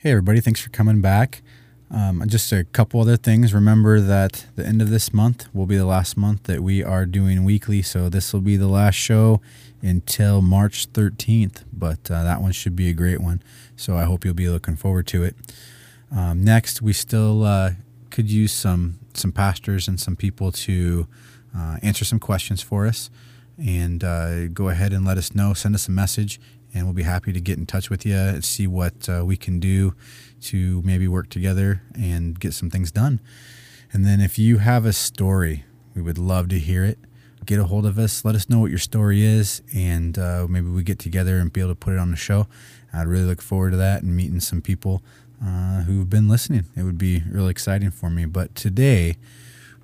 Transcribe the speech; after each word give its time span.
Hey, 0.00 0.12
everybody. 0.12 0.40
Thanks 0.40 0.60
for 0.60 0.70
coming 0.70 1.00
back. 1.00 1.42
Um, 1.90 2.22
just 2.28 2.52
a 2.52 2.62
couple 2.62 3.00
other 3.00 3.16
things. 3.16 3.52
Remember 3.52 4.00
that 4.00 4.46
the 4.54 4.64
end 4.64 4.80
of 4.80 4.90
this 4.90 5.12
month 5.12 5.52
will 5.52 5.66
be 5.66 5.76
the 5.76 5.84
last 5.84 6.16
month 6.16 6.44
that 6.44 6.62
we 6.62 6.84
are 6.84 7.04
doing 7.04 7.42
weekly. 7.42 7.82
So 7.82 8.08
this 8.08 8.32
will 8.32 8.40
be 8.40 8.56
the 8.56 8.68
last 8.68 8.94
show 8.94 9.40
until 9.82 10.40
March 10.40 10.92
13th. 10.92 11.64
But 11.72 12.08
uh, 12.12 12.22
that 12.22 12.40
one 12.40 12.52
should 12.52 12.76
be 12.76 12.88
a 12.88 12.92
great 12.92 13.20
one. 13.20 13.42
So 13.74 13.96
I 13.96 14.04
hope 14.04 14.24
you'll 14.24 14.34
be 14.34 14.48
looking 14.48 14.76
forward 14.76 15.08
to 15.08 15.24
it. 15.24 15.34
Um, 16.14 16.44
next, 16.44 16.80
we 16.80 16.92
still 16.92 17.42
uh, 17.42 17.72
could 18.10 18.30
use 18.30 18.52
some 18.52 19.00
some 19.14 19.32
pastors 19.32 19.88
and 19.88 19.98
some 19.98 20.14
people 20.14 20.52
to 20.52 21.08
uh, 21.56 21.78
answer 21.82 22.04
some 22.04 22.20
questions 22.20 22.62
for 22.62 22.86
us. 22.86 23.10
And 23.58 24.04
uh, 24.04 24.46
go 24.46 24.68
ahead 24.68 24.92
and 24.92 25.04
let 25.04 25.18
us 25.18 25.34
know. 25.34 25.54
Send 25.54 25.74
us 25.74 25.88
a 25.88 25.90
message 25.90 26.40
and 26.78 26.86
we'll 26.86 26.94
be 26.94 27.02
happy 27.02 27.32
to 27.32 27.40
get 27.40 27.58
in 27.58 27.66
touch 27.66 27.90
with 27.90 28.06
you 28.06 28.14
and 28.14 28.44
see 28.44 28.66
what 28.66 29.08
uh, 29.08 29.24
we 29.24 29.36
can 29.36 29.58
do 29.58 29.94
to 30.40 30.80
maybe 30.82 31.08
work 31.08 31.28
together 31.28 31.82
and 31.94 32.38
get 32.38 32.54
some 32.54 32.70
things 32.70 32.92
done. 32.92 33.20
And 33.92 34.06
then 34.06 34.20
if 34.20 34.38
you 34.38 34.58
have 34.58 34.86
a 34.86 34.92
story, 34.92 35.64
we 35.94 36.02
would 36.02 36.18
love 36.18 36.48
to 36.50 36.58
hear 36.58 36.84
it. 36.84 36.98
Get 37.44 37.58
a 37.58 37.64
hold 37.64 37.86
of 37.86 37.98
us. 37.98 38.24
Let 38.24 38.34
us 38.34 38.48
know 38.48 38.60
what 38.60 38.70
your 38.70 38.78
story 38.78 39.22
is, 39.22 39.62
and 39.74 40.18
uh, 40.18 40.46
maybe 40.48 40.68
we 40.68 40.82
get 40.82 40.98
together 40.98 41.38
and 41.38 41.52
be 41.52 41.60
able 41.60 41.70
to 41.70 41.74
put 41.74 41.94
it 41.94 41.98
on 41.98 42.10
the 42.10 42.16
show. 42.16 42.46
I'd 42.92 43.06
really 43.06 43.24
look 43.24 43.40
forward 43.42 43.70
to 43.70 43.76
that 43.78 44.02
and 44.02 44.14
meeting 44.14 44.40
some 44.40 44.60
people 44.60 45.02
uh, 45.44 45.82
who've 45.82 46.10
been 46.10 46.28
listening. 46.28 46.66
It 46.76 46.82
would 46.82 46.98
be 46.98 47.22
really 47.30 47.50
exciting 47.50 47.90
for 47.90 48.10
me. 48.10 48.26
But 48.26 48.54
today, 48.54 49.16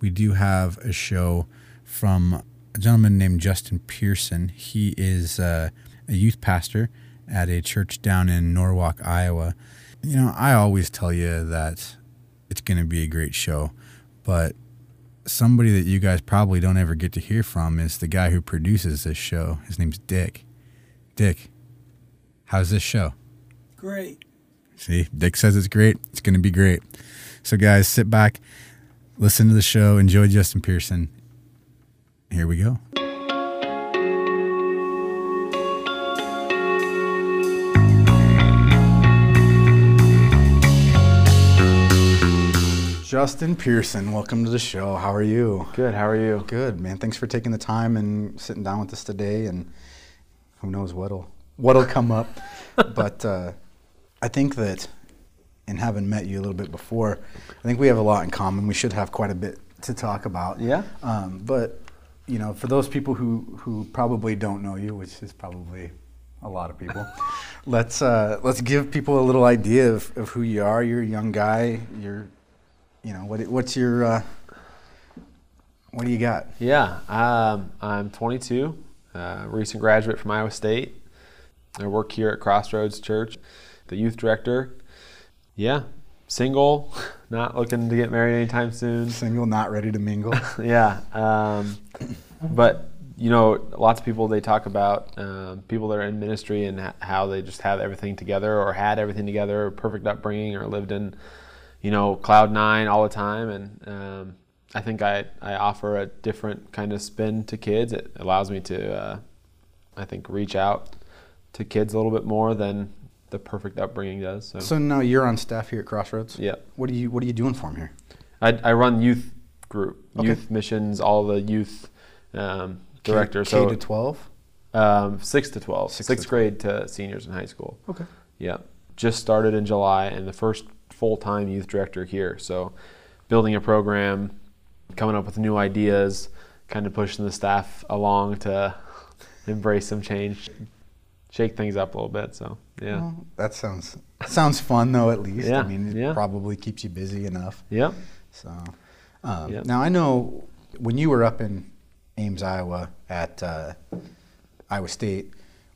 we 0.00 0.10
do 0.10 0.32
have 0.32 0.78
a 0.78 0.92
show 0.92 1.46
from 1.84 2.42
a 2.74 2.78
gentleman 2.78 3.16
named 3.16 3.40
Justin 3.40 3.78
Pearson. 3.78 4.48
He 4.48 4.94
is 4.98 5.38
uh, 5.40 5.70
a 6.08 6.14
youth 6.14 6.40
pastor 6.40 6.90
at 7.32 7.48
a 7.48 7.60
church 7.60 8.02
down 8.02 8.28
in 8.28 8.52
Norwalk, 8.52 9.04
Iowa. 9.04 9.54
You 10.02 10.16
know, 10.16 10.34
I 10.36 10.52
always 10.52 10.90
tell 10.90 11.12
you 11.12 11.44
that 11.44 11.96
it's 12.50 12.60
going 12.60 12.78
to 12.78 12.84
be 12.84 13.02
a 13.02 13.06
great 13.06 13.34
show, 13.34 13.70
but 14.22 14.55
somebody 15.27 15.72
that 15.72 15.88
you 15.88 15.98
guys 15.98 16.20
probably 16.20 16.60
don't 16.60 16.77
ever 16.77 16.94
get 16.94 17.12
to 17.12 17.20
hear 17.20 17.42
from 17.42 17.78
is 17.78 17.98
the 17.98 18.08
guy 18.08 18.30
who 18.30 18.41
produces 18.41 19.05
this 19.05 19.16
show. 19.16 19.58
His 19.66 19.78
name's 19.78 19.98
Dick. 19.98 20.44
Dick, 21.16 21.50
how's 22.47 22.70
this 22.70 22.82
show? 22.82 23.14
Great. 23.77 24.25
See, 24.77 25.08
Dick 25.16 25.36
says 25.36 25.56
it's 25.56 25.69
great. 25.69 25.97
It's 26.10 26.20
going 26.20 26.34
to 26.34 26.41
be 26.41 26.50
great. 26.50 26.82
So, 27.42 27.56
guys, 27.56 27.86
sit 27.88 28.10
back, 28.10 28.41
listen 29.19 29.48
to 29.48 29.55
the 29.55 29.62
show, 29.62 29.98
enjoy 29.98 30.27
Justin 30.28 30.60
Pearson. 30.60 31.08
Here 32.30 32.47
we 32.47 32.56
go. 32.56 32.78
Justin 43.14 43.54
Pearson, 43.54 44.10
welcome 44.10 44.44
to 44.44 44.50
the 44.50 44.58
show. 44.58 44.96
How 44.96 45.14
are 45.14 45.22
you? 45.22 45.68
Good. 45.74 45.94
How 45.94 46.08
are 46.08 46.16
you? 46.16 46.42
Good, 46.48 46.80
man. 46.80 46.98
Thanks 46.98 47.16
for 47.16 47.28
taking 47.28 47.52
the 47.52 47.58
time 47.58 47.96
and 47.96 48.40
sitting 48.40 48.64
down 48.64 48.80
with 48.80 48.92
us 48.92 49.04
today. 49.04 49.46
And 49.46 49.72
who 50.58 50.68
knows 50.68 50.92
what'll 50.92 51.30
what'll 51.54 51.84
come 51.84 52.10
up. 52.10 52.26
but 52.74 53.24
uh, 53.24 53.52
I 54.20 54.26
think 54.26 54.56
that 54.56 54.88
in 55.68 55.76
having 55.76 56.08
met 56.08 56.26
you 56.26 56.38
a 56.38 56.40
little 56.40 56.54
bit 56.54 56.72
before, 56.72 57.20
I 57.48 57.62
think 57.62 57.78
we 57.78 57.86
have 57.86 57.98
a 57.98 58.02
lot 58.02 58.24
in 58.24 58.30
common. 58.30 58.66
We 58.66 58.74
should 58.74 58.92
have 58.92 59.12
quite 59.12 59.30
a 59.30 59.36
bit 59.36 59.60
to 59.82 59.94
talk 59.94 60.26
about. 60.26 60.58
Yeah. 60.58 60.82
Um, 61.04 61.38
but 61.38 61.80
you 62.26 62.40
know, 62.40 62.52
for 62.52 62.66
those 62.66 62.88
people 62.88 63.14
who 63.14 63.60
who 63.60 63.84
probably 63.92 64.34
don't 64.34 64.60
know 64.60 64.74
you, 64.74 64.92
which 64.92 65.22
is 65.22 65.32
probably 65.32 65.92
a 66.42 66.48
lot 66.48 66.68
of 66.68 66.78
people, 66.80 67.06
let's 67.66 68.02
uh, 68.02 68.40
let's 68.42 68.60
give 68.60 68.90
people 68.90 69.20
a 69.20 69.24
little 69.24 69.44
idea 69.44 69.92
of, 69.92 70.10
of 70.16 70.30
who 70.30 70.42
you 70.42 70.64
are. 70.64 70.82
You're 70.82 71.02
a 71.02 71.06
young 71.06 71.30
guy. 71.30 71.78
You're 72.00 72.26
you 73.05 73.12
know, 73.12 73.27
what, 73.27 73.47
what's 73.48 73.77
your, 73.77 74.05
uh, 74.05 74.22
what 75.92 76.06
do 76.06 76.10
you 76.10 76.19
got? 76.19 76.47
Yeah, 76.58 77.00
um, 77.08 77.70
I'm 77.80 78.10
22, 78.10 78.76
uh, 79.15 79.44
recent 79.47 79.81
graduate 79.81 80.19
from 80.19 80.31
Iowa 80.31 80.50
State. 80.50 80.94
I 81.78 81.87
work 81.87 82.12
here 82.12 82.31
at 82.31 82.41
Crossroads 82.41 83.00
Church, 83.00 83.37
the 83.88 83.97
youth 83.97 84.16
director. 84.16 84.75
Yeah, 85.54 85.82
single, 86.28 86.94
not 87.31 87.54
looking 87.56 87.91
to 87.91 87.97
get 87.97 88.10
married 88.10 88.37
anytime 88.37 88.72
soon. 88.72 89.10
Single, 89.10 89.47
not 89.47 89.71
ready 89.71 89.92
to 89.92 89.98
mingle. 89.98 90.34
yeah, 90.62 91.00
um, 91.12 91.76
but 92.42 92.91
you 93.16 93.31
know, 93.31 93.66
lots 93.76 94.00
of 94.00 94.06
people 94.06 94.26
they 94.28 94.41
talk 94.41 94.66
about 94.66 95.16
um, 95.19 95.62
people 95.69 95.88
that 95.88 95.97
are 95.97 96.03
in 96.03 96.19
ministry 96.19 96.65
and 96.65 96.92
how 97.00 97.26
they 97.26 97.42
just 97.42 97.60
have 97.60 97.81
everything 97.81 98.16
together 98.16 98.59
or 98.59 98.72
had 98.72 98.98
everything 98.98 99.26
together, 99.26 99.71
perfect 99.71 100.06
upbringing, 100.06 100.56
or 100.56 100.66
lived 100.66 100.91
in 100.91 101.15
you 101.84 101.91
know, 101.91 102.17
cloud 102.17 102.50
nine 102.50 102.89
all 102.89 103.03
the 103.03 103.11
time. 103.11 103.50
And 103.50 103.89
um, 103.89 104.37
I 104.75 104.81
think 104.81 105.03
I, 105.03 105.27
I 105.43 105.55
offer 105.56 105.99
a 105.99 106.06
different 106.06 106.72
kind 106.72 106.95
of 106.95 107.03
spin 107.03 107.45
to 107.45 107.59
kids. 107.59 107.93
It 107.93 108.11
allows 108.17 108.50
me 108.50 108.61
to, 108.61 108.95
uh, 108.97 109.19
I 109.95 110.06
think, 110.06 110.31
reach 110.31 110.56
out 110.56 110.97
to 111.53 111.62
kids 111.62 111.93
a 111.93 111.99
little 111.99 112.11
bit 112.11 112.25
more 112.25 112.55
than 112.55 112.91
the 113.28 113.39
perfect 113.39 113.78
upbringing 113.78 114.22
does. 114.22 114.49
So, 114.49 114.61
so 114.61 114.78
now 114.78 115.00
you're 115.00 115.27
on 115.27 115.37
staff 115.37 115.69
here 115.69 115.81
at 115.81 115.87
Crossroads. 115.87 116.39
Yeah. 116.39 116.55
What 116.77 116.89
are 116.89 116.95
you 116.95 117.11
What 117.11 117.22
are 117.22 117.27
you 117.27 117.34
doing 117.34 117.53
for 117.53 117.67
them 117.67 117.77
here? 117.77 117.93
I, 118.41 118.53
I 118.65 118.72
run 118.72 119.03
youth 119.03 119.34
group, 119.69 120.03
okay. 120.16 120.28
youth 120.28 120.51
missions, 120.51 121.01
all 121.01 121.27
the 121.27 121.41
youth 121.43 121.91
um, 122.33 122.81
directors. 123.03 123.49
K, 123.49 123.59
K 123.59 123.62
so, 123.65 123.69
to 123.69 123.77
twelve. 123.77 124.31
Um, 124.72 125.21
six 125.21 125.51
to 125.51 125.61
twelve. 125.61 125.93
Six 125.93 126.06
Sixth 126.06 126.25
to 126.25 126.28
12. 126.28 126.31
grade 126.31 126.61
to 126.61 126.89
seniors 126.89 127.27
in 127.27 127.33
high 127.33 127.45
school. 127.45 127.78
Okay. 127.91 128.05
Yeah. 128.39 128.59
Just 128.97 129.19
started 129.19 129.53
in 129.53 129.66
July, 129.66 130.06
and 130.06 130.27
the 130.27 130.33
first 130.33 130.65
full 130.94 131.16
time 131.16 131.49
youth 131.49 131.66
director 131.66 132.05
here. 132.05 132.38
So, 132.38 132.72
building 133.28 133.55
a 133.55 133.60
program, 133.60 134.38
coming 134.97 135.16
up 135.16 135.27
with 135.27 135.38
new 135.38 135.56
ideas, 135.56 136.28
kind 136.69 136.87
of 136.87 136.94
pushing 136.94 137.25
the 137.25 137.32
staff 137.32 137.84
along 137.91 138.37
to 138.38 138.75
embrace 139.47 139.87
some 139.87 140.03
change, 140.03 140.50
shake 141.31 141.56
things 141.56 141.77
up 141.77 141.94
a 141.94 141.99
little 141.99 142.09
bit. 142.09 142.34
So, 142.34 142.59
yeah. 142.81 143.00
Well, 143.00 143.27
that 143.37 143.54
sounds 143.54 143.97
sounds 144.27 144.60
fun 144.60 144.93
though. 144.93 145.10
At 145.10 145.21
least, 145.21 145.49
yeah. 145.49 145.60
I 145.60 145.66
mean, 145.66 145.88
it 145.88 145.97
yeah. 145.97 146.12
probably 146.12 146.56
keeps 146.56 146.84
you 146.84 146.91
busy 146.91 147.27
enough. 147.27 147.62
Yep. 147.71 147.94
So, 148.31 148.53
um, 149.22 149.53
yep. 149.53 149.65
now 149.65 149.81
I 149.81 149.88
know 149.88 150.44
when 150.78 150.99
you 150.99 151.10
were 151.10 151.25
up 151.25 151.41
in 151.41 151.71
Ames, 152.16 152.43
Iowa, 152.43 152.91
at 153.09 153.43
uh, 153.43 153.75
Iowa 154.71 154.88
State 154.88 155.33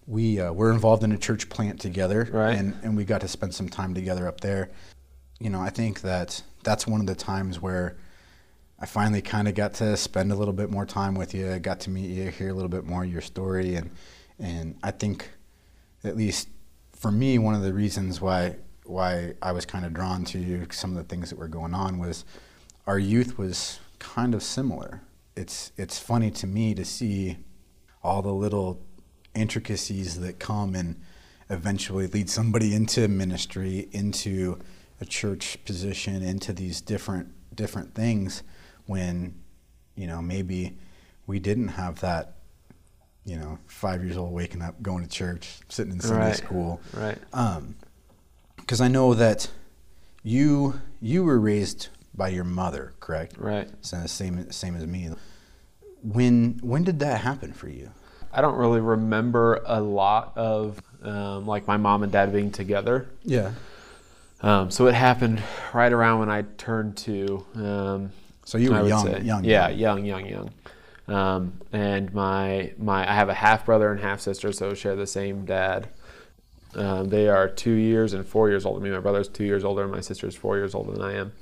we 0.09 0.41
uh, 0.41 0.51
were 0.51 0.73
involved 0.73 1.05
in 1.05 1.12
a 1.12 1.19
church 1.19 1.51
plant 1.51 1.78
together, 1.78 2.27
right. 2.33 2.57
and, 2.57 2.75
and 2.83 2.97
we 2.97 3.05
got 3.05 3.21
to 3.21 3.28
spend 3.28 3.55
some 3.55 3.69
time 3.69 3.93
together 3.93 4.27
up 4.27 4.41
there 4.41 4.71
you 5.38 5.50
know, 5.50 5.60
I 5.60 5.71
think 5.71 6.00
that 6.03 6.43
that's 6.65 6.87
one 6.87 7.00
of 7.00 7.06
the 7.06 7.15
times 7.15 7.60
where 7.60 7.97
I 8.81 8.87
finally 8.87 9.22
kind 9.22 9.49
of 9.49 9.54
got 9.54 9.75
to 9.75 9.97
spend 9.97 10.32
a 10.32 10.34
little 10.34 10.54
bit 10.54 10.71
more 10.71 10.87
time 10.87 11.15
with 11.15 11.34
you. 11.34 11.59
Got 11.59 11.81
to 11.81 11.91
meet 11.91 12.10
you, 12.10 12.31
hear 12.31 12.50
a 12.50 12.54
little 12.54 12.69
bit 12.69 12.84
more 12.84 13.04
of 13.04 13.12
your 13.12 13.21
story, 13.21 13.75
and 13.75 13.91
and 14.38 14.77
I 14.82 14.93
think, 14.93 15.31
at 16.04 16.16
least 16.16 16.48
for 16.94 17.10
me, 17.10 17.38
one 17.38 17.54
of 17.54 17.62
the 17.62 17.72
reasons 17.72 18.21
why 18.21 18.56
why 18.84 19.34
I 19.43 19.53
was 19.53 19.66
kind 19.66 19.84
of 19.84 19.93
drawn 19.93 20.25
to 20.27 20.38
you, 20.38 20.66
some 20.71 20.91
of 20.91 20.97
the 20.97 21.04
things 21.04 21.31
that 21.31 21.38
were 21.38 21.48
going 21.48 21.75
on 21.75 21.98
was 21.98 22.25
our 22.87 22.98
youth 22.98 23.37
was 23.37 23.81
kind 23.98 24.34
of 24.34 24.43
similar. 24.43 25.03
It's 25.37 25.72
it's 25.77 25.98
funny 25.98 26.31
to 26.32 26.47
me 26.47 26.75
to 26.75 26.84
see 26.84 27.38
all 28.03 28.22
the 28.22 28.32
little 28.32 28.81
intricacies 29.34 30.21
that 30.21 30.38
come 30.38 30.75
and 30.75 31.00
eventually 31.50 32.06
lead 32.06 32.31
somebody 32.31 32.75
into 32.75 33.09
ministry, 33.09 33.88
into 33.93 34.59
a 35.00 35.04
church 35.04 35.59
position 35.64 36.22
into 36.22 36.53
these 36.53 36.81
different 36.81 37.28
different 37.54 37.94
things 37.94 38.42
when 38.86 39.34
you 39.94 40.06
know 40.06 40.20
maybe 40.22 40.76
we 41.26 41.38
didn't 41.38 41.69
have 41.69 42.00
that 42.00 42.34
you 43.25 43.36
know 43.36 43.59
five 43.66 44.03
years 44.03 44.16
old 44.16 44.32
waking 44.32 44.62
up 44.62 44.81
going 44.82 45.04
to 45.04 45.10
church 45.10 45.59
sitting 45.69 45.92
in 45.92 46.00
Sunday 46.00 46.28
right. 46.28 46.36
school. 46.36 46.81
Right. 46.92 47.19
Because 48.56 48.81
um, 48.81 48.84
I 48.84 48.88
know 48.88 49.14
that 49.14 49.50
you 50.22 50.80
you 51.01 51.24
were 51.24 51.39
raised 51.39 51.89
by 52.15 52.28
your 52.28 52.44
mother 52.44 52.94
correct? 53.01 53.36
Right. 53.39 53.68
So 53.83 54.04
same 54.06 54.51
same 54.51 54.77
as 54.77 54.86
me. 54.86 55.10
When 56.03 56.59
when 56.62 56.84
did 56.84 56.98
that 57.01 57.21
happen 57.21 57.53
for 57.53 57.68
you? 57.68 57.91
I 58.33 58.41
don't 58.41 58.56
really 58.56 58.80
remember 58.80 59.62
a 59.65 59.80
lot 59.80 60.33
of 60.36 60.83
um, 61.03 61.47
like 61.47 61.66
my 61.66 61.77
mom 61.77 62.03
and 62.03 62.12
dad 62.12 62.33
being 62.33 62.51
together. 62.51 63.09
Yeah 63.22 63.53
um, 64.43 64.71
so 64.71 64.87
it 64.87 64.95
happened 64.95 65.43
right 65.73 65.93
around 65.93 66.21
when 66.21 66.31
I 66.31 66.43
turned 66.43 66.97
two. 66.97 67.45
Um, 67.55 68.13
so 68.45 68.59
you 68.59 68.71
were 68.71 68.87
young, 68.87 69.07
say. 69.07 69.21
young, 69.21 69.45
yeah, 69.45 69.69
young, 69.69 70.05
young, 70.05 70.27
young. 70.27 70.51
Um, 71.09 71.61
and 71.73 72.13
my 72.13 72.73
my 72.79 73.11
I 73.11 73.15
have 73.15 73.29
a 73.29 73.35
half 73.35 73.67
brother 73.67 73.91
and 73.91 74.01
half 74.01 74.21
sister, 74.21 74.53
so 74.53 74.75
share 74.75 74.97
the 74.97 75.07
same 75.07 75.45
dad. 75.45 75.89
Um, 76.75 77.09
they 77.09 77.29
are 77.29 77.49
two 77.49 77.73
years 77.73 78.13
and 78.13 78.27
four 78.27 78.51
years 78.51 78.65
older 78.67 78.81
than 78.81 78.91
me. 78.91 78.95
My 78.95 79.01
brother's 79.01 79.29
two 79.29 79.45
years 79.45 79.65
older, 79.65 79.83
and 79.83 79.93
my 79.93 80.01
sister's 80.01 80.37
four 80.37 80.57
years 80.57 80.75
older 80.75 80.93
than 80.93 81.03
I 81.03 81.15
am. 81.15 81.33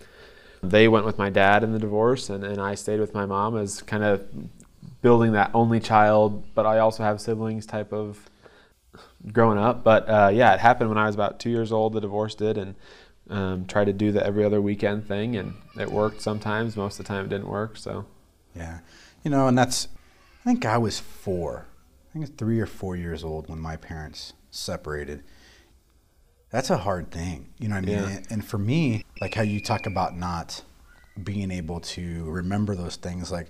They 0.63 0.89
went 0.89 1.05
with 1.05 1.19
my 1.19 1.31
dad 1.31 1.63
in 1.63 1.73
the 1.73 1.79
divorce, 1.79 2.31
and, 2.31 2.45
and 2.45 2.61
I 2.61 2.75
stayed 2.75 3.01
with 3.01 3.13
my 3.13 3.27
mom 3.27 3.57
as 3.57 3.83
kind 3.83 4.03
of 4.03 4.27
building 5.03 5.33
that 5.33 5.51
only 5.53 5.81
child, 5.81 6.45
but 6.55 6.65
I 6.65 6.79
also 6.79 7.03
have 7.03 7.21
siblings 7.21 7.67
type 7.67 7.93
of 7.93 8.31
growing 9.33 9.59
up. 9.59 9.83
But 9.85 10.09
uh, 10.09 10.31
yeah, 10.33 10.55
it 10.55 10.61
happened 10.61 10.89
when 10.89 10.99
I 10.99 11.07
was 11.07 11.15
about 11.15 11.39
two 11.41 11.51
years 11.51 11.73
old. 11.73 11.93
The 11.93 12.01
divorce 12.01 12.35
did, 12.35 12.57
and 12.59 12.75
um, 13.31 13.67
tried 13.67 13.87
to 13.87 13.93
do 13.93 14.13
the 14.13 14.25
every 14.25 14.45
other 14.45 14.61
weekend 14.61 15.07
thing, 15.09 15.37
and 15.37 15.55
it 15.79 15.91
worked 15.91 16.21
sometimes. 16.23 16.77
Most 16.77 16.99
of 16.99 17.07
the 17.07 17.09
time, 17.09 17.25
it 17.25 17.29
didn't 17.29 17.49
work. 17.49 17.77
So 17.77 18.07
Yeah. 18.55 18.79
You 19.25 19.31
know, 19.31 19.49
and 19.49 19.59
that's, 19.59 19.89
I 20.41 20.45
think 20.45 20.65
I 20.65 20.79
was 20.79 21.01
four. 21.01 21.67
I 22.09 22.13
think 22.13 22.25
it's 22.27 22.35
three 22.39 22.61
or 22.61 22.67
four 22.67 22.95
years 22.97 23.25
old 23.25 23.49
when 23.49 23.59
my 23.61 23.77
parents 23.77 24.33
separated. 24.53 25.23
That's 26.51 26.71
a 26.71 26.79
hard 26.79 27.11
thing. 27.11 27.49
You 27.59 27.69
know 27.69 27.75
what 27.75 27.85
I 27.85 27.87
mean? 27.87 27.97
Yeah. 27.99 28.09
And- 28.09 28.27
And 28.31 28.45
for 28.47 28.59
me, 28.59 29.05
like 29.21 29.35
how 29.35 29.43
you 29.43 29.61
talk 29.61 29.87
about 29.87 30.17
not 30.17 30.63
being 31.23 31.51
able 31.51 31.81
to 31.81 32.25
remember 32.31 32.75
those 32.77 32.97
things, 32.97 33.33
like 33.33 33.49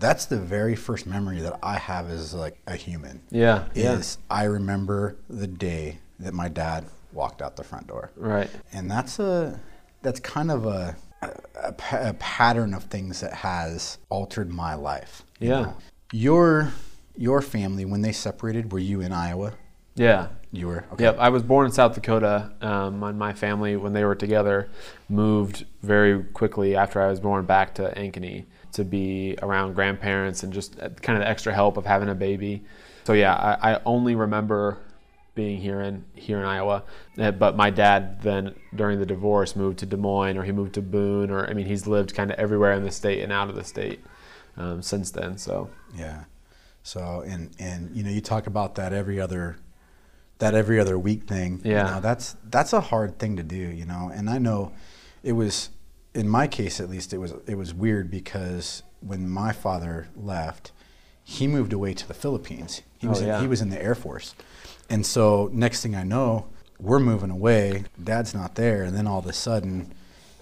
that's 0.00 0.26
the 0.26 0.38
very 0.38 0.74
first 0.76 1.06
memory 1.06 1.40
that 1.40 1.58
I 1.62 1.76
have 1.78 2.10
as 2.10 2.34
like 2.34 2.58
a 2.66 2.76
human. 2.76 3.20
yeah, 3.30 3.64
yeah, 3.74 3.92
Is 3.94 4.18
I 4.30 4.44
remember 4.44 5.16
the 5.28 5.46
day 5.46 5.98
that 6.20 6.34
my 6.34 6.48
dad 6.48 6.84
walked 7.12 7.40
out 7.42 7.56
the 7.56 7.64
front 7.64 7.86
door 7.86 8.10
right, 8.16 8.50
and 8.72 8.90
that's 8.90 9.18
a 9.18 9.58
that's 10.02 10.20
kind 10.20 10.50
of 10.50 10.66
a, 10.66 10.96
a, 11.22 11.74
a 11.92 12.14
pattern 12.14 12.74
of 12.74 12.84
things 12.84 13.20
that 13.20 13.32
has 13.32 13.98
altered 14.10 14.50
my 14.50 14.74
life. 14.74 15.24
you 15.40 15.48
Yeah. 15.50 15.60
know. 15.62 15.74
Your 16.12 16.72
your 17.16 17.42
family 17.42 17.84
when 17.84 18.02
they 18.02 18.12
separated, 18.12 18.70
were 18.72 18.78
you 18.78 19.00
in 19.00 19.12
Iowa? 19.12 19.52
yeah. 19.94 20.28
You 20.50 20.66
were. 20.68 20.84
Okay. 20.94 21.04
Yep, 21.04 21.18
I 21.18 21.28
was 21.28 21.42
born 21.42 21.66
in 21.66 21.72
South 21.72 21.94
Dakota. 21.94 22.50
Um, 22.62 23.02
and 23.02 23.18
my 23.18 23.34
family, 23.34 23.76
when 23.76 23.92
they 23.92 24.02
were 24.02 24.14
together, 24.14 24.70
moved 25.10 25.66
very 25.82 26.22
quickly 26.24 26.74
after 26.74 27.02
I 27.02 27.08
was 27.10 27.20
born 27.20 27.44
back 27.44 27.74
to 27.74 27.92
Ankeny 27.94 28.46
to 28.72 28.84
be 28.84 29.36
around 29.42 29.74
grandparents 29.74 30.42
and 30.42 30.52
just 30.52 30.78
uh, 30.80 30.88
kind 31.02 31.16
of 31.16 31.24
the 31.24 31.28
extra 31.28 31.52
help 31.54 31.76
of 31.76 31.86
having 31.86 32.08
a 32.08 32.14
baby. 32.14 32.62
So 33.04 33.12
yeah, 33.14 33.34
I, 33.34 33.72
I 33.74 33.80
only 33.84 34.14
remember 34.14 34.78
being 35.34 35.60
here 35.60 35.80
in 35.80 36.04
here 36.14 36.38
in 36.38 36.44
Iowa. 36.44 36.82
Uh, 37.18 37.30
But 37.30 37.56
my 37.56 37.70
dad 37.70 38.22
then 38.22 38.54
during 38.74 38.98
the 38.98 39.06
divorce 39.06 39.54
moved 39.56 39.78
to 39.78 39.86
Des 39.86 39.96
Moines 39.96 40.36
or 40.36 40.42
he 40.42 40.52
moved 40.52 40.74
to 40.74 40.82
Boone 40.82 41.30
or 41.30 41.48
I 41.48 41.52
mean 41.54 41.66
he's 41.66 41.86
lived 41.86 42.14
kind 42.14 42.30
of 42.30 42.38
everywhere 42.38 42.72
in 42.72 42.82
the 42.84 42.90
state 42.90 43.22
and 43.22 43.32
out 43.32 43.48
of 43.48 43.54
the 43.54 43.64
state 43.64 44.04
um, 44.56 44.82
since 44.82 45.10
then. 45.12 45.38
So 45.38 45.70
Yeah. 45.96 46.24
So 46.82 47.22
and 47.26 47.50
and 47.58 47.94
you 47.96 48.02
know 48.02 48.10
you 48.10 48.20
talk 48.20 48.46
about 48.46 48.74
that 48.74 48.92
every 48.92 49.20
other 49.20 49.56
that 50.38 50.54
every 50.54 50.78
other 50.80 50.98
week 50.98 51.24
thing. 51.26 51.60
you 51.64 51.72
Yeah. 51.72 51.82
know, 51.84 52.00
that's 52.00 52.36
that's 52.50 52.72
a 52.72 52.80
hard 52.80 53.18
thing 53.18 53.36
to 53.36 53.42
do, 53.42 53.56
you 53.56 53.84
know. 53.86 54.10
And 54.14 54.28
I 54.28 54.38
know 54.38 54.72
it 55.22 55.32
was 55.32 55.70
in 56.14 56.28
my 56.28 56.46
case 56.46 56.80
at 56.80 56.88
least 56.90 57.12
it 57.12 57.18
was 57.18 57.34
it 57.46 57.56
was 57.56 57.72
weird 57.74 58.10
because 58.10 58.82
when 59.00 59.28
my 59.28 59.52
father 59.52 60.08
left, 60.16 60.72
he 61.22 61.46
moved 61.46 61.72
away 61.72 61.94
to 61.94 62.08
the 62.08 62.14
Philippines. 62.14 62.82
He 62.98 63.06
Oh, 63.06 63.10
was 63.10 63.20
in, 63.20 63.28
yeah. 63.28 63.40
he 63.40 63.46
was 63.46 63.60
in 63.60 63.70
the 63.70 63.80
Air 63.82 63.94
Force. 63.94 64.34
And 64.90 65.04
so 65.06 65.50
next 65.52 65.82
thing 65.82 65.94
I 65.94 66.02
know, 66.02 66.46
we're 66.80 66.98
moving 66.98 67.30
away, 67.30 67.84
dad's 68.02 68.34
not 68.34 68.54
there, 68.54 68.82
and 68.82 68.96
then 68.96 69.06
all 69.06 69.18
of 69.20 69.26
a 69.26 69.32
sudden 69.32 69.92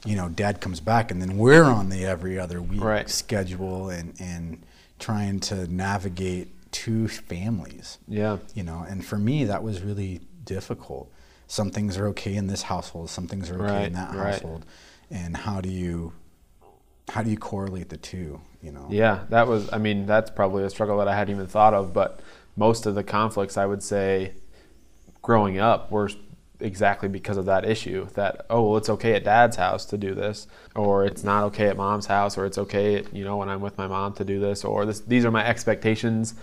you 0.04 0.14
know, 0.14 0.28
dad 0.28 0.60
comes 0.60 0.78
back 0.78 1.10
and 1.10 1.20
then 1.20 1.36
we're 1.36 1.64
on 1.64 1.88
the 1.88 2.04
every 2.04 2.38
other 2.38 2.62
week 2.62 2.80
Right. 2.80 3.10
schedule 3.10 3.88
and, 3.90 4.14
and 4.20 4.62
trying 5.00 5.40
to 5.40 5.66
navigate 5.66 6.52
two 6.70 7.08
families, 7.08 7.98
yeah, 8.06 8.36
you 8.54 8.62
know, 8.62 8.86
and 8.88 9.04
for 9.04 9.18
me, 9.18 9.44
that 9.46 9.64
was 9.64 9.82
really 9.82 10.20
difficult. 10.44 11.10
Some 11.48 11.70
things 11.72 11.96
are 11.96 12.06
okay 12.08 12.36
in 12.36 12.46
this 12.46 12.62
household, 12.62 13.10
some 13.10 13.26
things 13.26 13.50
are 13.50 13.56
okay 13.64 13.72
Right, 13.72 13.86
in 13.86 13.94
that 13.94 14.14
right. 14.14 14.34
And 15.10 15.36
how 15.36 15.60
do 15.60 15.68
you, 15.68 16.12
how 17.10 17.22
do 17.22 17.30
you 17.30 17.36
correlate 17.38 17.88
the 17.88 17.96
two, 17.96 18.40
you 18.62 18.72
know? 18.72 18.86
Yeah, 18.90 19.24
that 19.30 19.46
was, 19.46 19.72
I 19.72 19.78
mean, 19.78 20.06
that's 20.06 20.30
probably 20.30 20.64
a 20.64 20.70
struggle 20.70 20.98
that 20.98 21.08
I 21.08 21.14
hadn't 21.14 21.34
even 21.34 21.46
thought 21.46 21.74
of, 21.74 21.92
but 21.92 22.20
most 22.56 22.86
of 22.86 22.94
the 22.94 23.04
conflicts 23.04 23.56
I 23.56 23.66
would 23.66 23.82
say 23.82 24.32
growing 25.22 25.58
up 25.58 25.90
were 25.90 26.10
exactly 26.58 27.08
because 27.08 27.36
of 27.36 27.44
that 27.44 27.64
issue 27.64 28.08
that, 28.14 28.46
oh, 28.48 28.62
well, 28.62 28.76
it's 28.78 28.88
okay 28.88 29.12
at 29.14 29.22
dad's 29.24 29.56
house 29.56 29.84
to 29.84 29.98
do 29.98 30.14
this, 30.14 30.46
or 30.74 31.04
it's 31.04 31.22
not 31.22 31.44
okay 31.44 31.68
at 31.68 31.76
mom's 31.76 32.06
house, 32.06 32.38
or 32.38 32.46
it's 32.46 32.58
okay, 32.58 33.04
you 33.12 33.24
know, 33.24 33.36
when 33.36 33.48
I'm 33.48 33.60
with 33.60 33.76
my 33.76 33.86
mom 33.86 34.14
to 34.14 34.24
do 34.24 34.40
this, 34.40 34.64
or 34.64 34.86
this, 34.86 35.00
these 35.00 35.24
are 35.24 35.30
my 35.30 35.46
expectations, 35.46 36.34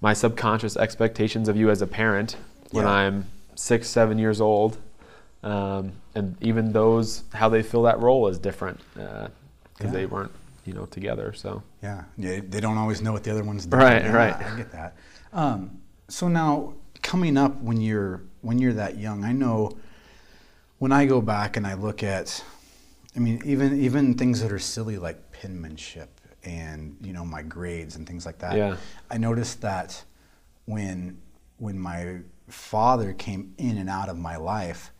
my 0.00 0.12
subconscious 0.12 0.76
expectations 0.76 1.48
of 1.48 1.56
you 1.56 1.70
as 1.70 1.80
a 1.82 1.86
parent 1.86 2.36
when 2.70 2.84
Yeah. 2.84 2.90
I'm 2.90 3.26
six, 3.54 3.88
seven 3.88 4.18
years 4.18 4.40
old. 4.40 4.76
Um, 5.42 5.92
and 6.16 6.36
even 6.42 6.72
those, 6.72 7.24
how 7.32 7.48
they 7.48 7.62
fill 7.62 7.82
that 7.82 8.00
role 8.00 8.26
is 8.28 8.38
different 8.38 8.80
because 8.94 9.30
Yeah. 9.80 9.90
they 9.90 10.06
weren't, 10.06 10.32
you 10.64 10.72
know, 10.72 10.86
together. 10.86 11.32
So. 11.34 11.62
Yeah, 11.82 12.04
yeah, 12.16 12.40
they 12.48 12.60
don't 12.60 12.78
always 12.78 13.00
know 13.02 13.12
what 13.12 13.22
the 13.22 13.30
other 13.30 13.44
one's 13.44 13.66
doing. 13.66 13.82
Right, 13.82 14.02
Yeah, 14.02 14.12
right. 14.12 14.34
I 14.34 14.56
get 14.56 14.72
that. 14.72 14.96
Um, 15.32 15.78
so 16.08 16.28
now, 16.28 16.74
coming 17.02 17.36
up 17.36 17.60
when 17.60 17.80
you're 17.80 18.22
when 18.40 18.58
you're 18.58 18.72
that 18.74 18.96
young, 18.98 19.24
I 19.24 19.32
know 19.32 19.76
when 20.78 20.92
I 20.92 21.04
go 21.06 21.20
back 21.20 21.56
and 21.56 21.66
I 21.66 21.74
look 21.74 22.02
at, 22.02 22.42
I 23.14 23.18
mean, 23.18 23.40
even 23.44 23.78
even 23.80 24.14
things 24.14 24.40
that 24.40 24.50
are 24.52 24.58
silly 24.58 24.98
like 24.98 25.32
penmanship 25.32 26.08
and 26.44 26.96
you 27.00 27.12
know 27.12 27.24
my 27.24 27.42
grades 27.42 27.96
and 27.96 28.06
things 28.06 28.24
like 28.24 28.38
that. 28.38 28.56
Yeah. 28.56 28.76
I 29.10 29.18
noticed 29.18 29.60
that 29.62 30.02
when 30.64 31.18
when 31.58 31.78
my 31.78 32.18
father 32.48 33.12
came 33.12 33.52
in 33.58 33.76
and 33.78 33.88
out 33.90 34.08
of 34.08 34.16
my 34.16 34.36
life, 34.36 34.92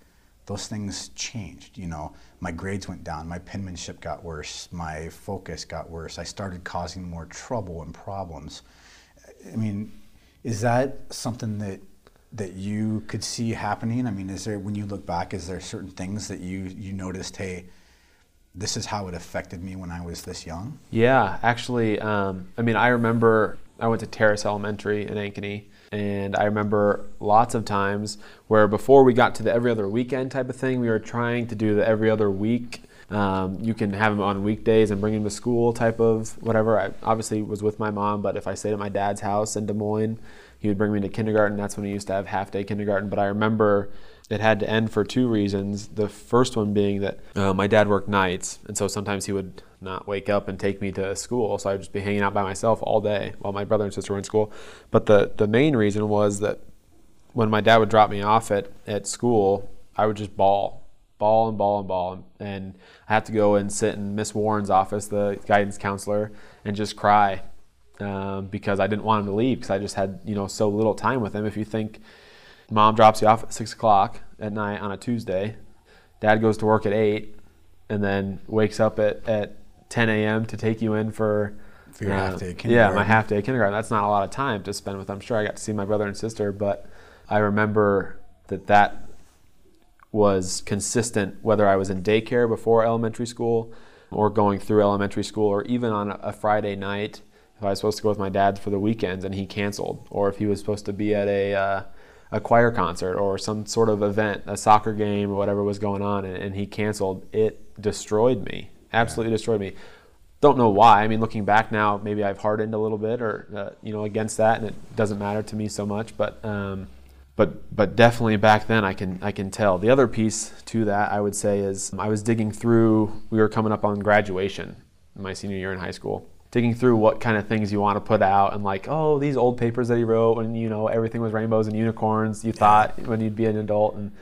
those 0.46 0.68
things 0.68 1.10
changed. 1.10 1.76
You 1.76 1.88
know, 1.88 2.14
my 2.40 2.52
grades 2.52 2.88
went 2.88 3.04
down, 3.04 3.28
my 3.28 3.38
penmanship 3.40 4.00
got 4.00 4.24
worse, 4.24 4.68
my 4.72 5.08
focus 5.08 5.64
got 5.64 5.90
worse. 5.90 6.18
I 6.18 6.24
started 6.24 6.64
causing 6.64 7.08
more 7.08 7.26
trouble 7.26 7.82
and 7.82 7.92
problems. 7.92 8.62
I 9.52 9.56
mean, 9.56 9.92
is 10.44 10.60
that 10.62 10.98
something 11.10 11.58
that 11.58 11.80
that 12.32 12.52
you 12.52 13.02
could 13.06 13.24
see 13.24 13.50
happening? 13.50 14.06
I 14.06 14.10
mean, 14.10 14.30
is 14.30 14.44
there 14.44 14.58
when 14.58 14.74
you 14.74 14.86
look 14.86 15.06
back, 15.06 15.34
is 15.34 15.46
there 15.46 15.60
certain 15.60 15.90
things 15.90 16.28
that 16.28 16.40
you 16.40 16.72
you 16.76 16.92
noticed? 16.92 17.36
Hey, 17.36 17.66
this 18.54 18.76
is 18.76 18.86
how 18.86 19.08
it 19.08 19.14
affected 19.14 19.62
me 19.62 19.76
when 19.76 19.90
I 19.90 20.00
was 20.00 20.22
this 20.22 20.46
young. 20.46 20.78
Yeah, 20.90 21.38
actually, 21.42 22.00
um, 22.00 22.48
I 22.56 22.62
mean, 22.62 22.76
I 22.76 22.88
remember 22.88 23.58
I 23.78 23.88
went 23.88 24.00
to 24.00 24.06
Terrace 24.06 24.46
Elementary 24.46 25.06
in 25.06 25.14
Ankeny, 25.14 25.64
and 25.92 26.36
I 26.36 26.44
remember 26.44 27.04
lots 27.20 27.54
of 27.54 27.64
times 27.64 28.18
where 28.48 28.66
before 28.66 29.04
we 29.04 29.14
got 29.14 29.34
to 29.36 29.42
the 29.42 29.52
every 29.52 29.70
other 29.70 29.88
weekend 29.88 30.30
type 30.30 30.48
of 30.48 30.56
thing, 30.56 30.80
we 30.80 30.88
were 30.88 30.98
trying 30.98 31.46
to 31.48 31.54
do 31.54 31.74
the 31.74 31.86
every 31.86 32.10
other 32.10 32.30
week. 32.30 32.82
Um, 33.08 33.58
you 33.60 33.72
can 33.72 33.92
have 33.92 34.12
them 34.12 34.20
on 34.20 34.42
weekdays 34.42 34.90
and 34.90 35.00
bring 35.00 35.14
them 35.14 35.22
to 35.24 35.30
school 35.30 35.72
type 35.72 36.00
of 36.00 36.42
whatever. 36.42 36.78
I 36.78 36.90
obviously 37.04 37.40
was 37.40 37.62
with 37.62 37.78
my 37.78 37.90
mom, 37.90 38.20
but 38.20 38.36
if 38.36 38.48
I 38.48 38.54
stayed 38.54 38.72
at 38.72 38.78
my 38.78 38.88
dad's 38.88 39.20
house 39.20 39.54
in 39.54 39.66
Des 39.66 39.74
Moines, 39.74 40.18
he 40.58 40.68
would 40.68 40.78
bring 40.78 40.92
me 40.92 41.00
to 41.00 41.08
kindergarten. 41.08 41.56
That's 41.56 41.76
when 41.76 41.86
he 41.86 41.92
used 41.92 42.08
to 42.08 42.14
have 42.14 42.26
half 42.26 42.50
day 42.50 42.64
kindergarten. 42.64 43.08
But 43.08 43.20
I 43.20 43.26
remember 43.26 43.90
it 44.28 44.40
had 44.40 44.60
to 44.60 44.68
end 44.68 44.90
for 44.90 45.04
two 45.04 45.28
reasons. 45.28 45.88
The 45.88 46.08
first 46.08 46.56
one 46.56 46.72
being 46.72 47.00
that 47.00 47.20
uh, 47.34 47.54
my 47.54 47.66
dad 47.66 47.88
worked 47.88 48.08
nights, 48.08 48.58
and 48.66 48.76
so 48.76 48.88
sometimes 48.88 49.26
he 49.26 49.32
would 49.32 49.62
not 49.80 50.06
wake 50.08 50.28
up 50.28 50.48
and 50.48 50.58
take 50.58 50.80
me 50.80 50.90
to 50.92 51.14
school, 51.14 51.58
so 51.58 51.70
I'd 51.70 51.80
just 51.80 51.92
be 51.92 52.00
hanging 52.00 52.22
out 52.22 52.34
by 52.34 52.42
myself 52.42 52.80
all 52.82 53.00
day 53.00 53.34
while 53.38 53.52
my 53.52 53.64
brother 53.64 53.84
and 53.84 53.94
sister 53.94 54.12
were 54.12 54.18
in 54.18 54.24
school. 54.24 54.52
But 54.90 55.06
the 55.06 55.32
the 55.36 55.46
main 55.46 55.76
reason 55.76 56.08
was 56.08 56.40
that 56.40 56.60
when 57.36 57.50
my 57.50 57.60
dad 57.60 57.76
would 57.76 57.90
drop 57.90 58.08
me 58.08 58.22
off 58.22 58.50
at, 58.50 58.68
at 58.86 59.06
school, 59.06 59.70
I 59.94 60.06
would 60.06 60.16
just 60.16 60.34
bawl, 60.38 60.88
bawl 61.18 61.50
and 61.50 61.58
bawl 61.58 61.80
and 61.80 61.86
bawl. 61.86 62.26
And 62.40 62.78
I 63.06 63.12
had 63.12 63.26
to 63.26 63.32
go 63.32 63.56
and 63.56 63.70
sit 63.70 63.94
in 63.94 64.14
Miss 64.14 64.34
Warren's 64.34 64.70
office, 64.70 65.08
the 65.08 65.38
guidance 65.46 65.76
counselor, 65.76 66.32
and 66.64 66.74
just 66.74 66.96
cry 66.96 67.42
um, 68.00 68.46
because 68.46 68.80
I 68.80 68.86
didn't 68.86 69.04
want 69.04 69.20
him 69.20 69.26
to 69.26 69.36
leave 69.36 69.58
because 69.58 69.70
I 69.70 69.78
just 69.78 69.96
had, 69.96 70.20
you 70.24 70.34
know, 70.34 70.46
so 70.46 70.70
little 70.70 70.94
time 70.94 71.20
with 71.20 71.34
him. 71.34 71.44
If 71.44 71.58
you 71.58 71.64
think 71.66 72.00
mom 72.70 72.94
drops 72.94 73.22
you 73.22 73.28
off 73.28 73.42
at 73.44 73.52
6 73.52 73.72
o'clock 73.72 74.20
at 74.38 74.52
night 74.52 74.80
on 74.80 74.92
a 74.92 74.96
Tuesday, 74.96 75.56
dad 76.20 76.40
goes 76.40 76.56
to 76.58 76.66
work 76.66 76.86
at 76.86 76.92
8, 76.92 77.36
and 77.88 78.02
then 78.02 78.40
wakes 78.46 78.80
up 78.80 78.98
at, 78.98 79.26
at 79.28 79.56
10 79.88 80.08
a.m. 80.08 80.46
to 80.46 80.56
take 80.56 80.82
you 80.82 80.94
in 80.94 81.10
for 81.12 81.54
For 81.92 82.04
your 82.04 82.12
half 82.14 82.40
day 82.40 82.54
kindergarten. 82.54 82.70
yeah, 82.72 82.90
my 82.92 83.04
half 83.04 83.28
day 83.28 83.40
kindergarten. 83.42 83.72
That's 83.72 83.90
not 83.90 84.04
a 84.04 84.08
lot 84.08 84.24
of 84.24 84.30
time 84.30 84.62
to 84.64 84.72
spend 84.72 84.98
with. 84.98 85.08
I'm 85.08 85.20
sure 85.20 85.36
I 85.36 85.44
got 85.44 85.56
to 85.56 85.62
see 85.62 85.72
my 85.72 85.84
brother 85.84 86.06
and 86.06 86.16
sister, 86.16 86.50
but 86.52 86.86
I 87.28 87.38
remember 87.38 88.18
that 88.48 88.66
that 88.66 89.08
was 90.12 90.62
consistent 90.62 91.36
whether 91.42 91.68
I 91.68 91.76
was 91.76 91.90
in 91.90 92.02
daycare 92.02 92.48
before 92.48 92.84
elementary 92.84 93.26
school 93.26 93.72
or 94.10 94.30
going 94.30 94.58
through 94.58 94.80
elementary 94.82 95.24
school 95.24 95.46
or 95.48 95.62
even 95.64 95.92
on 95.92 96.10
a- 96.12 96.18
a 96.22 96.32
Friday 96.32 96.74
night 96.76 97.20
if 97.58 97.64
I 97.64 97.70
was 97.70 97.78
supposed 97.80 97.96
to 97.98 98.02
go 98.02 98.08
with 98.10 98.18
my 98.18 98.28
dad 98.28 98.58
for 98.58 98.70
the 98.70 98.78
weekends 98.78 99.24
and 99.24 99.34
he 99.34 99.46
canceled 99.46 100.06
or 100.10 100.28
if 100.28 100.38
he 100.38 100.46
was 100.46 100.58
supposed 100.60 100.86
to 100.86 100.92
be 100.92 101.14
at 101.14 101.26
a 101.28 101.54
uh, 101.54 101.82
a 102.32 102.40
choir 102.40 102.70
concert 102.70 103.16
or 103.16 103.38
some 103.38 103.66
sort 103.66 103.88
of 103.88 104.02
event, 104.02 104.42
a 104.46 104.56
soccer 104.56 104.92
game 104.92 105.30
or 105.30 105.34
whatever 105.34 105.62
was 105.62 105.78
going 105.78 106.02
on 106.02 106.24
and, 106.24 106.36
and 106.36 106.54
he 106.54 106.66
canceled, 106.66 107.24
it 107.32 107.80
destroyed 107.80 108.44
me. 108.44 108.70
Absolutely 108.92 109.32
destroyed 109.32 109.60
me 109.60 109.74
don't 110.40 110.58
know 110.58 110.68
why. 110.68 111.02
I 111.02 111.08
mean, 111.08 111.20
looking 111.20 111.44
back 111.44 111.72
now, 111.72 112.00
maybe 112.02 112.22
I've 112.22 112.38
hardened 112.38 112.74
a 112.74 112.78
little 112.78 112.98
bit, 112.98 113.22
or 113.22 113.48
uh, 113.54 113.70
you 113.82 113.92
know, 113.92 114.04
against 114.04 114.36
that, 114.36 114.58
and 114.58 114.68
it 114.68 114.96
doesn't 114.96 115.18
matter 115.18 115.42
to 115.42 115.56
me 115.56 115.68
so 115.68 115.86
much. 115.86 116.16
But 116.16 116.44
um, 116.44 116.88
but 117.36 117.74
but 117.74 117.96
definitely 117.96 118.36
back 118.36 118.66
then, 118.66 118.84
I 118.84 118.92
can 118.92 119.18
I 119.22 119.32
can 119.32 119.50
tell. 119.50 119.78
The 119.78 119.90
other 119.90 120.06
piece 120.06 120.52
to 120.66 120.84
that, 120.84 121.10
I 121.10 121.20
would 121.20 121.34
say, 121.34 121.60
is 121.60 121.92
I 121.98 122.08
was 122.08 122.22
digging 122.22 122.52
through. 122.52 123.12
We 123.30 123.38
were 123.38 123.48
coming 123.48 123.72
up 123.72 123.84
on 123.84 123.98
graduation, 124.00 124.76
my 125.16 125.32
senior 125.32 125.56
year 125.56 125.72
in 125.72 125.78
high 125.78 125.90
school, 125.90 126.28
digging 126.50 126.74
through 126.74 126.96
what 126.96 127.20
kind 127.20 127.36
of 127.36 127.46
things 127.46 127.72
you 127.72 127.80
want 127.80 127.96
to 127.96 128.00
put 128.00 128.22
out 128.22 128.54
and 128.54 128.62
like 128.62 128.86
oh 128.88 129.18
these 129.18 129.36
old 129.36 129.58
papers 129.58 129.88
that 129.88 129.96
he 129.96 130.04
wrote 130.04 130.36
when 130.36 130.54
you 130.54 130.68
know 130.68 130.88
everything 130.88 131.20
was 131.20 131.32
rainbows 131.32 131.66
and 131.66 131.76
unicorns 131.76 132.44
you 132.44 132.52
thought 132.52 132.98
when 133.06 133.20
you'd 133.20 133.36
be 133.36 133.46
an 133.46 133.56
adult. 133.56 133.94
And 133.94 134.12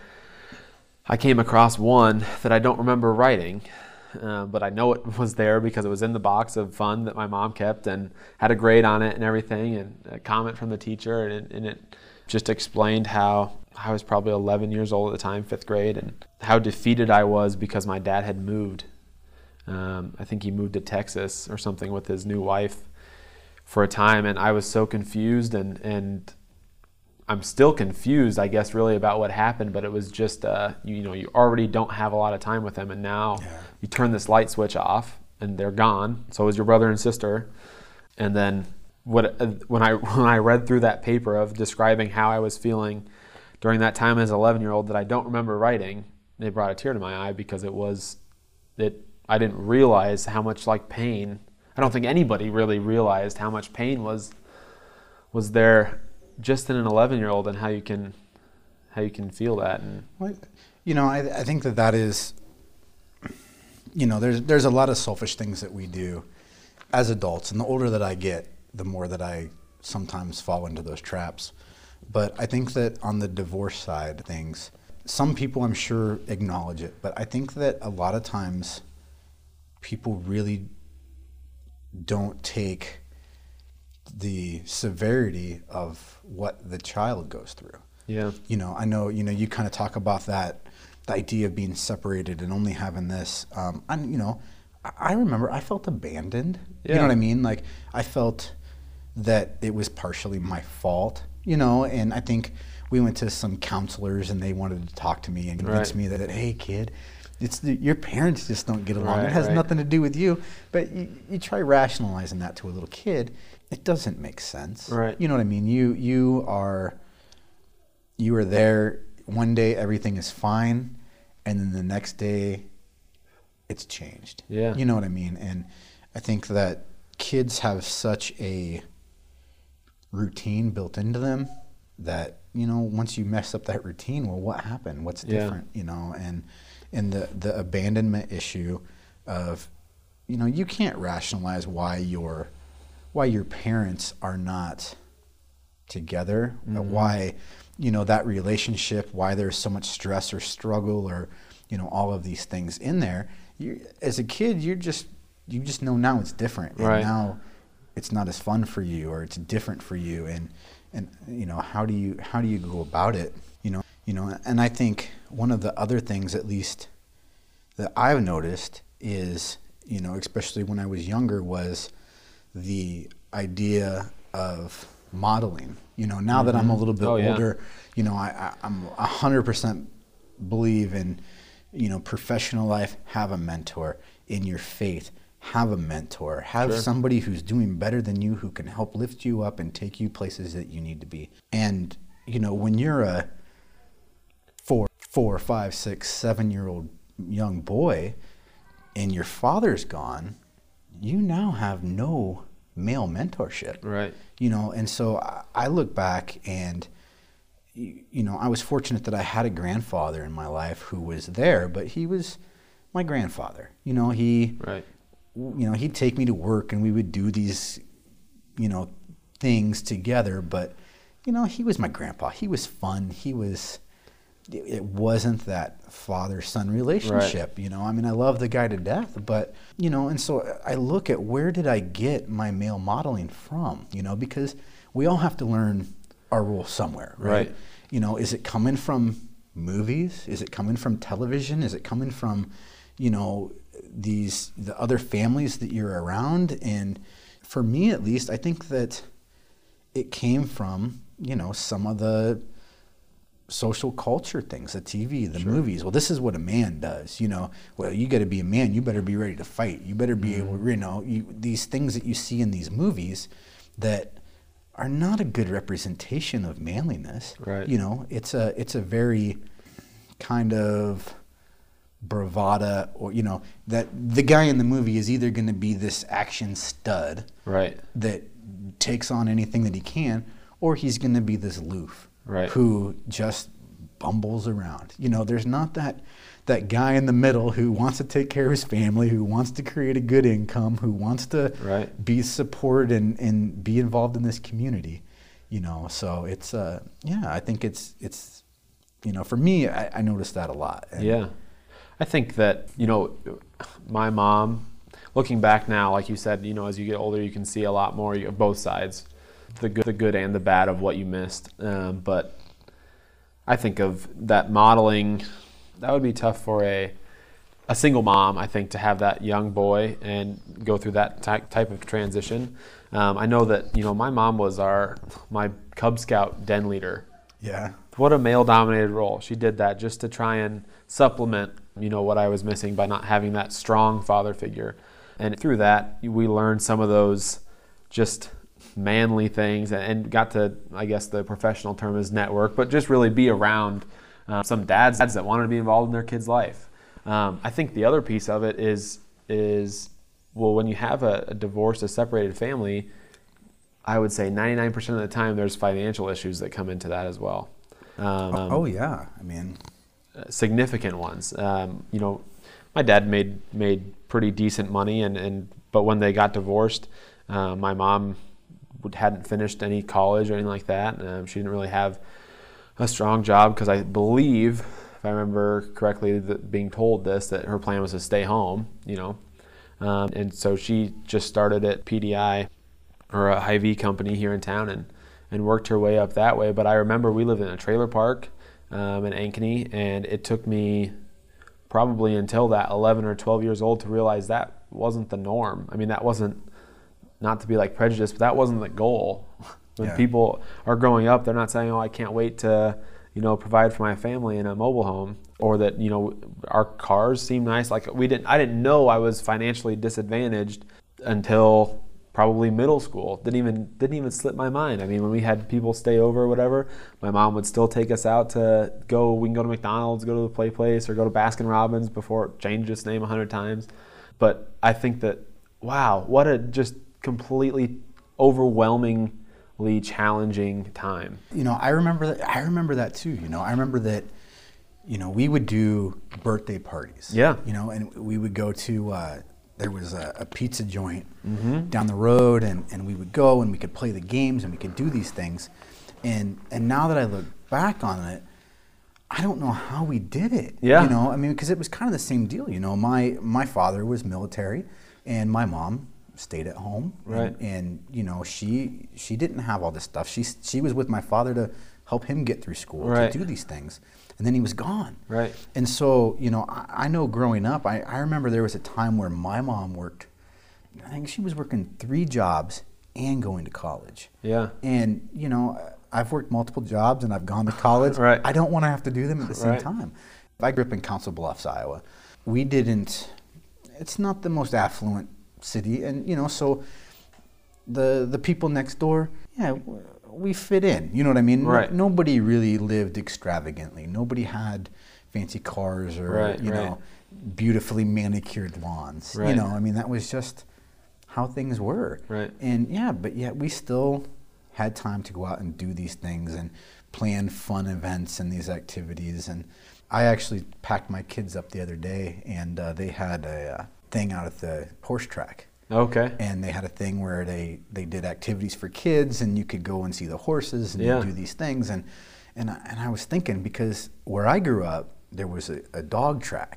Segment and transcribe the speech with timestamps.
[1.06, 3.62] i came across one that i don't remember writing
[4.20, 7.04] uh, but i know it was there because it was in the box of fun
[7.04, 10.56] that my mom kept and had a grade on it and everything and a comment
[10.56, 14.92] from the teacher and it, and it just explained how i was probably 11 years
[14.92, 18.42] old at the time fifth grade and how defeated i was because my dad had
[18.42, 18.84] moved
[19.66, 22.82] um, I think he moved to Texas or something with his new wife
[23.64, 26.32] for a time, and I was so confused and and
[27.26, 29.72] I'm still confused, I guess, really about what happened.
[29.72, 32.40] But it was just, uh, you, you, know, you already don't have a lot of
[32.40, 33.60] time with them, and now yeah.
[33.80, 36.26] you turn this light switch off, and they're gone.
[36.30, 37.50] So is your brother and sister,
[38.18, 38.66] and then
[39.04, 39.40] what?
[39.40, 43.08] Uh, when I when I read through that paper of describing how I was feeling
[43.60, 46.04] during that time as an 11 year old that I don't remember writing,
[46.38, 48.18] it brought a tear to my eye because it was
[48.76, 51.40] it I didn't realize how much like pain.
[51.76, 54.32] I don't think anybody really realized how much pain was
[55.32, 56.00] was there
[56.40, 58.14] just in an 11 year old and how you can
[58.90, 60.04] how you can feel that and
[60.84, 62.34] you know I, I think that that is
[63.94, 66.24] you know there's there's a lot of selfish things that we do
[66.92, 69.48] as adults and the older that I get the more that I
[69.80, 71.52] sometimes fall into those traps
[72.12, 74.70] but I think that on the divorce side things
[75.04, 78.82] some people I'm sure acknowledge it but I think that a lot of times
[79.84, 80.66] people really
[82.06, 83.00] don't take
[84.16, 87.78] the severity of what the child goes through.
[88.06, 88.30] Yeah.
[88.46, 90.66] You know, I know, you know, you kind of talk about that,
[91.06, 93.44] the idea of being separated and only having this.
[93.54, 94.40] Um, and, you know,
[94.98, 96.58] I remember I felt abandoned.
[96.84, 96.92] Yeah.
[96.92, 97.42] You know what I mean?
[97.42, 97.62] Like,
[97.92, 98.54] I felt
[99.16, 102.52] that it was partially my fault, you know, and I think
[102.90, 105.96] we went to some counselors and they wanted to talk to me and convince right.
[105.96, 106.90] me that, hey, kid,
[107.40, 109.18] it's the, your parents just don't get along.
[109.18, 109.54] Right, it has right.
[109.54, 110.40] nothing to do with you.
[110.72, 113.34] But you, you try rationalizing that to a little kid,
[113.70, 114.88] it doesn't make sense.
[114.88, 115.16] Right.
[115.20, 115.66] You know what I mean?
[115.66, 116.94] You you are
[118.16, 120.96] you are there one day everything is fine
[121.46, 122.66] and then the next day
[123.68, 124.42] it's changed.
[124.48, 124.74] Yeah.
[124.74, 125.36] You know what I mean?
[125.36, 125.64] And
[126.14, 126.86] I think that
[127.18, 128.82] kids have such a
[130.12, 131.48] routine built into them
[131.98, 135.78] that you know once you mess up that routine well what happened what's different yeah.
[135.78, 136.42] you know and
[136.94, 138.80] and the the abandonment issue
[139.26, 139.68] of
[140.26, 142.48] you know you can't rationalize why your
[143.12, 144.94] why your parents are not
[145.88, 146.90] together mm-hmm.
[146.90, 147.34] why
[147.78, 151.28] you know that relationship why there's so much stress or struggle or
[151.68, 155.06] you know all of these things in there you as a kid you're just
[155.48, 157.02] you just know now it's different and right.
[157.02, 157.38] now
[157.96, 160.48] it's not as fun for you or it's different for you and
[160.92, 164.12] and you know how do you how do you go about it you know you
[164.12, 166.88] know, and I think one of the other things, at least,
[167.76, 171.90] that I've noticed is, you know, especially when I was younger, was
[172.54, 175.76] the idea of modeling.
[175.96, 176.46] You know, now mm-hmm.
[176.46, 176.78] that I'm a mm-hmm.
[176.78, 177.64] little bit oh, older, yeah.
[177.96, 179.90] you know, I, I, I'm hundred percent
[180.48, 181.20] believe in,
[181.72, 182.96] you know, professional life.
[183.06, 185.10] Have a mentor in your faith.
[185.38, 186.40] Have a mentor.
[186.40, 186.80] Have sure.
[186.80, 190.08] somebody who's doing better than you, who can help lift you up and take you
[190.08, 191.30] places that you need to be.
[191.52, 191.96] And
[192.26, 193.28] you know, when you're a
[195.14, 196.88] four, five, six, seven year old
[197.28, 198.12] young boy,
[198.96, 200.34] and your father's gone,
[201.00, 202.42] you now have no
[202.74, 203.76] male mentorship.
[203.82, 204.12] Right.
[204.40, 205.20] You know, and so
[205.54, 206.88] I, look back and,
[207.74, 211.26] you know, I was fortunate that I had a grandfather in my life who was
[211.26, 212.38] there, but he was
[212.92, 213.70] my grandfather.
[213.84, 214.84] You know, he, right.
[215.36, 217.78] you know, he'd take me to work and we would do these,
[218.58, 218.90] you know,
[219.38, 220.42] things together.
[220.42, 220.74] But,
[221.24, 222.30] you know, he was my grandpa.
[222.30, 223.10] He was fun.
[223.10, 223.78] He was,
[224.52, 227.58] it wasn't that father son relationship right.
[227.58, 227.80] you know?
[227.82, 231.08] I mean i love the guy to death but you know and so i look
[231.08, 234.16] at where did i get my male modeling from you know?
[234.16, 234.54] Because
[234.92, 235.94] we all have to learn
[236.30, 237.56] our role somewhere right, right.
[237.90, 240.26] you know is it coming from movies?
[240.26, 241.62] Is it coming from television?
[241.62, 242.50] Is it coming from
[242.98, 243.52] you know
[243.88, 246.58] these the other families that you're around?
[246.60, 246.98] And
[247.44, 249.02] for me at least i think that
[249.94, 252.40] it came from you know some of the
[253.54, 255.52] social culture things, the TV, the sure.
[255.52, 255.84] movies.
[255.84, 257.20] Well, this is what a man does.
[257.20, 258.74] You know, well, you got to be a man.
[258.74, 259.82] You better be ready to fight.
[259.82, 260.54] You better be mm-hmm.
[260.54, 263.28] able, you know, you, these things that you see in these movies
[263.78, 264.18] that
[264.74, 267.34] are not a good representation of manliness.
[267.38, 267.68] Right.
[267.68, 269.38] You know, it's a it's a very
[270.18, 271.14] kind of
[272.06, 275.72] bravada or you know that the guy in the movie is either going to be
[275.72, 278.22] this action stud right that
[278.78, 280.22] takes on anything that he can
[280.60, 282.48] or he's going to be this loof right.
[282.50, 283.50] who just
[283.98, 284.94] bumbles around.
[284.98, 286.00] You know, there's not that
[286.46, 289.50] that guy in the middle who wants to take care of his family, who wants
[289.52, 292.04] to create a good income, who wants to Right.
[292.04, 295.02] be supported and, and be involved in this community.
[295.48, 298.42] You know, so it's uh yeah, I think it's it's
[299.04, 300.86] you know, for me I, I noticed that a lot.
[300.90, 301.26] And Yeah.
[302.00, 303.16] I think that, you know,
[303.88, 304.66] my mom,
[305.14, 307.62] looking back now, like you said, you know, as you get older, you can see
[307.62, 309.06] a lot more of both sides,
[309.60, 311.48] the good, the good and the bad of what you missed.
[311.60, 312.38] Um, but
[313.46, 315.24] I think of that modeling,
[315.80, 316.92] that would be tough for a,
[317.68, 321.40] a single mom, I think, to have that young boy and go through that ty-
[321.40, 322.56] type of transition.
[322.92, 324.96] Um, I know that, you know, my mom was our,
[325.30, 327.04] my Cub Scout den leader
[327.40, 327.72] Yeah.
[327.96, 329.20] what a male dominated role.
[329.20, 332.86] She did that just to try and supplement, you know, what I was missing by
[332.86, 334.76] not having that strong father figure.
[335.18, 337.40] And through that, we learned some of those
[337.90, 338.30] just
[338.76, 343.10] manly things and got to, I guess the professional term is network, but just really
[343.10, 343.84] be around
[344.28, 346.68] uh, some dads that wanted to be involved in their kid's life.
[347.06, 349.90] Um, I think the other piece of it is, is
[350.34, 352.90] well, when you have a, a divorced, a separated family,
[353.84, 357.18] I would say 99% of the time there's financial issues that come into that as
[357.18, 357.50] well.
[357.98, 359.06] Um, oh yeah.
[359.18, 359.58] I mean,
[360.28, 361.36] significant ones.
[361.36, 362.22] Um, you know,
[362.74, 366.88] my dad made made pretty decent money, and, and but when they got divorced,
[367.28, 368.16] uh, my mom
[368.92, 371.00] hadn't finished any college or anything like that.
[371.00, 371.98] Um, she didn't really have
[372.78, 377.58] a strong job because I believe, if I remember correctly, being told this that her
[377.58, 378.68] plan was to stay home.
[378.84, 379.18] You know,
[379.80, 382.48] um, and so she just started at PDI
[383.12, 384.86] or a Hy-Vee company here in town and
[385.30, 386.52] and worked her way up that way.
[386.52, 388.28] But I remember we lived in a trailer park
[388.70, 390.92] um, in Ankeny, and it took me
[391.68, 395.68] probably until that 11 or 12 years old to realize that wasn't the norm.
[395.72, 396.43] I mean, that wasn't
[397.24, 399.26] not to be like prejudiced, but that wasn't the goal.
[399.76, 399.96] When Yeah.
[399.96, 402.78] people are growing up, they're not saying, "Oh, I can't wait to."
[403.16, 406.14] You know, provide for my family in a mobile home, or that you know
[406.48, 407.70] our cars seem nice.
[407.70, 410.64] Like we didn't, I didn't know I was financially disadvantaged
[411.04, 413.20] until probably middle school.
[413.24, 414.82] Didn't even didn't even slip my mind.
[414.82, 416.66] I mean, when we had people stay over or whatever,
[417.02, 419.14] my mom would still take us out to go.
[419.14, 421.88] We can go to McDonald's, go to the play place, or go to Baskin Robbins
[421.88, 423.68] before it changed its name a hundred times.
[424.18, 425.18] But I think that
[425.60, 427.76] wow, what a just completely
[428.18, 431.18] overwhelmingly challenging time.
[431.34, 432.28] you know, I remember that.
[432.28, 433.10] I remember that too.
[433.10, 434.04] You know, I remember that.
[434.86, 437.10] You know, we would do birthday parties.
[437.14, 437.36] Yeah.
[437.46, 438.92] You know, and we would go to.
[438.92, 439.20] Uh,
[439.56, 441.70] there was a, a pizza joint Mm-hmm.
[441.70, 444.52] down the road, and, and we would go and we could play the games and
[444.52, 445.48] we could do these things,
[446.02, 448.22] and and now that I look back on it,
[449.10, 450.58] I don't know how we did it.
[450.60, 450.82] Yeah.
[450.82, 452.50] You know, I mean, because it was kind of the same deal.
[452.50, 454.64] You know, my my father was military,
[455.06, 456.94] and my mom stayed at home.
[457.06, 457.36] and- Right.
[457.40, 460.08] And, you know, she she didn't have all this stuff.
[460.08, 461.50] She she was with my father to
[461.86, 463.12] help him get through school Right.
[463.12, 463.80] to do these things,
[464.16, 464.96] and then he was gone.
[465.08, 465.34] Right.
[465.54, 468.58] And so, you know, I, I know growing up, I, I remember there was a
[468.60, 470.06] time where my mom worked.
[470.84, 472.62] I think she was working three jobs
[472.96, 474.08] and going to college.
[474.22, 474.50] Yeah.
[474.62, 475.58] And you know,
[475.92, 477.98] I've worked multiple jobs and I've gone to college.
[478.08, 478.20] Right.
[478.24, 479.60] I don't want to have to do them at the same Right.
[479.60, 479.92] time.
[480.40, 481.82] I grew up in Council Bluffs, Iowa.
[482.26, 483.10] We didn't.
[483.78, 485.08] It's not the most affluent
[485.44, 486.62] city, and you know, so
[487.66, 489.52] the the people next door, yeah,
[490.10, 490.90] we fit in.
[490.94, 491.42] You know what I mean?
[491.44, 491.72] No- Right.
[491.72, 493.86] nobody really lived extravagantly.
[493.86, 494.68] Nobody had
[495.12, 496.64] fancy cars or Right, you right.
[496.64, 496.78] know,
[497.36, 499.14] beautifully manicured lawns.
[499.16, 499.30] Right.
[499.30, 500.44] You know, I mean, that was just
[501.06, 502.00] how things were.
[502.08, 502.32] Right.
[502.40, 504.04] And yeah, but yet we still
[504.54, 506.50] had time to go out and do these things and
[506.92, 509.28] plan fun events and these activities.
[509.28, 509.44] And
[509.90, 513.64] I actually packed my kids up the other day, and uh, they had a uh,
[513.94, 515.46] thing out at the horse track.
[515.70, 516.12] Okay.
[516.18, 519.62] And they had a thing where they, they did activities for kids, and you could
[519.62, 521.00] go and see the horses and Yeah.
[521.00, 521.70] do these things.
[521.70, 521.84] And
[522.36, 525.82] and I, and I was thinking because where I grew up, there was a, a
[525.82, 526.56] dog track.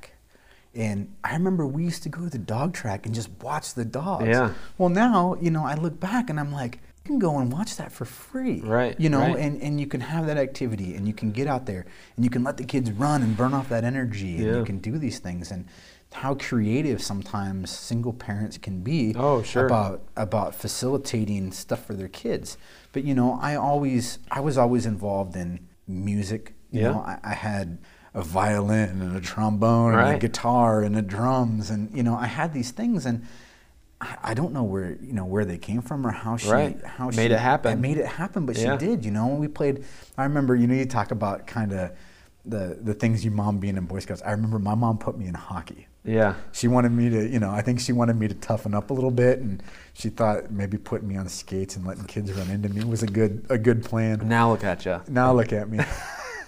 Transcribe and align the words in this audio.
And 0.74 0.98
I 1.24 1.32
remember 1.34 1.66
we 1.66 1.84
used 1.84 2.02
to 2.02 2.08
go 2.08 2.20
to 2.22 2.30
the 2.38 2.44
dog 2.56 2.74
track 2.74 3.06
and 3.06 3.14
just 3.14 3.30
watch 3.42 3.74
the 3.74 3.84
dogs. 3.84 4.26
Yeah. 4.26 4.52
Well, 4.76 4.88
now, 4.90 5.36
you 5.40 5.50
know, 5.52 5.64
I 5.64 5.74
look 5.74 5.98
back 6.00 6.30
and 6.30 6.38
I'm 6.38 6.52
like, 6.52 6.74
you 6.74 7.02
can 7.12 7.18
go 7.20 7.38
and 7.38 7.50
watch 7.52 7.76
that 7.76 7.90
for 7.92 8.04
free. 8.04 8.60
Right, 8.60 8.98
You 9.00 9.08
know, 9.08 9.20
right. 9.20 9.36
and, 9.44 9.62
and 9.62 9.80
you 9.80 9.86
can 9.86 10.00
have 10.00 10.26
that 10.26 10.36
activity 10.36 10.94
and 10.96 11.06
you 11.06 11.14
can 11.14 11.30
get 11.30 11.46
out 11.46 11.64
there 11.64 11.86
and 12.16 12.24
you 12.24 12.30
can 12.30 12.42
let 12.44 12.56
the 12.58 12.64
kids 12.64 12.90
run 12.90 13.22
and 13.22 13.36
burn 13.36 13.54
off 13.54 13.68
that 13.70 13.84
energy 13.84 14.36
and 14.38 14.46
Yeah. 14.46 14.56
you 14.58 14.64
can 14.64 14.78
do 14.78 14.98
these 14.98 15.18
things. 15.20 15.50
And 15.52 15.64
how 16.12 16.34
creative 16.34 17.02
sometimes 17.02 17.70
single 17.70 18.12
parents 18.12 18.56
can 18.58 18.80
be 18.80 19.14
Oh, 19.16 19.42
sure. 19.42 19.66
about 19.66 20.02
about 20.16 20.54
facilitating 20.54 21.52
stuff 21.52 21.84
for 21.84 21.94
their 21.94 22.08
kids. 22.08 22.56
But 22.92 23.04
you 23.04 23.14
know, 23.14 23.38
I 23.42 23.56
always 23.56 24.18
I 24.30 24.40
was 24.40 24.56
always 24.56 24.86
involved 24.86 25.36
in 25.36 25.68
music. 25.86 26.54
You 26.70 26.80
Yeah. 26.82 26.90
know, 26.92 27.00
I, 27.00 27.18
I 27.22 27.34
had 27.34 27.78
a 28.14 28.22
violin 28.22 29.02
and 29.02 29.16
a 29.16 29.20
trombone 29.20 29.94
and 29.94 30.16
a 30.16 30.18
guitar 30.18 30.82
and 30.82 30.96
a 30.96 31.02
drums 31.02 31.68
and 31.70 31.94
you 31.96 32.02
know, 32.02 32.14
I 32.16 32.26
had 32.26 32.52
these 32.54 32.70
things 32.70 33.04
and 33.04 33.24
I, 34.00 34.16
I 34.22 34.34
don't 34.34 34.52
know 34.52 34.62
where 34.62 34.96
you 35.02 35.12
know 35.12 35.24
where 35.26 35.44
they 35.44 35.58
came 35.58 35.82
from 35.82 36.06
or 36.06 36.10
how 36.10 36.36
she 36.38 36.48
Right. 36.48 36.82
how 36.84 37.06
Made 37.10 37.16
she 37.16 37.34
it 37.34 37.38
happen. 37.38 37.70
I 37.72 37.74
made 37.74 37.98
it 37.98 38.06
happen, 38.06 38.46
but 38.46 38.56
Yeah. 38.56 38.78
she 38.78 38.86
did. 38.86 39.04
You 39.04 39.10
know, 39.10 39.26
when 39.26 39.38
we 39.40 39.48
played. 39.48 39.84
I 40.16 40.22
remember. 40.24 40.56
You 40.56 40.66
know, 40.66 40.74
you 40.74 40.86
talk 40.86 41.10
about 41.10 41.46
kind 41.46 41.72
of 41.72 41.90
the 42.46 42.78
the 42.80 42.94
things 42.94 43.24
your 43.24 43.34
mom 43.34 43.58
being 43.58 43.76
in 43.76 43.84
Boy 43.84 43.98
Scouts. 43.98 44.22
I 44.24 44.30
remember 44.30 44.58
my 44.58 44.74
mom 44.74 44.98
put 44.98 45.18
me 45.18 45.26
in 45.26 45.34
hockey. 45.34 45.86
Yeah. 46.08 46.34
She 46.52 46.68
wanted 46.68 46.92
me 46.92 47.10
to, 47.10 47.28
you 47.28 47.38
know, 47.38 47.50
I 47.50 47.60
think 47.60 47.80
she 47.80 47.92
wanted 47.92 48.16
me 48.16 48.28
to 48.28 48.34
toughen 48.34 48.74
up 48.74 48.90
a 48.90 48.94
little 48.94 49.10
bit, 49.10 49.40
and 49.40 49.62
she 49.92 50.08
thought 50.08 50.50
maybe 50.50 50.78
putting 50.78 51.06
me 51.06 51.16
on 51.16 51.28
skates 51.28 51.76
and 51.76 51.86
letting 51.86 52.04
kids 52.04 52.32
run 52.32 52.50
into 52.50 52.68
me 52.70 52.84
was 52.84 53.02
a 53.02 53.06
good 53.06 53.44
a 53.50 53.58
good 53.58 53.84
plan. 53.84 54.26
Now 54.26 54.50
look 54.52 54.64
at 54.64 54.84
you. 54.86 55.00
Now 55.08 55.32
look 55.32 55.52
at 55.52 55.68
me. 55.68 55.80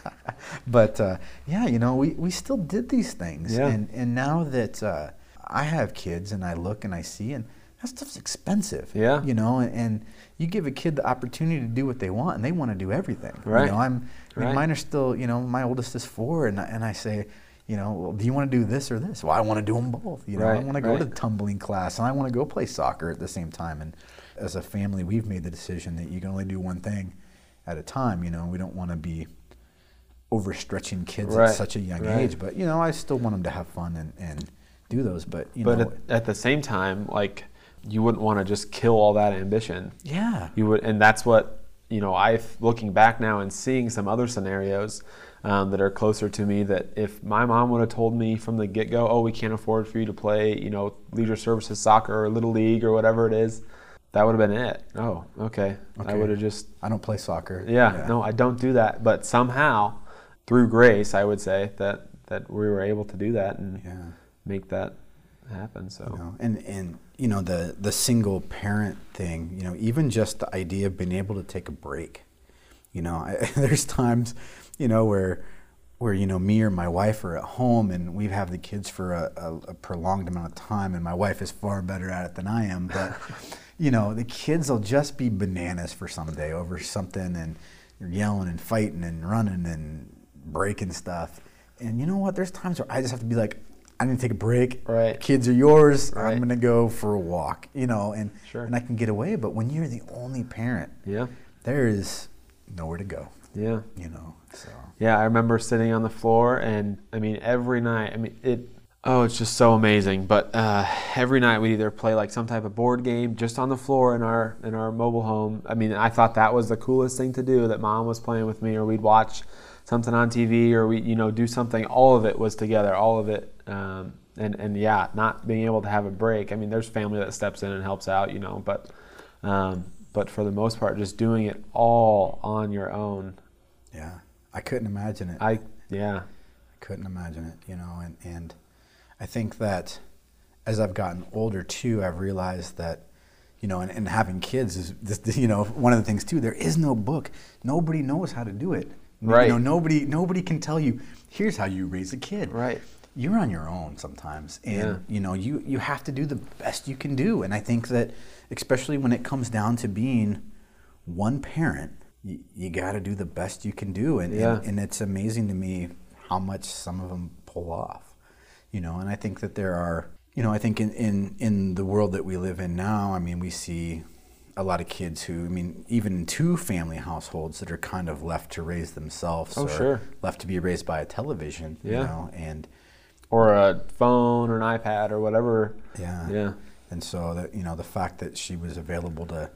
but 0.67 0.99
uh, 1.01 1.19
yeah, 1.47 1.67
you 1.67 1.79
know, 1.79 1.95
we, 1.95 2.11
we 2.11 2.31
still 2.31 2.57
did 2.57 2.89
these 2.89 3.13
things. 3.13 3.57
Yeah. 3.57 3.69
And, 3.69 3.89
and 3.93 4.15
now 4.15 4.45
that 4.45 4.83
uh, 4.83 5.11
I 5.47 5.65
have 5.65 5.93
kids 5.95 6.33
and 6.33 6.45
I 6.45 6.55
look 6.55 6.85
and 6.85 6.95
I 6.95 7.03
see, 7.03 7.35
and 7.35 7.45
that 7.83 7.89
stuff's 7.89 8.17
expensive. 8.17 8.91
Yeah. 8.95 9.23
You 9.23 9.35
know, 9.35 9.59
and, 9.59 9.75
and 9.75 10.07
you 10.39 10.47
give 10.47 10.67
a 10.67 10.71
kid 10.71 10.97
the 10.97 11.07
opportunity 11.07 11.61
to 11.61 11.67
do 11.67 11.85
what 11.85 11.99
they 11.99 12.11
want, 12.11 12.37
and 12.37 12.45
they 12.45 12.53
want 12.53 12.71
to 12.71 12.75
do 12.75 12.93
everything. 12.93 13.35
Right. 13.45 13.67
You 13.67 13.73
know, 13.73 13.79
I'm, 13.79 14.09
I 14.37 14.41
mean, 14.41 14.47
Right. 14.47 14.55
mine 14.55 14.71
are 14.71 14.77
still, 14.77 15.15
you 15.15 15.27
know, 15.27 15.41
my 15.41 15.65
oldest 15.65 15.95
is 15.95 16.07
four, 16.07 16.47
and 16.47 16.59
I, 16.61 16.65
and 16.65 16.85
I 16.85 16.93
say, 16.93 17.27
you 17.71 17.77
know, 17.77 17.93
well, 17.93 18.13
do 18.13 18.25
you 18.25 18.33
want 18.33 18.51
to 18.51 18.59
do 18.59 18.65
this 18.65 18.91
or 18.91 18.99
this? 18.99 19.23
Well, 19.23 19.33
I 19.33 19.41
want 19.41 19.59
to 19.59 19.65
do 19.65 19.75
them 19.75 19.93
both. 19.93 20.29
You 20.29 20.39
know, 20.39 20.49
I 20.49 20.59
want 20.59 20.75
to 20.75 20.81
go 20.81 20.99
to 20.99 21.05
right. 21.05 21.15
tumbling 21.15 21.61
class, 21.61 21.99
and 21.99 22.09
I 22.09 22.11
want 22.11 22.27
to 22.27 22.37
go 22.37 22.45
play 22.45 22.67
soccer 22.67 23.11
at 23.11 23.21
the 23.21 23.29
same 23.29 23.53
time. 23.53 23.81
And 23.81 23.97
as 24.37 24.57
a 24.57 24.61
family, 24.61 25.05
we've 25.05 25.25
made 25.25 25.45
the 25.45 25.53
decision 25.53 25.95
that 25.95 26.11
you 26.11 26.21
can 26.21 26.31
only 26.31 26.45
do 26.45 26.59
one 26.59 26.81
thing 26.81 27.15
at 27.69 27.79
a 27.79 27.83
time. 27.85 28.25
You 28.25 28.31
know, 28.33 28.45
we 28.45 28.59
don't 28.59 28.75
want 28.75 28.91
to 28.91 28.97
be 28.97 29.29
overstretching 30.33 31.07
kids 31.07 31.37
Right, 31.37 31.49
at 31.49 31.55
such 31.55 31.77
a 31.77 31.79
young 31.79 32.01
right. 32.01 32.19
age. 32.19 32.41
But 32.41 32.57
you 32.57 32.67
know, 32.67 32.83
I 32.83 32.91
still 32.91 33.21
want 33.21 33.35
them 33.35 33.45
to 33.45 33.51
have 33.51 33.69
fun 33.69 33.95
and, 33.95 34.13
and 34.19 34.51
do 34.89 35.05
those. 35.05 35.25
But 35.25 35.47
you 35.55 35.65
but 35.65 35.79
know, 35.79 35.93
at, 36.09 36.17
at 36.17 36.25
the 36.25 36.35
same 36.35 36.63
time, 36.63 37.07
like 37.07 37.45
you 37.89 38.03
wouldn't 38.03 38.23
want 38.23 38.41
to 38.41 38.45
just 38.45 38.73
kill 38.73 38.95
all 38.95 39.13
that 39.13 39.33
ambition. 39.33 39.93
yeah, 40.03 40.49
You 40.57 40.67
would, 40.67 40.83
and 40.83 41.01
that's 41.01 41.25
what 41.25 41.67
you 41.89 42.01
know. 42.01 42.17
I 42.17 42.41
looking 42.59 42.93
back 42.93 43.21
now 43.21 43.39
and 43.39 43.53
seeing 43.53 43.91
some 43.91 44.09
other 44.09 44.27
scenarios 44.27 45.05
um, 45.45 45.71
that 45.71 45.81
are 45.81 45.91
closer 45.91 46.29
to 46.29 46.47
me. 46.47 46.63
That 46.63 46.89
if 46.97 47.23
my 47.23 47.45
mom 47.47 47.71
would 47.71 47.81
have 47.81 47.89
told 47.91 48.15
me 48.15 48.37
from 48.37 48.57
the 48.57 48.67
get 48.67 48.91
go, 48.91 49.09
"Oh, 49.09 49.21
we 49.21 49.33
can't 49.33 49.53
afford 49.53 49.89
for 49.89 49.99
you 49.99 50.07
to 50.07 50.13
play," 50.13 50.59
you 50.59 50.71
know, 50.71 50.95
leisure 51.13 51.37
services 51.37 51.79
soccer 51.79 52.25
or 52.25 52.29
little 52.29 52.51
league 52.53 52.85
or 52.85 52.93
whatever 52.93 53.27
it 53.27 53.33
is, 53.33 53.63
that 54.13 54.25
would 54.27 54.39
have 54.39 54.51
been 54.51 54.57
it. 54.57 54.83
Oh, 54.97 55.25
okay. 55.41 55.77
I 56.05 56.15
would 56.15 56.31
have 56.31 56.39
just 56.41 56.67
I 56.83 56.89
don't 56.89 57.03
play 57.03 57.17
soccer. 57.17 57.65
yeah, 57.69 58.05
no, 58.09 58.23
I 58.23 58.33
don't 58.33 58.59
do 58.61 58.73
that. 58.75 59.03
But 59.05 59.25
somehow, 59.25 59.95
through 60.47 60.69
grace, 60.69 61.15
I 61.15 61.25
would 61.25 61.41
say 61.41 61.71
that 61.77 62.09
that 62.27 62.51
we 62.51 62.69
were 62.69 62.81
able 62.81 63.05
to 63.07 63.17
do 63.17 63.33
that 63.33 63.59
and 63.59 63.81
Yeah. 63.85 64.03
make 64.47 64.69
that 64.69 64.95
happen. 65.51 65.91
So 65.91 66.09
You 66.13 66.19
know, 66.19 66.35
and 66.39 66.59
and 66.67 66.99
you 67.17 67.29
know 67.29 67.41
the 67.43 67.75
the 67.81 67.93
single 67.93 68.41
parent 68.43 68.99
thing. 69.15 69.55
You 69.57 69.65
know, 69.65 69.75
even 69.79 70.11
just 70.11 70.39
the 70.41 70.55
idea 70.55 70.87
of 70.87 70.97
being 70.97 71.13
able 71.13 71.35
to 71.37 71.43
take 71.43 71.69
a 71.69 71.73
break. 71.73 72.23
You 72.93 73.03
know, 73.03 73.17
I, 73.17 73.49
there's 73.57 73.85
times, 73.85 74.35
you 74.81 74.89
know, 74.89 75.05
where 75.05 75.45
where 75.99 76.15
you 76.15 76.27
know 76.27 76.39
me 76.39 76.63
or 76.63 76.71
my 76.71 76.89
wife 76.89 77.23
are 77.25 77.37
at 77.37 77.45
home 77.45 77.91
and 77.91 78.15
we 78.15 78.27
have 78.29 78.51
the 78.51 78.57
kids 78.57 78.89
for 78.89 79.13
a, 79.13 79.31
a, 79.37 79.55
a 79.69 79.75
prolonged 79.75 80.27
amount 80.29 80.47
of 80.47 80.55
time, 80.55 80.95
and 80.95 81.05
my 81.05 81.13
wife 81.15 81.43
is 81.43 81.51
far 81.51 81.83
better 81.83 82.11
at 82.11 82.25
it 82.25 82.35
than 82.35 82.47
I 82.47 82.65
am. 82.67 82.87
But 82.87 83.17
you 83.79 83.91
know, 83.91 84.15
the 84.15 84.25
kids 84.25 84.71
will 84.71 84.79
just 84.81 85.19
be 85.19 85.29
bananas 85.29 85.93
for 85.93 86.09
some 86.09 86.33
day 86.33 86.53
over 86.53 86.79
something, 86.79 87.37
and 87.37 87.57
you're 88.01 88.09
yelling 88.09 88.49
and 88.49 88.59
fighting 88.59 89.05
and 89.05 89.29
running 89.29 89.67
and 89.67 90.11
breaking 90.47 90.93
stuff. 90.93 91.41
And 91.81 92.01
you 92.01 92.07
know 92.07 92.17
what? 92.17 92.35
There's 92.35 92.51
times 92.51 92.79
where 92.81 92.91
I 92.91 93.03
just 93.03 93.11
have 93.11 93.21
to 93.21 93.27
be 93.27 93.37
like, 93.37 93.59
I 93.99 94.07
need 94.07 94.17
to 94.17 94.21
take 94.23 94.31
a 94.31 94.35
break. 94.35 94.89
Right. 94.89 95.21
Kids 95.21 95.47
are 95.49 95.53
yours. 95.53 96.13
Right. 96.17 96.33
I'm 96.33 96.39
gonna 96.39 96.57
go 96.57 96.89
for 96.89 97.13
a 97.15 97.21
walk. 97.21 97.69
You 97.75 97.87
know, 97.87 98.13
and 98.15 98.31
Sure. 98.51 98.65
and 98.65 98.75
I 98.75 98.81
can 98.81 98.97
get 98.97 99.11
away. 99.11 99.37
But 99.37 99.51
when 99.51 99.69
you're 99.69 99.87
the 99.89 100.01
only 100.15 100.45
parent, 100.45 100.91
yeah, 101.05 101.27
there 101.65 101.87
is 101.87 102.29
nowhere 102.75 102.97
to 102.97 103.05
go. 103.05 103.29
yeah. 103.55 103.81
You 103.99 104.09
know, 104.09 104.35
so 104.53 104.69
Yeah, 104.99 105.19
I 105.19 105.25
remember 105.25 105.59
sitting 105.59 105.93
on 105.93 106.03
the 106.03 106.11
floor, 106.11 106.57
and 106.57 106.99
I 107.13 107.19
mean, 107.19 107.39
every 107.43 107.81
night. 107.81 108.13
I 108.13 108.17
mean, 108.17 108.39
it. 108.43 108.69
Oh, 109.03 109.23
it's 109.23 109.39
just 109.39 109.57
so 109.57 109.73
amazing. 109.73 110.27
But 110.27 110.55
uh, 110.55 110.87
every 111.17 111.41
night 111.41 111.61
we'd 111.61 111.73
either 111.73 111.91
play 111.91 112.15
like 112.15 112.31
some 112.31 112.47
type 112.47 112.65
of 112.65 112.75
board 112.75 113.03
game 113.03 113.35
just 113.35 113.59
on 113.59 113.71
the 113.71 113.77
floor 113.77 114.15
in 114.15 114.23
our 114.23 114.59
in 114.63 114.75
our 114.75 114.93
mobile 114.93 115.23
home. 115.23 115.63
I 115.67 115.75
mean, 115.75 115.93
I 115.93 116.11
thought 116.11 116.35
that 116.35 116.53
was 116.53 116.69
the 116.69 116.77
coolest 116.77 117.17
thing 117.17 117.33
to 117.35 117.43
do. 117.43 117.69
That 117.69 117.81
mom 117.81 118.07
was 118.07 118.21
playing 118.21 118.47
with 118.47 118.61
me, 118.61 118.77
or 118.77 118.85
we'd 118.85 119.01
watch 119.01 119.43
something 119.85 120.13
on 120.13 120.31
TV, 120.31 120.73
or 120.73 120.87
we 120.87 121.01
you 121.01 121.17
know 121.17 121.31
do 121.31 121.47
something. 121.47 121.87
All 121.87 122.17
of 122.17 122.27
it 122.27 122.39
was 122.39 122.55
together. 122.55 122.95
All 122.95 123.19
of 123.19 123.29
it. 123.29 123.55
Um, 123.67 124.15
and 124.37 124.55
and 124.57 124.77
yeah, 124.77 125.09
not 125.15 125.47
being 125.47 125.65
able 125.65 125.83
to 125.83 125.89
have 125.89 126.05
a 126.07 126.11
break. 126.11 126.53
I 126.53 126.57
mean, 126.57 126.71
there's 126.71 126.89
family 126.89 127.19
that 127.21 127.33
steps 127.33 127.63
in 127.63 127.71
and 127.71 127.83
helps 127.83 128.09
out, 128.09 128.33
you 128.33 128.39
know, 128.39 128.63
but. 128.65 128.91
Um, 129.43 129.85
but 130.13 130.29
for 130.29 130.45
the 130.45 130.51
most 130.51 130.81
part, 130.81 130.99
just 130.99 131.17
doing 131.17 131.47
it 131.47 131.63
all 131.73 132.41
on 132.43 132.73
your 132.73 132.93
own. 132.93 133.39
yeah, 133.95 134.19
I 134.53 134.61
couldn't 134.61 134.87
imagine 134.87 135.31
it. 135.31 135.39
I 135.41 135.61
yeah. 135.89 136.17
I 136.21 136.85
couldn't 136.85 137.07
imagine 137.07 137.45
it, 137.45 137.55
you 137.69 137.77
know, 137.77 138.01
and, 138.03 138.17
and 138.25 138.55
I 139.21 139.27
think 139.27 139.59
that 139.59 139.99
as 140.67 140.81
I've 140.81 140.95
gotten 140.95 141.27
older 141.33 141.63
too, 141.63 142.03
I've 142.03 142.19
realized 142.19 142.77
that, 142.79 143.03
you 143.61 143.69
know, 143.69 143.81
and, 143.81 143.91
and 143.91 144.09
having 144.09 144.41
kids 144.41 144.77
is, 144.77 144.95
this, 145.03 145.37
you 145.37 145.47
know, 145.49 145.65
one 145.65 145.93
of 145.93 145.99
the 145.99 146.05
things 146.05 146.25
too, 146.25 146.41
there 146.41 146.53
is 146.55 146.79
no 146.79 146.95
book. 146.95 147.31
Nobody 147.65 148.03
knows 148.03 148.33
how 148.33 148.45
to 148.45 148.53
do 148.53 148.73
it. 148.73 148.91
Right. 149.21 149.49
You 149.49 149.53
know, 149.55 149.59
nobody, 149.59 150.07
nobody 150.07 150.41
can 150.43 150.61
tell 150.61 150.81
you, 150.81 151.01
here's 151.29 151.57
how 151.59 151.67
you 151.67 151.87
raise 151.87 152.13
a 152.13 152.17
kid. 152.17 152.51
Right. 152.51 152.81
You're 153.15 153.39
on 153.39 153.51
your 153.51 153.69
own 153.69 153.99
sometimes. 153.99 154.61
And, 154.65 154.77
Yeah. 154.77 154.97
you 155.09 155.21
know, 155.21 155.35
you, 155.35 155.63
you 155.67 155.79
have 155.79 156.03
to 156.05 156.13
do 156.13 156.25
the 156.25 156.37
best 156.37 156.89
you 156.89 156.97
can 156.97 157.15
do. 157.15 157.43
And 157.43 157.53
I 157.53 157.61
think 157.61 157.89
that, 157.89 158.13
especially 158.51 158.97
when 158.97 159.13
it 159.13 159.23
comes 159.23 159.51
down 159.51 159.77
to 159.77 159.89
being 159.89 160.41
one 161.05 161.41
parent, 161.41 161.93
you, 162.23 162.41
you 162.55 162.71
got 162.71 162.93
to 162.93 163.01
do 163.01 163.15
the 163.15 163.25
best 163.25 163.65
you 163.65 163.73
can 163.73 163.93
do. 163.93 164.19
And, 164.21 164.35
Yeah. 164.35 164.57
and, 164.59 164.67
and 164.67 164.81
it's 164.81 165.01
amazing 165.01 165.49
to 165.49 165.55
me 165.55 165.89
how 166.29 166.39
much 166.39 166.65
some 166.65 167.01
of 167.01 167.09
them 167.11 167.31
pull 167.47 167.73
off. 167.73 168.15
You 168.73 168.81
know, 168.81 168.99
and 168.99 169.09
I 169.09 169.17
think 169.17 169.41
that 169.41 169.55
there 169.57 169.75
are, 169.75 170.11
you 170.35 170.43
know, 170.43 170.53
I 170.53 170.59
think 170.59 170.81
in, 170.81 170.93
in, 170.93 171.35
in 171.39 171.75
the 171.75 171.85
world 171.85 172.13
that 172.13 172.25
we 172.25 172.37
live 172.37 172.61
in 172.61 172.77
now, 172.77 173.15
I 173.15 173.19
mean, 173.19 173.41
we 173.41 173.51
see 173.51 174.05
a 174.57 174.63
lot 174.63 174.81
of 174.81 174.89
kids 174.89 175.23
who, 175.25 175.47
I 175.47 175.49
mean, 175.49 175.85
even 175.89 176.13
in 176.19 176.27
two 176.27 176.57
family 176.57 176.99
households 176.99 177.59
that 177.61 177.71
are 177.73 177.79
kind 177.79 178.09
of 178.09 178.23
left 178.23 178.53
to 178.53 178.63
raise 178.63 178.93
themselves 178.93 179.57
Oh, 179.59 179.65
or 179.65 179.69
sure. 179.69 180.01
left 180.23 180.41
to 180.43 180.47
be 180.47 180.59
raised 180.59 180.87
by 180.87 181.01
a 181.01 181.05
television, 181.07 181.79
you 181.83 181.93
Yeah. 181.93 182.07
know, 182.07 182.31
and 182.33 182.69
or 183.31 183.55
a 183.55 183.81
phone 183.97 184.51
or 184.51 184.57
an 184.61 184.63
iPad 184.79 185.11
or 185.11 185.21
whatever. 185.21 185.77
yeah. 185.99 186.29
Yeah. 186.29 186.53
And 186.91 187.03
so 187.03 187.35
that 187.35 187.55
you 187.55 187.63
know 187.63 187.77
the 187.77 187.85
fact 187.85 188.19
that 188.19 188.37
she 188.37 188.57
was 188.57 188.77
available 188.77 189.25
to 189.27 189.51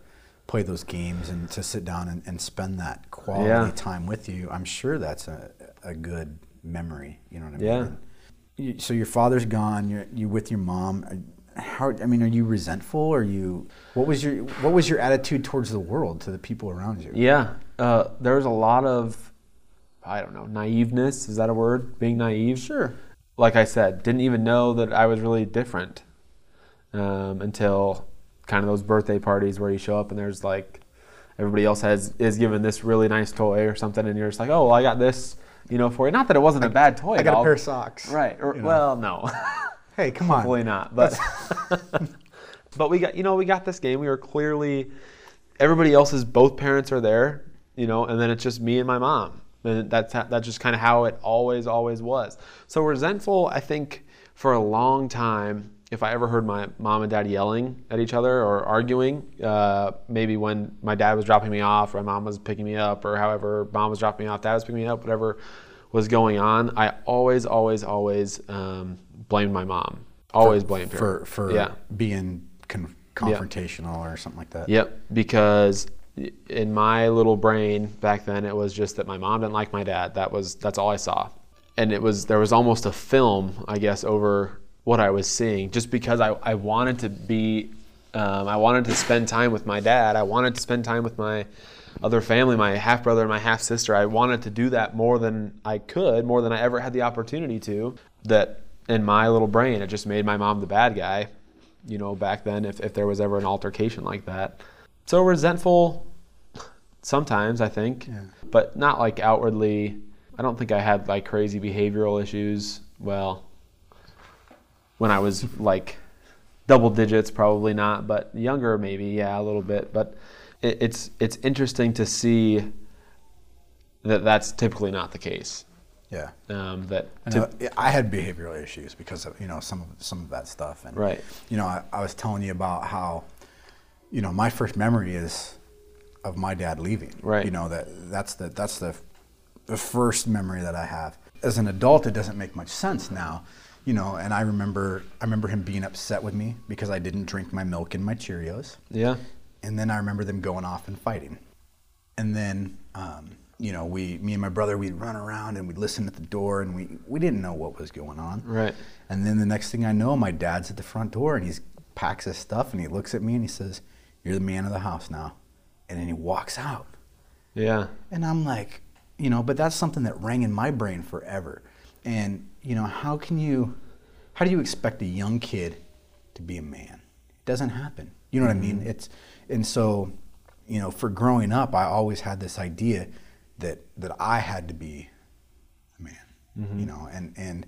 play 0.46 0.62
those 0.62 0.84
games 0.84 1.28
and 1.30 1.50
to 1.50 1.62
sit 1.62 1.84
down 1.84 2.08
and, 2.08 2.22
and 2.26 2.40
spend 2.40 2.78
that 2.78 3.10
quality 3.10 3.48
Yeah. 3.48 3.70
time 3.74 4.06
with 4.06 4.28
you, 4.28 4.48
I'm 4.50 4.64
sure 4.64 4.98
that's 4.98 5.26
a, 5.28 5.50
a 5.82 5.94
good 5.94 6.38
memory. 6.62 7.20
You 7.30 7.40
know 7.40 7.46
what 7.46 7.60
I 7.60 7.64
Yeah. 7.64 7.82
mean? 7.82 7.98
You, 8.56 8.78
so 8.78 8.94
your 8.94 9.06
father's 9.06 9.46
gone. 9.46 9.88
You're 9.88 10.06
you 10.14 10.28
with 10.28 10.50
your 10.50 10.58
mom. 10.58 11.24
How 11.56 11.90
I 11.90 12.06
mean, 12.06 12.22
are 12.22 12.26
you 12.28 12.44
resentful? 12.44 13.12
Are 13.12 13.22
you 13.22 13.68
what 13.94 14.06
was 14.06 14.22
your 14.22 14.44
what 14.62 14.72
was 14.72 14.88
your 14.88 14.98
attitude 15.00 15.44
towards 15.44 15.70
the 15.70 15.80
world 15.80 16.20
to 16.22 16.30
the 16.30 16.38
people 16.38 16.70
around 16.70 17.02
you? 17.02 17.10
Yeah. 17.14 17.54
Uh, 17.78 18.08
there 18.20 18.36
was 18.36 18.44
a 18.44 18.50
lot 18.50 18.84
of, 18.84 19.32
I 20.04 20.20
don't 20.20 20.34
know, 20.34 20.46
naiveness. 20.46 21.28
Is 21.28 21.36
that 21.36 21.48
a 21.50 21.54
word? 21.54 21.98
Being 21.98 22.18
naive? 22.18 22.58
Sure. 22.60 22.94
Like 23.36 23.56
I 23.56 23.64
said, 23.64 24.04
didn't 24.04 24.20
even 24.20 24.44
know 24.44 24.72
that 24.74 24.92
I 24.92 25.06
was 25.06 25.18
really 25.20 25.44
different 25.44 26.04
um, 26.92 27.42
until 27.42 28.06
kind 28.46 28.62
of 28.62 28.68
those 28.68 28.82
birthday 28.82 29.18
parties 29.18 29.58
where 29.58 29.70
you 29.70 29.78
show 29.78 29.98
up 29.98 30.10
and 30.10 30.18
there's 30.18 30.44
like 30.44 30.80
everybody 31.38 31.64
else 31.64 31.80
has 31.80 32.14
is 32.18 32.38
given 32.38 32.62
this 32.62 32.84
really 32.84 33.08
nice 33.08 33.32
toy 33.32 33.66
or 33.66 33.74
something, 33.74 34.06
and 34.06 34.18
you're 34.18 34.28
just 34.28 34.40
like, 34.40 34.50
oh, 34.50 34.66
well, 34.66 34.72
I 34.72 34.82
got 34.82 34.98
this, 34.98 35.36
you 35.68 35.78
know, 35.78 35.90
for 35.90 36.06
you. 36.06 36.12
Not 36.12 36.28
that 36.28 36.36
it 36.36 36.40
wasn't 36.40 36.64
a 36.64 36.68
bad 36.68 36.96
toy. 36.96 37.16
I 37.16 37.22
got 37.22 37.40
a 37.40 37.42
pair 37.42 37.54
of 37.54 37.60
socks. 37.60 38.10
Right. 38.10 38.36
Or, 38.40 38.54
you 38.54 38.62
know. 38.62 38.68
Well, 38.68 38.96
no. 38.96 39.30
Hey, 39.96 40.10
come 40.10 40.28
on. 40.30 40.38
Hopefully 40.38 40.64
not. 40.64 40.94
But 40.96 41.16
but 42.76 42.90
we 42.90 42.98
got 42.98 43.14
you 43.14 43.22
know 43.22 43.36
we 43.36 43.44
got 43.44 43.64
this 43.64 43.78
game. 43.78 44.00
We 44.00 44.08
were 44.08 44.16
clearly 44.16 44.90
everybody 45.60 45.92
else's 45.92 46.24
both 46.24 46.56
parents 46.56 46.90
are 46.90 47.00
there, 47.00 47.44
you 47.76 47.86
know, 47.86 48.04
and 48.04 48.20
then 48.20 48.30
it's 48.30 48.42
just 48.42 48.60
me 48.60 48.78
and 48.78 48.88
my 48.88 48.98
mom, 48.98 49.40
and 49.62 49.88
that's 49.88 50.12
that's 50.12 50.46
just 50.46 50.58
kind 50.58 50.74
of 50.74 50.80
how 50.80 51.04
it 51.04 51.16
always 51.22 51.68
always 51.68 52.02
was. 52.02 52.38
So 52.66 52.82
resentful, 52.82 53.46
I 53.46 53.60
think, 53.60 54.04
for 54.34 54.52
a 54.52 54.58
long 54.58 55.08
time. 55.08 55.70
If 55.94 56.02
I 56.02 56.12
ever 56.12 56.26
heard 56.26 56.44
my 56.44 56.68
mom 56.78 57.02
and 57.02 57.10
dad 57.10 57.26
yelling 57.28 57.84
at 57.88 58.00
each 58.00 58.14
other 58.14 58.42
or 58.42 58.64
arguing, 58.64 59.22
uh, 59.42 59.92
maybe 60.08 60.36
when 60.36 60.76
my 60.82 60.96
dad 60.96 61.14
was 61.14 61.24
dropping 61.24 61.50
me 61.50 61.60
off 61.60 61.94
or 61.94 62.02
my 62.02 62.12
mom 62.12 62.24
was 62.24 62.38
picking 62.38 62.64
me 62.64 62.74
up, 62.74 63.04
or 63.04 63.16
however 63.16 63.68
mom 63.72 63.90
was 63.90 64.00
dropping 64.00 64.26
me 64.26 64.30
off, 64.30 64.40
dad 64.40 64.54
was 64.54 64.64
picking 64.64 64.82
me 64.82 64.86
up, 64.86 65.00
whatever 65.00 65.38
was 65.92 66.08
going 66.08 66.40
on, 66.40 66.76
I 66.76 66.92
always, 67.04 67.46
always, 67.46 67.84
always 67.84 68.40
um, 68.50 68.98
blamed 69.28 69.52
my 69.52 69.62
mom. 69.64 70.04
Always 70.32 70.64
blamed 70.64 70.90
her 70.90 70.98
for 70.98 71.24
for 71.24 71.54
yeah. 71.54 71.70
being 71.96 72.48
con- 72.66 72.96
confrontational 73.14 73.98
or 73.98 74.16
something 74.16 74.38
like 74.38 74.50
that. 74.50 74.68
Yep, 74.68 75.00
because 75.12 75.86
in 76.48 76.74
my 76.74 77.08
little 77.08 77.36
brain 77.36 77.86
back 77.86 78.24
then, 78.24 78.44
it 78.44 78.54
was 78.54 78.72
just 78.72 78.96
that 78.96 79.06
my 79.06 79.16
mom 79.16 79.42
didn't 79.42 79.52
like 79.52 79.72
my 79.72 79.84
dad. 79.84 80.14
That 80.14 80.32
was 80.32 80.56
that's 80.56 80.76
all 80.76 80.90
I 80.90 80.96
saw, 80.96 81.30
and 81.76 81.92
it 81.92 82.02
was 82.02 82.26
there 82.26 82.40
was 82.40 82.52
almost 82.52 82.86
a 82.86 82.92
film, 82.92 83.64
I 83.68 83.78
guess, 83.78 84.02
over 84.02 84.60
what 84.84 85.00
I 85.00 85.10
was 85.10 85.26
seeing, 85.26 85.70
just 85.70 85.90
because 85.90 86.20
I 86.20 86.30
I 86.42 86.54
wanted 86.54 86.98
to 87.00 87.08
be, 87.08 87.70
um, 88.14 88.48
I 88.48 88.56
wanted 88.56 88.84
to 88.86 88.94
spend 88.94 89.28
time 89.28 89.52
with 89.52 89.66
my 89.66 89.80
dad. 89.80 90.16
I 90.16 90.22
wanted 90.22 90.54
to 90.54 90.60
spend 90.60 90.84
time 90.84 91.02
with 91.02 91.18
my 91.18 91.46
other 92.02 92.20
family, 92.20 92.56
my 92.56 92.76
half 92.76 93.02
brother 93.02 93.22
and 93.22 93.30
my 93.30 93.38
half 93.38 93.60
sister. 93.62 93.94
I 93.94 94.06
wanted 94.06 94.42
to 94.42 94.50
do 94.50 94.70
that 94.70 94.94
more 94.96 95.18
than 95.18 95.60
I 95.64 95.78
could, 95.78 96.24
more 96.24 96.42
than 96.42 96.52
I 96.52 96.60
ever 96.60 96.80
had 96.80 96.92
the 96.92 97.02
opportunity 97.02 97.58
to. 97.60 97.96
That 98.24 98.60
in 98.88 99.04
my 99.04 99.28
little 99.28 99.48
brain, 99.48 99.82
it 99.82 99.86
just 99.86 100.06
made 100.06 100.24
my 100.24 100.36
mom 100.36 100.60
the 100.60 100.66
bad 100.66 100.94
guy 100.94 101.28
you 101.86 101.98
know, 101.98 102.14
back 102.14 102.44
then 102.44 102.64
if, 102.64 102.80
if 102.80 102.94
there 102.94 103.06
was 103.06 103.20
ever 103.20 103.38
an 103.38 103.44
altercation 103.44 104.04
like 104.04 104.24
that. 104.26 104.60
So 105.06 105.22
resentful 105.22 106.06
sometimes, 107.02 107.60
I 107.60 107.68
think, 107.68 108.08
Yeah. 108.08 108.20
but 108.50 108.76
not 108.76 108.98
like 108.98 109.20
outwardly 109.20 110.00
I 110.36 110.42
don't 110.42 110.58
think 110.58 110.72
I 110.72 110.80
had 110.80 111.06
like 111.06 111.24
crazy 111.24 111.60
behavioral 111.60 112.20
issues. 112.20 112.80
Well, 112.98 113.44
when 114.98 115.10
I 115.10 115.18
was 115.18 115.58
like 115.58 115.96
double 116.66 116.90
digits, 116.90 117.30
probably 117.30 117.74
not, 117.74 118.06
but 118.06 118.30
younger 118.34 118.78
maybe, 118.78 119.06
yeah, 119.06 119.38
a 119.38 119.42
little 119.42 119.62
bit. 119.62 119.92
But 119.92 120.16
it, 120.62 120.78
it's 120.80 121.10
it's 121.20 121.36
interesting 121.42 121.92
to 121.94 122.06
see 122.06 122.64
that 124.02 124.24
that's 124.24 124.52
typically 124.52 124.90
not 124.90 125.12
the 125.12 125.18
case. 125.18 125.64
Yeah. 126.10 126.30
Um, 126.48 126.86
that 126.88 127.08
I, 127.76 127.90
had 127.90 128.10
behavioral 128.10 128.60
issues 128.62 128.94
because 128.94 129.26
of 129.26 129.40
you 129.40 129.48
know 129.48 129.58
some 129.60 129.82
of 129.82 129.88
some 129.98 130.20
of 130.20 130.30
that 130.30 130.46
stuff, 130.46 130.84
and 130.84 130.96
Right. 130.96 131.20
You 131.48 131.56
know, 131.56 131.66
I, 131.66 131.82
I 131.92 132.02
was 132.02 132.14
telling 132.14 132.42
you 132.42 132.52
about 132.52 132.86
how, 132.86 133.24
you 134.12 134.22
know, 134.22 134.32
my 134.32 134.48
first 134.48 134.76
memory 134.76 135.16
is 135.16 135.58
of 136.24 136.36
my 136.36 136.54
dad 136.54 136.78
leaving. 136.78 137.14
Right. 137.20 137.44
You 137.44 137.50
know 137.50 137.68
that 137.68 137.88
that's 138.10 138.34
the 138.34 138.48
that's 138.48 138.78
the 138.78 138.94
the 139.66 139.76
first 139.76 140.28
memory 140.28 140.60
that 140.60 140.74
I 140.74 140.86
have. 140.86 141.16
As 141.42 141.58
an 141.58 141.68
adult, 141.68 142.06
it 142.06 142.12
doesn't 142.12 142.38
make 142.38 142.54
much 142.54 142.68
sense 142.68 143.10
now, 143.10 143.44
you 143.84 143.92
know. 143.94 144.16
And 144.16 144.32
I 144.34 144.42
remember 144.42 145.02
I 145.20 145.24
remember 145.24 145.48
him 145.48 145.62
being 145.62 145.84
upset 145.84 146.22
with 146.22 146.34
me 146.34 146.56
because 146.68 146.90
I 146.90 146.98
didn't 146.98 147.24
drink 147.26 147.52
my 147.52 147.64
milk 147.64 147.94
and 147.94 148.04
my 148.04 148.14
Cheerios. 148.14 148.76
yeah, 148.90 149.16
And 149.62 149.78
then 149.78 149.90
I 149.90 149.96
remember 149.96 150.24
them 150.24 150.40
going 150.40 150.64
off 150.64 150.88
and 150.88 150.98
fighting. 150.98 151.38
And 152.16 152.34
then, 152.36 152.78
um, 152.94 153.30
you 153.58 153.72
know, 153.72 153.84
we, 153.86 154.18
me 154.18 154.34
and 154.34 154.40
my 154.42 154.48
brother, 154.48 154.78
we'd 154.78 154.94
run 154.94 155.16
around 155.16 155.56
and 155.56 155.66
we'd 155.66 155.78
listen 155.78 156.06
at 156.06 156.14
the 156.14 156.22
door 156.22 156.62
and 156.62 156.74
we, 156.74 156.98
we 157.08 157.18
didn't 157.18 157.42
know 157.42 157.52
what 157.54 157.78
was 157.78 157.90
going 157.90 158.20
on. 158.20 158.42
Right. 158.44 158.74
And 159.08 159.26
then 159.26 159.38
the 159.38 159.46
next 159.46 159.70
thing 159.72 159.84
I 159.84 159.90
know, 159.92 160.16
my 160.16 160.30
dad's 160.30 160.70
at 160.70 160.76
the 160.76 160.82
front 160.84 161.10
door 161.12 161.34
and 161.36 161.44
he 161.44 161.52
packs 161.96 162.24
his 162.26 162.36
stuff 162.36 162.72
and 162.72 162.80
he 162.80 162.86
looks 162.86 163.14
at 163.14 163.22
me 163.22 163.34
and 163.34 163.42
he 163.42 163.48
says, 163.48 163.80
You're 164.22 164.34
the 164.34 164.40
man 164.40 164.64
of 164.64 164.70
the 164.70 164.80
house 164.80 165.10
now. 165.10 165.34
And 165.88 165.98
then 165.98 166.06
he 166.06 166.12
walks 166.12 166.56
out. 166.58 166.86
yeah, 167.54 167.88
And 168.12 168.24
I'm 168.24 168.44
like, 168.44 168.80
you 169.18 169.28
know, 169.30 169.42
but 169.42 169.56
that's 169.56 169.76
something 169.76 170.04
that 170.04 170.20
rang 170.20 170.42
in 170.42 170.52
my 170.52 170.70
brain 170.70 171.02
forever. 171.02 171.62
And, 172.04 172.48
you 172.64 172.74
know, 172.74 172.84
how 172.84 173.16
can 173.16 173.38
you, 173.38 173.76
how 174.32 174.44
do 174.44 174.50
you 174.50 174.58
expect 174.58 175.02
a 175.02 175.06
young 175.06 175.38
kid 175.38 175.76
to 176.34 176.42
be 176.42 176.56
a 176.56 176.62
man? 176.62 177.00
It 177.28 177.44
doesn't 177.44 177.68
happen. 177.68 178.10
You 178.30 178.40
know 178.40 178.46
what 178.46 178.56
I 178.56 178.58
mean? 178.58 178.82
It's, 178.84 179.08
and 179.48 179.64
so, 179.64 180.12
you 180.66 180.80
know, 180.80 180.90
for 180.90 181.08
growing 181.08 181.52
up, 181.52 181.74
I 181.74 181.84
always 181.84 182.20
had 182.20 182.40
this 182.40 182.58
idea 182.58 183.06
that, 183.58 183.78
that 183.98 184.16
I 184.18 184.38
had 184.38 184.66
to 184.68 184.74
be 184.74 185.10
a 185.98 186.02
man, 186.02 186.16
you 186.78 186.86
know, 186.86 187.08
and, 187.12 187.34
and 187.36 187.66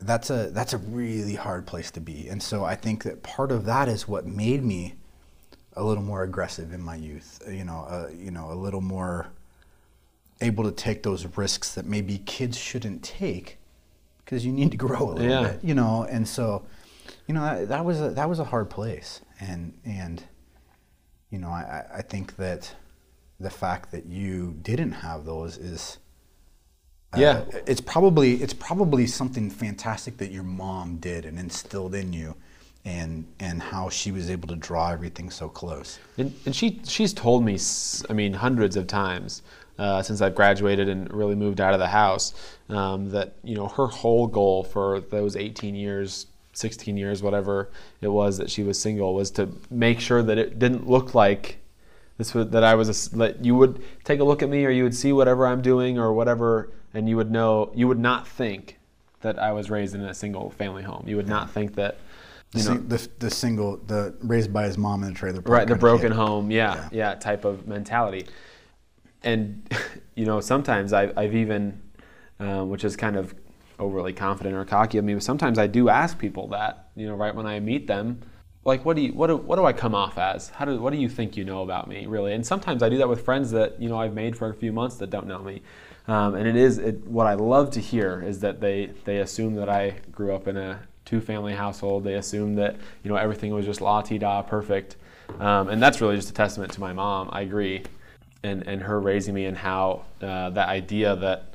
that's 0.00 0.30
a, 0.30 0.50
that's 0.50 0.72
a 0.72 0.78
really 0.78 1.34
hard 1.34 1.66
place 1.66 1.90
to 1.92 2.00
be. 2.00 2.28
And 2.28 2.42
so 2.42 2.64
I 2.64 2.74
think 2.74 3.04
that 3.04 3.22
part 3.22 3.52
of 3.52 3.66
that 3.66 3.88
is 3.88 4.08
what 4.08 4.26
made 4.26 4.64
me 4.64 4.94
a 5.74 5.84
little 5.84 6.02
more 6.02 6.22
aggressive 6.22 6.72
in 6.72 6.80
my 6.82 6.96
youth, 6.96 7.42
you 7.48 7.64
know, 7.64 7.86
uh, 7.88 8.08
you 8.16 8.30
know, 8.30 8.50
a 8.50 8.54
little 8.54 8.80
more 8.80 9.28
able 10.40 10.64
to 10.64 10.72
take 10.72 11.02
those 11.02 11.26
risks 11.36 11.74
that 11.74 11.86
maybe 11.86 12.18
kids 12.18 12.58
shouldn't 12.58 13.02
take 13.02 13.58
because 14.26 14.44
you 14.44 14.52
need 14.52 14.72
to 14.72 14.76
grow 14.76 15.10
a 15.12 15.14
little 15.14 15.30
Yeah. 15.30 15.52
bit, 15.52 15.64
you 15.64 15.74
know. 15.74 16.04
And 16.10 16.26
so, 16.28 16.64
you 17.28 17.34
know, 17.34 17.42
that, 17.42 17.68
that 17.68 17.84
was 17.84 18.00
a, 18.00 18.10
that 18.10 18.28
was 18.28 18.38
a 18.40 18.44
hard 18.44 18.68
place, 18.68 19.22
and 19.40 19.72
and 19.84 20.22
you 21.30 21.38
know, 21.38 21.48
I, 21.48 21.84
I- 21.94 22.02
think 22.02 22.36
that 22.36 22.74
the 23.40 23.50
fact 23.50 23.90
that 23.92 24.06
you 24.06 24.56
didn't 24.62 24.92
have 24.92 25.24
those 25.24 25.58
is 25.58 25.98
uh, 27.14 27.20
Yeah. 27.20 27.44
it's 27.66 27.80
probably 27.80 28.34
it's 28.42 28.54
probably 28.54 29.06
something 29.06 29.50
fantastic 29.50 30.16
that 30.18 30.30
your 30.30 30.42
mom 30.42 30.96
did 30.98 31.24
and 31.24 31.38
instilled 31.38 31.94
in 31.94 32.12
you 32.12 32.34
and 32.84 33.26
and 33.40 33.60
how 33.60 33.90
she 33.90 34.10
was 34.12 34.30
able 34.30 34.48
to 34.48 34.56
draw 34.56 34.90
everything 34.90 35.28
so 35.30 35.48
close 35.48 35.98
And, 36.16 36.32
and 36.46 36.54
she 36.56 36.80
she's 36.84 37.12
told 37.12 37.44
me, 37.44 37.58
I 38.08 38.12
mean, 38.14 38.32
hundreds 38.32 38.76
of 38.76 38.86
times 38.86 39.42
uh, 39.78 40.02
since 40.02 40.20
I've 40.20 40.34
graduated 40.34 40.88
and 40.88 41.12
really 41.12 41.34
moved 41.34 41.60
out 41.60 41.74
of 41.74 41.80
the 41.80 41.88
house, 41.88 42.34
um, 42.68 43.10
that 43.10 43.34
you 43.42 43.54
know 43.54 43.68
her 43.68 43.86
whole 43.86 44.26
goal 44.26 44.64
for 44.64 45.00
those 45.00 45.36
18 45.36 45.74
years, 45.74 46.26
16 46.52 46.96
years, 46.96 47.22
whatever 47.22 47.70
it 48.00 48.08
was 48.08 48.38
that 48.38 48.50
she 48.50 48.62
was 48.62 48.80
single, 48.80 49.14
was 49.14 49.30
to 49.32 49.48
make 49.70 50.00
sure 50.00 50.22
that 50.22 50.38
it 50.38 50.58
didn't 50.58 50.88
look 50.88 51.14
like 51.14 51.58
this 52.18 52.32
was 52.34 52.48
that 52.50 52.64
I 52.64 52.74
was 52.74 53.10
a 53.12 53.16
that 53.16 53.44
you 53.44 53.54
would 53.56 53.82
take 54.04 54.20
a 54.20 54.24
look 54.24 54.42
at 54.42 54.48
me 54.48 54.64
or 54.64 54.70
you 54.70 54.84
would 54.84 54.94
see 54.94 55.12
whatever 55.12 55.46
I'm 55.46 55.60
doing 55.60 55.98
or 55.98 56.12
whatever, 56.12 56.70
and 56.94 57.08
you 57.08 57.16
would 57.16 57.30
know 57.30 57.70
you 57.74 57.86
would 57.88 57.98
not 57.98 58.26
think 58.26 58.78
that 59.20 59.38
I 59.38 59.52
was 59.52 59.70
raised 59.70 59.94
in 59.94 60.02
a 60.02 60.14
single 60.14 60.50
family 60.50 60.82
home. 60.82 61.04
You 61.06 61.16
would 61.16 61.28
not 61.28 61.50
think 61.50 61.74
that. 61.74 61.98
the, 62.52 62.60
You 62.60 62.68
know, 62.68 62.74
the, 62.76 63.08
the 63.18 63.30
single 63.30 63.76
the 63.86 64.14
raised 64.22 64.52
by 64.52 64.64
his 64.64 64.78
mom 64.78 65.04
in 65.04 65.10
a 65.10 65.14
trailer 65.14 65.42
park 65.42 65.58
right 65.58 65.68
the 65.68 65.74
broken 65.74 66.10
kid. 66.10 66.16
home 66.16 66.50
yeah, 66.50 66.74
Yeah. 66.74 66.88
yeah 66.92 67.14
type 67.16 67.44
of 67.44 67.66
mentality 67.66 68.26
and 69.22 69.68
you 70.14 70.24
know 70.24 70.40
sometimes 70.40 70.92
I, 70.92 71.12
i've 71.16 71.34
even 71.34 71.80
um, 72.38 72.68
which 72.68 72.84
is 72.84 72.96
kind 72.96 73.16
of 73.16 73.34
overly 73.78 74.12
confident 74.12 74.54
or 74.54 74.64
cocky 74.64 74.98
of 74.98 75.04
me 75.04 75.14
but 75.14 75.22
sometimes 75.22 75.58
i 75.58 75.66
do 75.66 75.88
ask 75.88 76.18
people 76.18 76.48
that 76.48 76.88
you 76.96 77.06
know 77.06 77.14
right 77.14 77.34
when 77.34 77.46
i 77.46 77.60
meet 77.60 77.86
them 77.86 78.20
like 78.66 78.84
what 78.84 78.96
do 78.96 79.02
you 79.02 79.12
what 79.12 79.28
do, 79.28 79.36
what 79.36 79.56
do 79.56 79.64
i 79.64 79.72
come 79.72 79.94
off 79.94 80.18
as? 80.18 80.48
How 80.50 80.64
do 80.64 80.78
what 80.80 80.92
do 80.92 80.98
you 80.98 81.08
think 81.08 81.36
you 81.36 81.44
know 81.44 81.62
about 81.62 81.88
me 81.88 82.04
really? 82.06 82.34
And 82.34 82.44
sometimes 82.44 82.82
i 82.82 82.88
do 82.88 82.98
that 82.98 83.08
with 83.08 83.24
friends 83.24 83.52
that 83.52 83.80
you 83.80 83.88
know 83.88 83.96
i've 83.96 84.12
made 84.12 84.36
for 84.36 84.50
a 84.50 84.54
few 84.54 84.72
months 84.72 84.96
that 84.96 85.08
don't 85.08 85.26
know 85.26 85.38
me. 85.38 85.62
Um, 86.08 86.34
and 86.34 86.48
it 86.48 86.56
is 86.56 86.78
it, 86.78 87.06
what 87.06 87.28
i 87.28 87.34
love 87.34 87.70
to 87.70 87.80
hear 87.80 88.22
is 88.26 88.40
that 88.40 88.60
they 88.60 88.90
they 89.04 89.18
assume 89.18 89.54
that 89.54 89.68
i 89.68 90.00
grew 90.10 90.34
up 90.34 90.48
in 90.48 90.56
a 90.56 90.80
two 91.06 91.20
family 91.20 91.54
household. 91.54 92.04
They 92.04 92.14
assume 92.14 92.56
that 92.56 92.76
you 93.02 93.10
know 93.10 93.16
everything 93.16 93.54
was 93.54 93.64
just 93.64 93.80
la 93.80 94.02
ti 94.02 94.18
da 94.18 94.42
perfect. 94.42 94.96
Um, 95.38 95.68
and 95.68 95.82
that's 95.82 96.00
really 96.00 96.16
just 96.16 96.30
a 96.30 96.34
testament 96.34 96.72
to 96.72 96.80
my 96.80 96.92
mom. 96.92 97.30
I 97.32 97.40
agree 97.40 97.84
and 98.46 98.66
and 98.66 98.82
her 98.82 99.00
raising 99.00 99.34
me 99.34 99.46
and 99.46 99.56
how 99.56 100.04
uh, 100.22 100.50
that 100.50 100.68
idea 100.68 101.16
that 101.16 101.54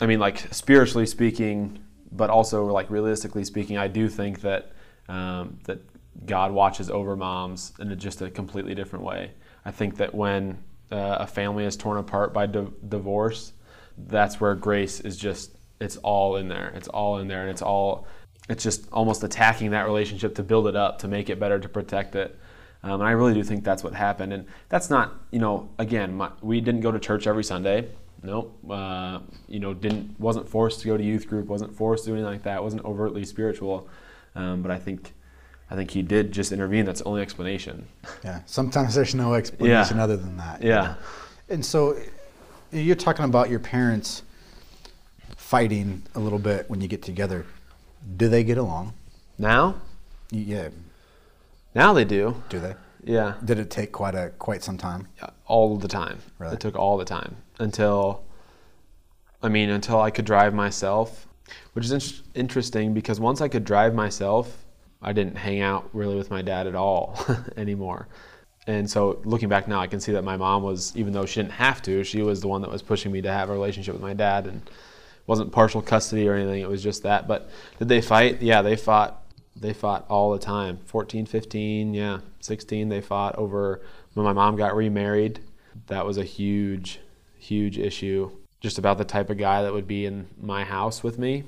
I 0.00 0.06
mean 0.06 0.20
like 0.20 0.38
spiritually 0.52 1.06
speaking 1.06 1.78
but 2.12 2.30
also 2.30 2.66
like 2.66 2.90
realistically 2.90 3.44
speaking 3.44 3.78
I 3.78 3.88
do 3.88 4.08
think 4.08 4.40
that 4.42 4.72
um, 5.08 5.58
that 5.64 5.80
God 6.24 6.52
watches 6.52 6.90
over 6.90 7.16
moms 7.16 7.72
in 7.78 7.90
a, 7.92 7.96
just 7.96 8.22
a 8.22 8.30
completely 8.30 8.74
different 8.74 9.04
way. 9.04 9.32
I 9.64 9.70
think 9.70 9.96
that 9.98 10.14
when 10.14 10.58
uh, 10.90 11.18
a 11.20 11.26
family 11.26 11.64
is 11.64 11.76
torn 11.76 11.98
apart 11.98 12.32
by 12.32 12.46
di- 12.46 12.66
divorce 12.88 13.52
that's 13.98 14.40
where 14.40 14.54
grace 14.54 15.00
is 15.00 15.16
just 15.16 15.52
it's 15.80 15.96
all 15.98 16.36
in 16.36 16.48
there. 16.48 16.72
It's 16.74 16.88
all 16.88 17.18
in 17.18 17.28
there 17.28 17.42
and 17.42 17.50
it's 17.50 17.62
all 17.62 18.06
it's 18.48 18.62
just 18.62 18.90
almost 18.92 19.24
attacking 19.24 19.70
that 19.70 19.86
relationship 19.86 20.34
to 20.36 20.42
build 20.42 20.68
it 20.68 20.76
up 20.76 20.98
to 21.00 21.08
make 21.08 21.28
it 21.30 21.40
better 21.40 21.58
to 21.58 21.68
protect 21.68 22.14
it 22.14 22.38
um, 22.86 23.00
and 23.00 23.08
I 23.08 23.12
really 23.12 23.34
do 23.34 23.42
think 23.42 23.64
that's 23.64 23.82
what 23.84 23.94
happened. 23.94 24.32
And 24.32 24.46
that's 24.68 24.88
not, 24.90 25.12
you 25.30 25.38
know, 25.38 25.68
again, 25.78 26.16
my, 26.16 26.30
we 26.40 26.60
didn't 26.60 26.80
go 26.82 26.90
to 26.92 26.98
church 26.98 27.26
every 27.26 27.44
Sunday. 27.44 27.88
Nope. 28.22 28.56
Uh, 28.68 29.18
you 29.48 29.60
know, 29.60 29.74
didn't 29.74 30.18
wasn't 30.18 30.48
forced 30.48 30.80
to 30.80 30.86
go 30.86 30.96
to 30.96 31.02
youth 31.02 31.28
group. 31.28 31.46
wasn't 31.46 31.74
forced 31.76 32.04
to 32.04 32.10
do 32.10 32.14
anything 32.14 32.32
like 32.32 32.42
that. 32.44 32.62
wasn't 32.62 32.84
overtly 32.84 33.24
spiritual. 33.24 33.88
Um, 34.34 34.62
but 34.62 34.70
I 34.70 34.78
think, 34.78 35.12
I 35.70 35.74
think 35.76 35.90
he 35.90 36.02
did 36.02 36.32
just 36.32 36.52
intervene. 36.52 36.84
That's 36.86 37.00
the 37.00 37.06
only 37.06 37.22
explanation. 37.22 37.86
yeah 38.24 38.40
sometimes 38.46 38.94
there's 38.94 39.14
no 39.14 39.34
explanation 39.34 39.98
other 39.98 40.16
than 40.16 40.36
that 40.36 40.62
you 40.62 40.68
Yeah. 40.70 40.82
know. 40.82 40.94
and 41.54 41.64
so 41.64 41.96
you're 42.72 42.96
talking 42.96 43.24
about 43.24 43.50
your 43.50 43.60
parents 43.60 44.22
fighting 45.36 46.02
a 46.14 46.20
little 46.20 46.38
bit 46.38 46.68
when 46.70 46.80
you 46.80 46.88
get 46.88 47.02
together 47.02 47.44
do 48.16 48.28
they 48.28 48.44
get 48.44 48.58
along 48.58 48.92
Now, 49.38 49.76
yeah 50.30 50.68
now 51.76 51.92
they 51.92 52.04
do. 52.04 52.42
do 52.48 52.58
they 52.58 52.74
Yeah. 53.04 53.34
did 53.44 53.58
it 53.60 53.70
take 53.70 53.92
quite 53.92 54.14
a 54.16 54.30
quite 54.38 54.62
some 54.64 54.76
time 54.78 55.06
all 55.46 55.76
the 55.76 55.86
time. 55.88 56.18
Really? 56.38 56.54
It 56.54 56.60
took 56.60 56.74
all 56.74 56.96
the 56.96 57.04
time 57.04 57.36
until, 57.60 58.24
I 59.42 59.48
mean, 59.48 59.70
until 59.70 60.00
I 60.00 60.10
could 60.10 60.24
drive 60.24 60.52
myself, 60.54 61.28
which 61.74 61.84
is 61.84 61.92
in- 61.92 62.24
interesting 62.42 62.94
because 62.94 63.20
once 63.20 63.40
I 63.40 63.48
could 63.48 63.64
drive 63.64 63.94
myself, 63.94 64.64
I 65.00 65.12
didn't 65.12 65.36
hang 65.36 65.60
out 65.60 65.88
really 65.92 66.16
with 66.16 66.30
my 66.30 66.42
dad 66.42 66.66
at 66.66 66.74
all 66.74 67.16
anymore. 67.56 68.08
And 68.66 68.90
so 68.90 69.20
looking 69.24 69.48
back 69.48 69.68
now, 69.68 69.78
I 69.80 69.86
can 69.86 70.00
see 70.00 70.10
that 70.12 70.24
my 70.24 70.36
mom 70.36 70.64
was, 70.64 70.92
even 70.96 71.12
though 71.12 71.26
she 71.26 71.40
didn't 71.40 71.52
have 71.52 71.80
to, 71.82 72.02
she 72.02 72.22
was 72.22 72.40
the 72.40 72.48
one 72.48 72.62
that 72.62 72.70
was 72.70 72.82
pushing 72.82 73.12
me 73.12 73.22
to 73.22 73.30
have 73.32 73.48
a 73.48 73.52
relationship 73.52 73.94
with 73.94 74.02
my 74.02 74.14
dad 74.14 74.46
and 74.48 74.60
wasn't 75.28 75.52
partial 75.52 75.80
custody 75.80 76.26
or 76.28 76.34
anything. 76.34 76.60
It 76.62 76.68
was 76.68 76.82
just 76.82 77.04
that. 77.04 77.28
But 77.28 77.48
did 77.78 77.88
they 77.88 78.00
fight? 78.00 78.42
Yeah, 78.42 78.62
they 78.62 78.74
fought. 78.74 79.22
They 79.58 79.72
fought 79.72 80.04
all 80.08 80.32
the 80.32 80.38
time. 80.38 80.78
14, 80.84 81.26
15, 81.26 81.94
yeah, 81.94 82.20
16. 82.40 82.88
They 82.88 83.00
fought 83.00 83.36
over 83.36 83.82
when 84.14 84.24
my 84.24 84.32
mom 84.32 84.56
got 84.56 84.76
remarried. 84.76 85.40
That 85.86 86.04
was 86.04 86.18
a 86.18 86.24
huge, 86.24 87.00
huge 87.38 87.78
issue. 87.78 88.30
Just 88.60 88.78
about 88.78 88.98
the 88.98 89.04
type 89.04 89.30
of 89.30 89.38
guy 89.38 89.62
that 89.62 89.72
would 89.72 89.86
be 89.86 90.06
in 90.06 90.26
my 90.40 90.64
house 90.64 91.02
with 91.02 91.18
me. 91.18 91.44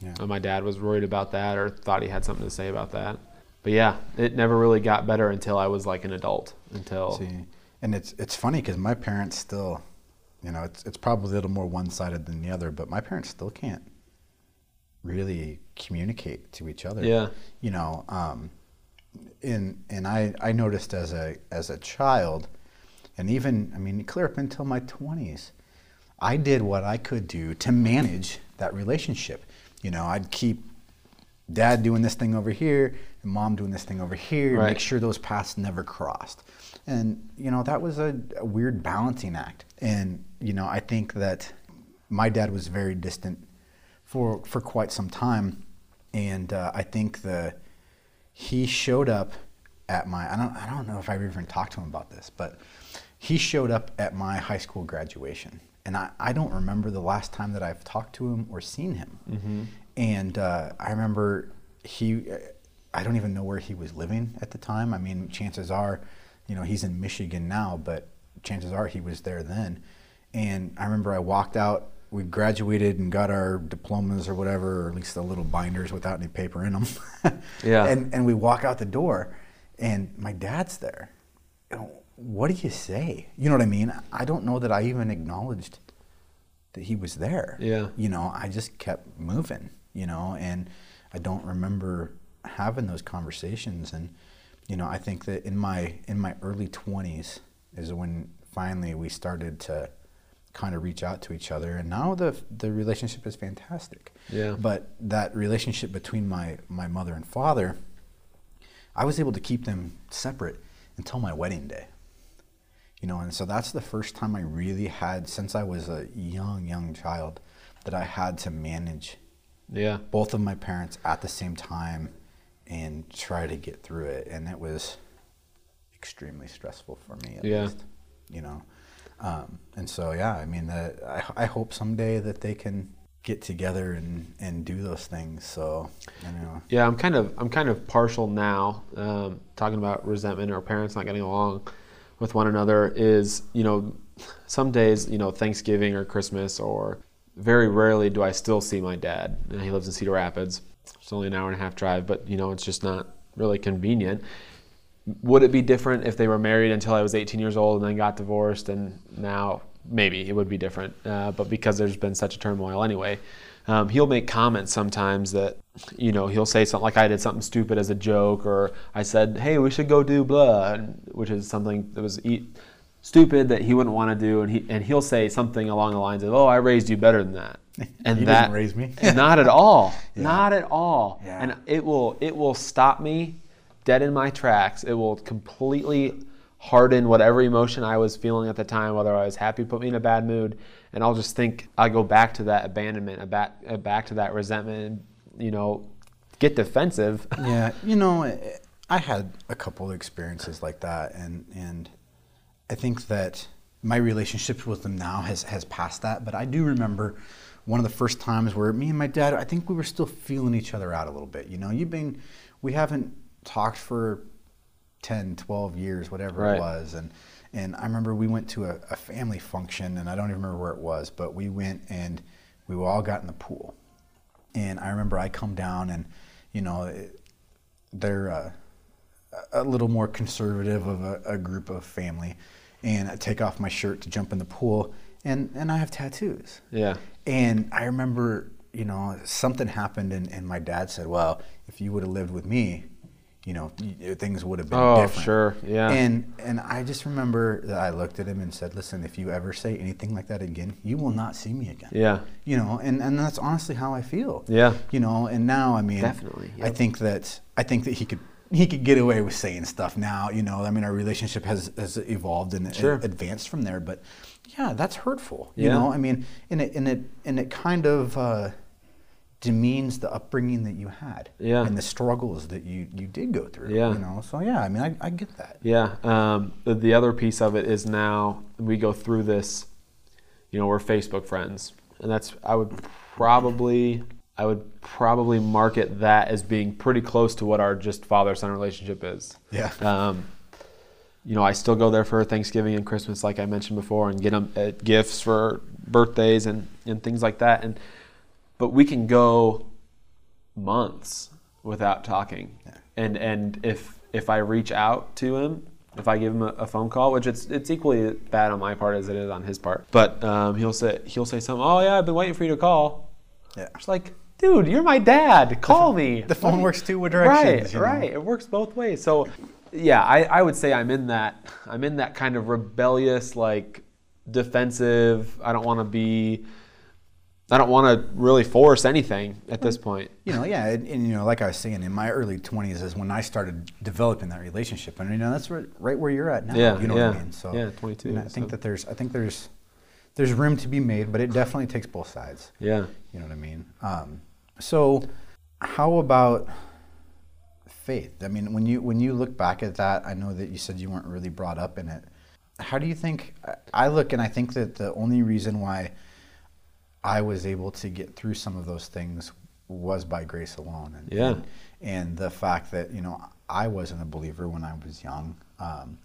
Yeah. 0.00 0.14
And 0.18 0.28
my 0.28 0.38
dad 0.38 0.64
was 0.64 0.78
worried 0.78 1.04
about 1.04 1.32
that 1.32 1.58
or 1.58 1.68
thought 1.68 2.02
he 2.02 2.08
had 2.08 2.24
something 2.24 2.46
to 2.46 2.50
say 2.50 2.68
about 2.68 2.92
that. 2.92 3.18
But 3.62 3.72
yeah, 3.72 3.96
it 4.16 4.34
never 4.34 4.56
really 4.56 4.80
got 4.80 5.06
better 5.06 5.28
until 5.28 5.58
I 5.58 5.66
was 5.66 5.86
like 5.86 6.04
an 6.04 6.12
adult. 6.12 6.54
Until 6.72 7.12
See, 7.18 7.44
and 7.82 7.94
it's 7.94 8.14
it's 8.18 8.34
funny 8.34 8.60
because 8.62 8.78
my 8.78 8.94
parents 8.94 9.36
still, 9.36 9.82
you 10.42 10.50
know, 10.50 10.62
it's 10.62 10.82
it's 10.84 10.96
probably 10.96 11.32
a 11.32 11.34
little 11.34 11.50
more 11.50 11.66
one 11.66 11.90
sided 11.90 12.24
than 12.24 12.40
the 12.40 12.50
other, 12.50 12.70
but 12.70 12.88
my 12.88 13.00
parents 13.00 13.28
still 13.28 13.50
can't 13.50 13.82
really 15.02 15.60
communicate 15.76 16.52
to 16.52 16.68
each 16.68 16.84
other. 16.84 17.04
Yeah. 17.04 17.28
You 17.60 17.70
know, 17.70 18.04
um, 18.08 18.50
and 19.42 19.82
and 19.90 20.06
I 20.06 20.34
I 20.40 20.52
noticed 20.52 20.94
as 20.94 21.12
a 21.12 21.36
as 21.50 21.70
a 21.70 21.78
child, 21.78 22.48
and 23.18 23.30
even 23.30 23.72
I 23.74 23.78
mean 23.78 24.04
clear 24.04 24.26
up 24.26 24.38
until 24.38 24.64
my 24.64 24.80
twenties, 24.80 25.52
I 26.20 26.36
did 26.36 26.62
what 26.62 26.84
I 26.84 26.96
could 26.96 27.26
do 27.26 27.54
to 27.54 27.72
manage 27.72 28.38
that 28.58 28.74
relationship. 28.74 29.44
You 29.82 29.90
know, 29.90 30.04
I'd 30.04 30.30
keep 30.30 30.62
dad 31.52 31.82
doing 31.82 32.02
this 32.02 32.14
thing 32.14 32.34
over 32.34 32.50
here 32.50 32.94
and 33.22 33.32
mom 33.32 33.56
doing 33.56 33.70
this 33.70 33.84
thing 33.84 34.00
over 34.00 34.14
here, 34.14 34.58
Right. 34.58 34.68
make 34.68 34.78
sure 34.78 35.00
those 35.00 35.18
paths 35.18 35.58
never 35.58 35.82
crossed. 35.82 36.42
And, 36.86 37.28
you 37.36 37.50
know, 37.50 37.62
that 37.64 37.80
was 37.82 37.98
a, 37.98 38.14
a 38.36 38.44
weird 38.44 38.82
balancing 38.82 39.34
act. 39.36 39.64
And, 39.80 40.24
you 40.40 40.52
know, 40.52 40.66
I 40.66 40.80
think 40.80 41.14
that 41.14 41.52
my 42.08 42.28
dad 42.28 42.52
was 42.52 42.68
very 42.68 42.94
distant 42.94 43.38
for, 44.10 44.42
for 44.44 44.60
quite 44.60 44.90
some 44.90 45.08
time. 45.08 45.64
And 46.12 46.52
uh, 46.52 46.72
I 46.74 46.82
think 46.82 47.22
the, 47.22 47.54
he 48.32 48.66
showed 48.66 49.08
up 49.08 49.32
at 49.88 50.08
my, 50.08 50.32
I 50.32 50.36
don't, 50.36 50.56
I 50.56 50.68
don't 50.68 50.88
know 50.88 50.98
if 50.98 51.08
I've 51.08 51.22
even 51.22 51.46
talked 51.46 51.74
to 51.74 51.80
him 51.80 51.86
about 51.86 52.10
this, 52.10 52.28
but 52.28 52.58
he 53.18 53.38
showed 53.38 53.70
up 53.70 53.92
at 54.00 54.12
my 54.12 54.38
high 54.38 54.58
school 54.58 54.82
graduation. 54.82 55.60
And 55.86 55.96
I, 55.96 56.10
I 56.18 56.32
don't 56.32 56.52
remember 56.52 56.90
the 56.90 57.00
last 57.00 57.32
time 57.32 57.52
that 57.52 57.62
I've 57.62 57.84
talked 57.84 58.16
to 58.16 58.32
him 58.32 58.48
or 58.50 58.60
seen 58.60 58.96
him. 58.96 59.68
And 59.96 60.38
uh, 60.38 60.72
I 60.80 60.90
remember 60.90 61.52
he, 61.84 62.24
I 62.92 63.04
don't 63.04 63.14
even 63.14 63.32
know 63.32 63.44
where 63.44 63.60
he 63.60 63.74
was 63.74 63.94
living 63.94 64.34
at 64.42 64.50
the 64.50 64.58
time. 64.58 64.92
I 64.92 64.98
mean, 64.98 65.28
chances 65.28 65.70
are, 65.70 66.00
you 66.48 66.56
know, 66.56 66.62
he's 66.62 66.82
in 66.82 67.00
Michigan 67.00 67.46
now, 67.46 67.80
but 67.82 68.08
chances 68.42 68.72
are 68.72 68.88
he 68.88 69.00
was 69.00 69.20
there 69.20 69.44
then. 69.44 69.84
And 70.34 70.74
I 70.76 70.86
remember 70.86 71.14
I 71.14 71.20
walked 71.20 71.56
out, 71.56 71.92
we 72.10 72.24
graduated 72.24 72.98
and 72.98 73.12
got 73.12 73.30
our 73.30 73.58
diplomas 73.58 74.28
or 74.28 74.34
whatever, 74.34 74.86
or 74.86 74.88
at 74.90 74.94
least 74.96 75.14
the 75.14 75.22
little 75.22 75.44
binders 75.44 75.92
without 75.92 76.18
any 76.18 76.28
paper 76.28 76.64
in 76.64 76.72
them. 76.72 76.86
Yeah. 77.64 77.86
And, 77.86 78.12
and 78.14 78.24
we 78.26 78.34
walk 78.34 78.64
out 78.64 78.78
the 78.78 78.84
door, 78.86 79.36
and 79.78 80.12
my 80.18 80.32
dad's 80.32 80.78
there. 80.78 81.10
You 81.70 81.76
know, 81.76 81.90
What 82.16 82.48
do 82.48 82.54
you 82.54 82.70
say? 82.70 83.28
You 83.36 83.48
know 83.48 83.54
what 83.56 83.62
I 83.62 83.66
mean? 83.66 83.92
I 84.12 84.24
don't 84.24 84.44
know 84.44 84.58
that 84.58 84.72
I 84.72 84.82
even 84.84 85.10
acknowledged 85.10 85.78
that 86.72 86.84
he 86.84 86.96
was 86.96 87.16
there. 87.16 87.56
Yeah. 87.60 87.88
You 87.96 88.08
know, 88.08 88.32
I 88.34 88.48
just 88.48 88.78
kept 88.78 89.18
moving, 89.18 89.70
you 89.92 90.06
know, 90.06 90.36
and 90.38 90.70
I 91.12 91.18
don't 91.18 91.44
remember 91.44 92.12
having 92.44 92.86
those 92.86 93.02
conversations. 93.02 93.92
And, 93.92 94.14
you 94.66 94.76
know, 94.76 94.86
I 94.86 94.98
think 94.98 95.26
that 95.26 95.44
in 95.44 95.56
my 95.56 95.98
in 96.08 96.18
my 96.18 96.34
early 96.42 96.68
twenties 96.68 97.40
is 97.76 97.92
when 97.92 98.30
finally 98.54 98.94
we 98.94 99.08
started 99.08 99.60
to 99.60 99.90
kind 100.52 100.74
of 100.74 100.82
reach 100.82 101.02
out 101.02 101.22
to 101.22 101.32
each 101.32 101.50
other. 101.52 101.76
And 101.76 101.88
now 101.88 102.14
the 102.14 102.36
the 102.56 102.70
relationship 102.72 103.26
is 103.26 103.36
fantastic. 103.36 104.12
Yeah. 104.30 104.56
But 104.58 104.90
that 105.00 105.34
relationship 105.34 105.92
between 105.92 106.28
my 106.28 106.58
my 106.68 106.86
mother 106.88 107.14
and 107.14 107.26
father, 107.26 107.76
I 108.96 109.04
was 109.04 109.18
able 109.20 109.32
to 109.32 109.40
keep 109.40 109.64
them 109.64 109.98
separate 110.10 110.60
until 110.96 111.20
my 111.20 111.32
wedding 111.32 111.66
day 111.66 111.86
you 113.00 113.08
know 113.08 113.20
and 113.20 113.32
so 113.32 113.46
that's 113.46 113.72
the 113.72 113.80
first 113.80 114.14
time 114.14 114.36
i 114.36 114.40
really 114.40 114.88
had 114.88 115.26
since 115.26 115.54
i 115.54 115.62
was 115.62 115.88
a 115.88 116.06
young 116.14 116.66
young 116.68 116.92
child 116.92 117.40
that 117.86 117.94
i 117.94 118.04
had 118.04 118.36
to 118.36 118.50
manage 118.50 119.16
Yeah. 119.72 119.96
both 120.10 120.34
of 120.34 120.40
my 120.42 120.54
parents 120.54 120.98
at 121.02 121.22
the 121.22 121.28
same 121.28 121.56
time 121.56 122.12
and 122.66 123.08
try 123.08 123.46
to 123.46 123.56
get 123.56 123.82
through 123.82 124.04
it 124.06 124.26
and 124.26 124.46
it 124.46 124.58
was 124.60 124.98
extremely 125.96 126.46
stressful 126.48 126.98
for 127.06 127.16
me 127.26 127.36
at 127.38 127.44
Yeah. 127.44 127.62
least 127.62 127.84
you 128.28 128.42
know 128.42 128.60
um, 129.20 129.58
and 129.76 129.88
so 129.88 130.12
yeah 130.12 130.34
i 130.34 130.44
mean 130.44 130.66
that 130.66 131.02
I, 131.04 131.44
I 131.44 131.46
hope 131.46 131.72
someday 131.72 132.18
that 132.20 132.40
they 132.40 132.54
can 132.54 132.92
get 133.22 133.42
together 133.42 133.92
and, 133.92 134.34
and 134.40 134.64
do 134.64 134.82
those 134.82 135.06
things 135.06 135.44
so 135.44 135.90
you 136.22 136.32
know 136.32 136.62
Yeah, 136.70 136.86
I'm 136.86 136.96
kind 136.96 137.14
of 137.14 137.34
I'm 137.36 137.48
kind 137.50 137.68
of 137.68 137.86
partial 137.86 138.26
now. 138.26 138.82
Um, 138.96 139.40
talking 139.56 139.78
about 139.78 140.06
resentment 140.06 140.50
or 140.50 140.60
parents 140.60 140.96
not 140.96 141.04
getting 141.04 141.22
along 141.22 141.68
with 142.18 142.34
one 142.34 142.46
another 142.46 142.88
is 142.96 143.42
you 143.52 143.62
know 143.64 143.94
some 144.46 144.70
days 144.70 145.08
you 145.08 145.18
know 145.18 145.30
Thanksgiving 145.30 145.94
or 145.94 146.04
Christmas 146.04 146.58
or 146.60 146.98
very 147.36 147.68
rarely 147.68 148.10
do 148.10 148.22
I 148.22 148.32
still 148.32 148.60
see 148.60 148.80
my 148.80 148.96
dad. 148.96 149.36
He 149.50 149.70
lives 149.70 149.86
in 149.86 149.92
Cedar 149.92 150.12
Rapids. 150.12 150.62
It's 151.00 151.12
only 151.12 151.26
an 151.26 151.34
hour 151.34 151.50
and 151.50 151.60
a 151.60 151.62
half 151.62 151.74
drive, 151.74 152.06
but 152.06 152.26
you 152.26 152.36
know 152.36 152.52
it's 152.52 152.64
just 152.64 152.82
not 152.82 153.08
really 153.36 153.58
convenient. 153.58 154.22
Would 155.22 155.42
it 155.42 155.50
be 155.50 155.62
different 155.62 156.06
if 156.06 156.16
they 156.16 156.28
were 156.28 156.38
married 156.38 156.70
until 156.72 156.94
I 156.94 157.02
was 157.02 157.14
18 157.14 157.40
years 157.40 157.56
old 157.56 157.80
and 157.80 157.90
then 157.90 157.96
got 157.96 158.16
divorced 158.16 158.68
and 158.68 158.98
now 159.16 159.62
maybe 159.88 160.28
it 160.28 160.32
would 160.32 160.48
be 160.48 160.58
different. 160.58 160.94
Uh, 161.04 161.32
but 161.32 161.48
because 161.48 161.78
there's 161.78 161.96
been 161.96 162.14
such 162.14 162.36
a 162.36 162.38
turmoil 162.38 162.84
anyway, 162.84 163.18
um, 163.66 163.88
he'll 163.88 164.06
make 164.06 164.26
comments 164.26 164.72
sometimes 164.72 165.32
that 165.32 165.56
you 165.96 166.12
know 166.12 166.26
he'll 166.26 166.46
say 166.46 166.64
something 166.64 166.82
like 166.82 166.96
I 166.96 167.08
did 167.08 167.20
something 167.20 167.42
stupid 167.42 167.78
as 167.78 167.90
a 167.90 167.94
joke 167.94 168.44
or 168.44 168.72
I 168.94 169.02
said 169.02 169.38
hey 169.38 169.58
we 169.58 169.70
should 169.70 169.88
go 169.88 170.02
do 170.02 170.24
blah, 170.24 170.76
which 171.12 171.30
is 171.30 171.46
something 171.48 171.90
that 171.94 172.02
was 172.02 172.24
e- 172.24 172.46
stupid 173.02 173.48
that 173.48 173.62
he 173.62 173.72
wouldn't 173.74 173.94
want 173.94 174.10
to 174.18 174.26
do 174.26 174.42
and 174.42 174.50
he 174.50 174.64
and 174.68 174.84
he'll 174.84 175.02
say 175.02 175.28
something 175.28 175.68
along 175.70 175.92
the 175.92 175.98
lines 175.98 176.22
of 176.22 176.34
oh 176.34 176.46
I 176.46 176.56
raised 176.56 176.88
you 176.90 176.96
better 176.96 177.22
than 177.22 177.34
that. 177.34 177.60
And 178.04 178.20
You 178.20 178.26
that 178.26 178.42
didn't 178.42 178.54
raise 178.54 178.74
me. 178.74 178.94
not 179.14 179.38
at 179.38 179.46
all. 179.46 179.94
Not 180.16 180.52
at 180.52 180.64
all. 180.70 181.22
Yeah. 181.24 181.42
And 181.42 181.56
it 181.66 181.84
will 181.84 182.16
it 182.20 182.34
will 182.36 182.54
stop 182.54 183.00
me 183.00 183.36
dead 183.84 184.02
in 184.02 184.12
my 184.12 184.30
tracks. 184.30 184.84
It 184.84 184.92
will 184.92 185.16
completely 185.16 186.20
harden 186.58 187.08
whatever 187.08 187.40
emotion 187.40 187.82
I 187.84 187.96
was 187.96 188.16
feeling 188.16 188.48
at 188.48 188.56
the 188.56 188.64
time, 188.64 188.94
whether 188.94 189.14
I 189.16 189.24
was 189.24 189.36
happy, 189.36 189.64
put 189.64 189.80
me 189.80 189.88
in 189.88 189.94
a 189.94 190.00
bad 190.00 190.26
mood, 190.26 190.58
and 190.92 191.02
I'll 191.02 191.14
just 191.14 191.34
think 191.34 191.68
I 191.78 191.88
go 191.88 192.02
back 192.02 192.34
to 192.34 192.44
that 192.44 192.66
abandonment, 192.66 193.28
back 193.30 193.56
uh, 193.66 193.76
back 193.78 194.06
to 194.06 194.14
that 194.14 194.34
resentment, 194.34 195.02
and, 195.32 195.42
you 195.42 195.50
know, 195.50 195.86
get 196.38 196.56
defensive. 196.56 197.26
yeah, 197.38 197.72
you 197.82 197.96
know, 197.96 198.24
I- 198.24 198.58
I 198.92 198.98
had 198.98 199.32
a 199.48 199.54
couple 199.54 199.88
of 199.88 199.94
experiences 199.94 200.62
like 200.64 200.80
that, 200.80 201.14
and 201.14 201.46
and 201.54 201.88
I 202.68 202.74
think 202.74 203.06
that 203.06 203.46
my 203.82 203.96
relationship 203.96 204.66
with 204.66 204.82
them 204.82 204.96
now 204.98 205.20
has 205.22 205.44
has 205.44 205.64
passed 205.66 206.02
that. 206.02 206.24
But 206.24 206.34
I 206.34 206.44
do 206.44 206.64
remember 206.64 207.14
one 207.66 207.78
of 207.78 207.84
the 207.84 207.96
first 207.96 208.20
times 208.20 208.54
where 208.54 208.72
me 208.72 208.88
and 208.88 208.98
my 208.98 209.06
dad, 209.06 209.32
I 209.32 209.44
think 209.44 209.68
we 209.68 209.76
were 209.76 209.84
still 209.84 210.06
feeling 210.06 210.54
each 210.54 210.74
other 210.74 210.92
out 210.92 211.06
a 211.06 211.10
little 211.12 211.26
bit. 211.28 211.46
You 211.46 211.56
know, 211.56 211.70
you've 211.70 211.88
been, 211.90 212.20
we 212.62 212.72
haven't 212.72 213.14
talked 213.44 213.78
for 213.78 214.22
10, 215.02 215.36
12 215.36 215.76
years, 215.76 216.10
whatever 216.10 216.42
Right. 216.42 216.56
it 216.56 216.60
was, 216.60 216.94
and 216.94 217.10
and 217.52 217.74
I 217.74 217.82
remember 217.82 218.14
we 218.14 218.28
went 218.28 218.48
to 218.50 218.64
a, 218.64 218.78
a 218.90 218.96
family 218.96 219.38
function, 219.40 219.98
and 219.98 220.08
I 220.08 220.14
don't 220.14 220.30
even 220.30 220.40
remember 220.42 220.58
where 220.62 220.72
it 220.72 220.78
was, 220.78 221.10
but 221.10 221.34
we 221.34 221.48
went 221.48 221.82
and 221.88 222.22
we 222.68 222.76
all 222.76 223.02
got 223.02 223.22
in 223.22 223.26
the 223.26 223.32
pool, 223.32 223.74
and 224.54 224.78
I 224.78 224.90
remember 224.90 225.18
I 225.18 225.28
come 225.28 225.54
down 225.56 225.90
and, 225.90 226.04
you 226.52 226.60
know, 226.62 226.84
it, 226.84 227.18
they're 227.92 228.30
uh, 228.30 228.52
a 229.52 229.64
little 229.64 229.88
more 229.88 230.06
conservative 230.06 230.86
of 230.86 231.02
a, 231.02 231.20
a 231.24 231.38
group 231.38 231.70
of 231.70 231.84
family, 231.84 232.36
and 232.84 233.08
I 233.10 233.16
take 233.16 233.40
off 233.40 233.58
my 233.58 233.68
shirt 233.68 234.00
to 234.02 234.08
jump 234.10 234.32
in 234.32 234.38
the 234.38 234.44
pool, 234.44 234.94
and 235.24 235.50
and 235.56 235.72
I 235.72 235.78
have 235.78 235.90
tattoos. 235.90 236.60
yeah. 236.70 236.96
And 237.26 237.68
I 237.72 237.84
remember, 237.84 238.50
you 238.72 238.84
know, 238.84 239.18
something 239.24 239.66
happened, 239.68 240.12
and, 240.12 240.30
and 240.32 240.46
my 240.46 240.58
dad 240.58 240.88
said, 240.90 241.06
"Well, 241.08 241.42
if 241.68 241.80
you 241.80 241.90
would 241.92 242.02
have 242.02 242.12
lived 242.12 242.30
with 242.30 242.46
me, 242.46 242.84
you 243.46 243.54
know, 243.54 243.72
things 244.16 244.44
would 244.44 244.58
have 244.58 244.68
been 244.68 244.78
Oh, 244.78 245.00
different." 245.00 245.24
sure, 245.24 245.56
yeah. 245.66 245.90
And 245.90 246.32
and 246.38 246.60
I 246.60 246.82
just 246.84 247.06
remember 247.06 247.60
that 247.66 247.78
I 247.78 247.90
looked 247.90 248.20
at 248.20 248.26
him 248.26 248.40
and 248.40 248.52
said, 248.52 248.74
"Listen, 248.74 249.02
if 249.04 249.16
you 249.18 249.30
ever 249.30 249.52
say 249.52 249.76
anything 249.78 250.14
like 250.14 250.26
that 250.28 250.42
again, 250.42 250.76
you 250.84 250.96
will 250.98 251.10
not 251.12 251.34
see 251.36 251.52
me 251.52 251.70
again." 251.70 251.90
Yeah. 251.92 252.20
You 252.44 252.56
know, 252.58 252.80
and 252.82 253.00
and 253.00 253.18
that's 253.18 253.38
honestly 253.38 253.74
how 253.76 253.94
I 253.94 254.02
feel. 254.02 254.44
Yeah. 254.46 254.74
You 254.90 255.00
know, 255.00 255.26
and 255.26 255.46
now 255.46 255.74
I 255.76 255.82
mean, 255.82 256.00
Definitely, 256.02 256.52
I 256.62 256.70
think 256.70 256.98
that 256.98 257.40
I 257.56 257.62
think 257.62 257.84
that 257.84 257.92
he 257.92 258.04
could. 258.04 258.18
He 258.52 258.66
could 258.66 258.82
get 258.82 258.98
away 258.98 259.20
with 259.20 259.36
saying 259.36 259.66
stuff 259.66 259.96
now, 259.96 260.28
you 260.30 260.42
know. 260.42 260.64
I 260.64 260.72
mean, 260.72 260.82
our 260.82 260.92
relationship 260.92 261.44
has, 261.44 261.70
has 261.78 261.96
evolved 261.98 262.52
and, 262.52 262.66
and 262.66 262.74
Sure. 262.74 262.94
advanced 262.94 263.48
from 263.48 263.62
there, 263.62 263.78
but 263.78 264.02
yeah, 264.58 264.72
that's 264.72 264.96
hurtful. 264.96 265.52
Yeah. 265.54 265.62
You 265.66 265.68
know, 265.70 265.92
I 265.92 265.98
mean, 265.98 266.26
and 266.50 266.60
it 266.60 266.74
and 266.74 266.88
it 266.88 267.00
and 267.24 267.38
it 267.38 267.48
kind 267.48 267.86
of 267.86 268.18
uh, 268.18 268.50
demeans 269.40 269.98
the 270.00 270.12
upbringing 270.12 270.64
that 270.64 270.74
you 270.74 270.88
had, 270.88 271.30
Yeah. 271.38 271.64
and 271.66 271.76
the 271.76 271.82
struggles 271.82 272.48
that 272.48 272.64
you 272.64 272.86
you 272.94 273.06
did 273.06 273.32
go 273.32 273.46
through. 273.46 273.74
Yeah. 273.74 273.92
you 273.92 273.98
know. 273.98 274.22
So 274.22 274.40
yeah, 274.40 274.60
I 274.62 274.68
mean, 274.68 274.82
I, 274.82 274.94
I 275.06 275.10
get 275.10 275.36
that. 275.38 275.58
Yeah. 275.62 275.96
Um, 276.04 276.52
the, 276.64 276.74
the 276.74 276.94
other 276.94 277.12
piece 277.12 277.40
of 277.40 277.54
it 277.56 277.64
is 277.66 277.86
now 277.86 278.42
we 278.58 278.76
go 278.76 278.92
through 278.92 279.22
this. 279.24 279.66
You 280.50 280.58
know, 280.58 280.66
we're 280.66 280.80
Facebook 280.80 281.26
friends, 281.26 281.72
and 282.00 282.10
that's 282.10 282.34
I 282.44 282.54
would 282.56 282.74
probably 283.14 284.02
I 284.36 284.46
would 284.46 284.80
probably 284.80 285.38
market 285.38 286.00
that 286.00 286.28
as 286.28 286.42
being 286.42 286.74
pretty 286.74 287.00
close 287.00 287.34
to 287.36 287.44
what 287.44 287.60
our 287.60 287.74
just 287.76 288.04
father 288.04 288.34
son 288.34 288.50
relationship 288.50 289.04
is. 289.04 289.36
Yeah. 289.50 289.70
Um, 289.80 290.24
you 291.24 291.34
know, 291.34 291.42
I 291.44 291.52
still 291.52 291.76
go 291.76 291.90
there 291.90 292.04
for 292.04 292.24
Thanksgiving 292.24 292.74
and 292.74 292.84
Christmas, 292.86 293.22
like 293.22 293.38
I 293.38 293.44
mentioned 293.46 293.78
before, 293.78 294.08
and 294.08 294.20
get 294.20 294.30
them 294.30 294.50
uh, 294.56 294.70
gifts 294.82 295.20
for 295.20 295.60
birthdays 295.86 296.46
and, 296.46 296.66
and 296.86 297.02
things 297.02 297.22
like 297.22 297.38
that. 297.38 297.62
And 297.62 297.78
but 298.60 298.68
we 298.68 298.84
can 298.84 299.08
go 299.08 299.66
months 300.54 301.30
without 301.62 302.04
talking. 302.04 302.58
Yeah. 302.64 302.74
And 302.96 303.16
and 303.16 303.58
if 303.64 303.98
if 304.12 304.28
I 304.28 304.36
reach 304.36 304.70
out 304.70 305.16
to 305.16 305.36
him, 305.36 305.66
if 305.96 306.06
I 306.06 306.18
give 306.18 306.34
him 306.34 306.42
a, 306.42 306.48
a 306.48 306.66
phone 306.66 306.90
call, 306.90 307.10
which 307.10 307.26
it's 307.26 307.46
it's 307.46 307.70
equally 307.70 308.12
bad 308.12 308.52
on 308.52 308.60
my 308.60 308.74
part 308.74 308.96
as 308.96 309.08
it 309.08 309.16
is 309.16 309.30
on 309.30 309.42
his 309.42 309.58
part, 309.58 309.86
but 309.90 310.22
um, 310.22 310.54
he'll 310.56 310.74
say 310.74 311.00
he'll 311.06 311.24
say 311.24 311.40
something. 311.40 311.64
Oh 311.64 311.80
yeah, 311.80 311.98
I've 311.98 312.06
been 312.06 312.14
waiting 312.14 312.34
for 312.34 312.44
you 312.44 312.50
to 312.50 312.56
call. 312.58 313.10
Yeah. 313.56 313.68
It's 313.74 313.88
like, 313.88 314.12
dude, 314.36 314.68
you're 314.68 314.82
my 314.82 314.98
dad. 314.98 315.60
Call 315.62 315.94
me. 315.94 316.20
The 316.20 316.34
phone 316.34 316.60
works 316.60 316.82
two 316.82 317.08
directions. 317.08 317.62
Right, 317.62 317.72
you 317.72 317.78
know? 317.78 317.84
right. 317.84 318.12
It 318.12 318.22
works 318.22 318.46
both 318.46 318.76
ways. 318.76 319.02
So, 319.02 319.26
yeah, 319.72 320.02
I, 320.02 320.24
I 320.24 320.42
would 320.42 320.54
say 320.54 320.72
I'm 320.72 320.90
in 320.90 321.06
that 321.06 321.46
I'm 321.66 321.82
in 321.82 321.96
that 321.96 322.14
kind 322.14 322.36
of 322.36 322.48
rebellious 322.48 323.36
like 323.36 323.82
defensive. 324.30 325.40
I 325.42 325.54
don't 325.54 325.64
want 325.64 325.80
to 325.80 325.84
be. 325.84 326.44
I 327.50 327.58
don't 327.58 327.68
want 327.68 327.86
to 327.86 328.08
really 328.14 328.44
force 328.44 328.84
anything 328.84 329.42
at 329.48 329.60
this 329.60 329.76
point. 329.76 330.10
You 330.24 330.32
know, 330.34 330.44
yeah, 330.44 330.66
and, 330.66 330.86
and, 330.86 331.06
you 331.06 331.14
know, 331.14 331.24
like 331.24 331.42
I 331.42 331.48
was 331.48 331.56
saying, 331.56 331.82
in 331.82 331.92
my 331.92 332.10
early 332.10 332.38
twenties 332.38 332.80
is 332.80 332.94
when 332.94 333.10
I 333.10 333.20
started 333.22 333.72
developing 333.82 334.28
that 334.28 334.40
relationship, 334.40 335.00
and 335.00 335.10
you 335.10 335.18
know, 335.18 335.30
that's 335.30 335.50
right, 335.50 335.66
right 335.80 335.98
where 335.98 336.10
you're 336.10 336.30
at 336.30 336.46
now. 336.46 336.54
Yeah, 336.54 336.80
you 336.80 336.86
know 336.86 336.96
yeah. 336.96 337.08
what 337.08 337.16
I 337.16 337.22
mean. 337.22 337.32
So 337.32 337.52
Yeah, 337.52 337.70
22, 337.70 338.10
and 338.10 338.18
I 338.20 338.22
think 338.22 338.50
that 338.50 338.60
there's, 338.60 338.86
I 338.86 338.94
think 338.94 339.12
there's, 339.12 339.48
there's 340.14 340.32
room 340.32 340.56
to 340.58 340.68
be 340.68 340.78
made, 340.78 341.10
but 341.10 341.20
it 341.20 341.32
definitely 341.32 341.66
takes 341.66 341.86
both 341.86 342.08
sides. 342.08 342.52
Yeah. 342.60 342.86
You 343.12 343.18
know 343.18 343.26
what 343.26 343.32
I 343.32 343.36
mean? 343.36 343.66
Um, 343.82 344.20
so, 344.60 345.02
how 345.60 345.94
about 345.98 346.48
faith? 347.66 348.22
I 348.22 348.28
mean, 348.28 348.52
when 348.52 348.66
you 348.66 348.80
when 348.80 349.00
you 349.00 349.12
look 349.12 349.36
back 349.36 349.62
at 349.62 349.74
that, 349.76 350.06
I 350.06 350.14
know 350.14 350.32
that 350.34 350.50
you 350.50 350.58
said 350.58 350.78
you 350.78 350.90
weren't 350.90 351.06
really 351.06 351.30
brought 351.30 351.58
up 351.58 351.78
in 351.78 351.88
it. 351.88 352.04
How 352.60 352.78
do 352.78 352.86
you 352.86 352.94
think? 352.94 353.34
I 353.74 353.88
look 353.88 354.12
and 354.12 354.22
I 354.22 354.28
think 354.28 354.54
that 354.54 354.76
the 354.76 354.92
only 354.94 355.22
reason 355.22 355.60
why 355.60 355.92
I 357.02 357.20
was 357.22 357.46
able 357.46 357.70
to 357.72 357.88
get 357.88 358.14
through 358.16 358.34
some 358.34 358.56
of 358.56 358.66
those 358.66 358.88
things 358.88 359.32
was 359.68 360.04
by 360.04 360.24
grace 360.24 360.56
alone, 360.56 360.94
and 360.98 361.08
Yeah. 361.12 361.28
and, 361.30 361.44
and 361.80 362.16
the 362.16 362.30
fact 362.30 362.70
that 362.72 362.90
you 362.92 363.00
know 363.00 363.22
I 363.48 363.68
wasn't 363.68 364.02
a 364.02 364.04
believer 364.04 364.48
when 364.48 364.64
I 364.64 364.74
was 364.84 365.02
young, 365.02 365.36
um, 365.58 365.98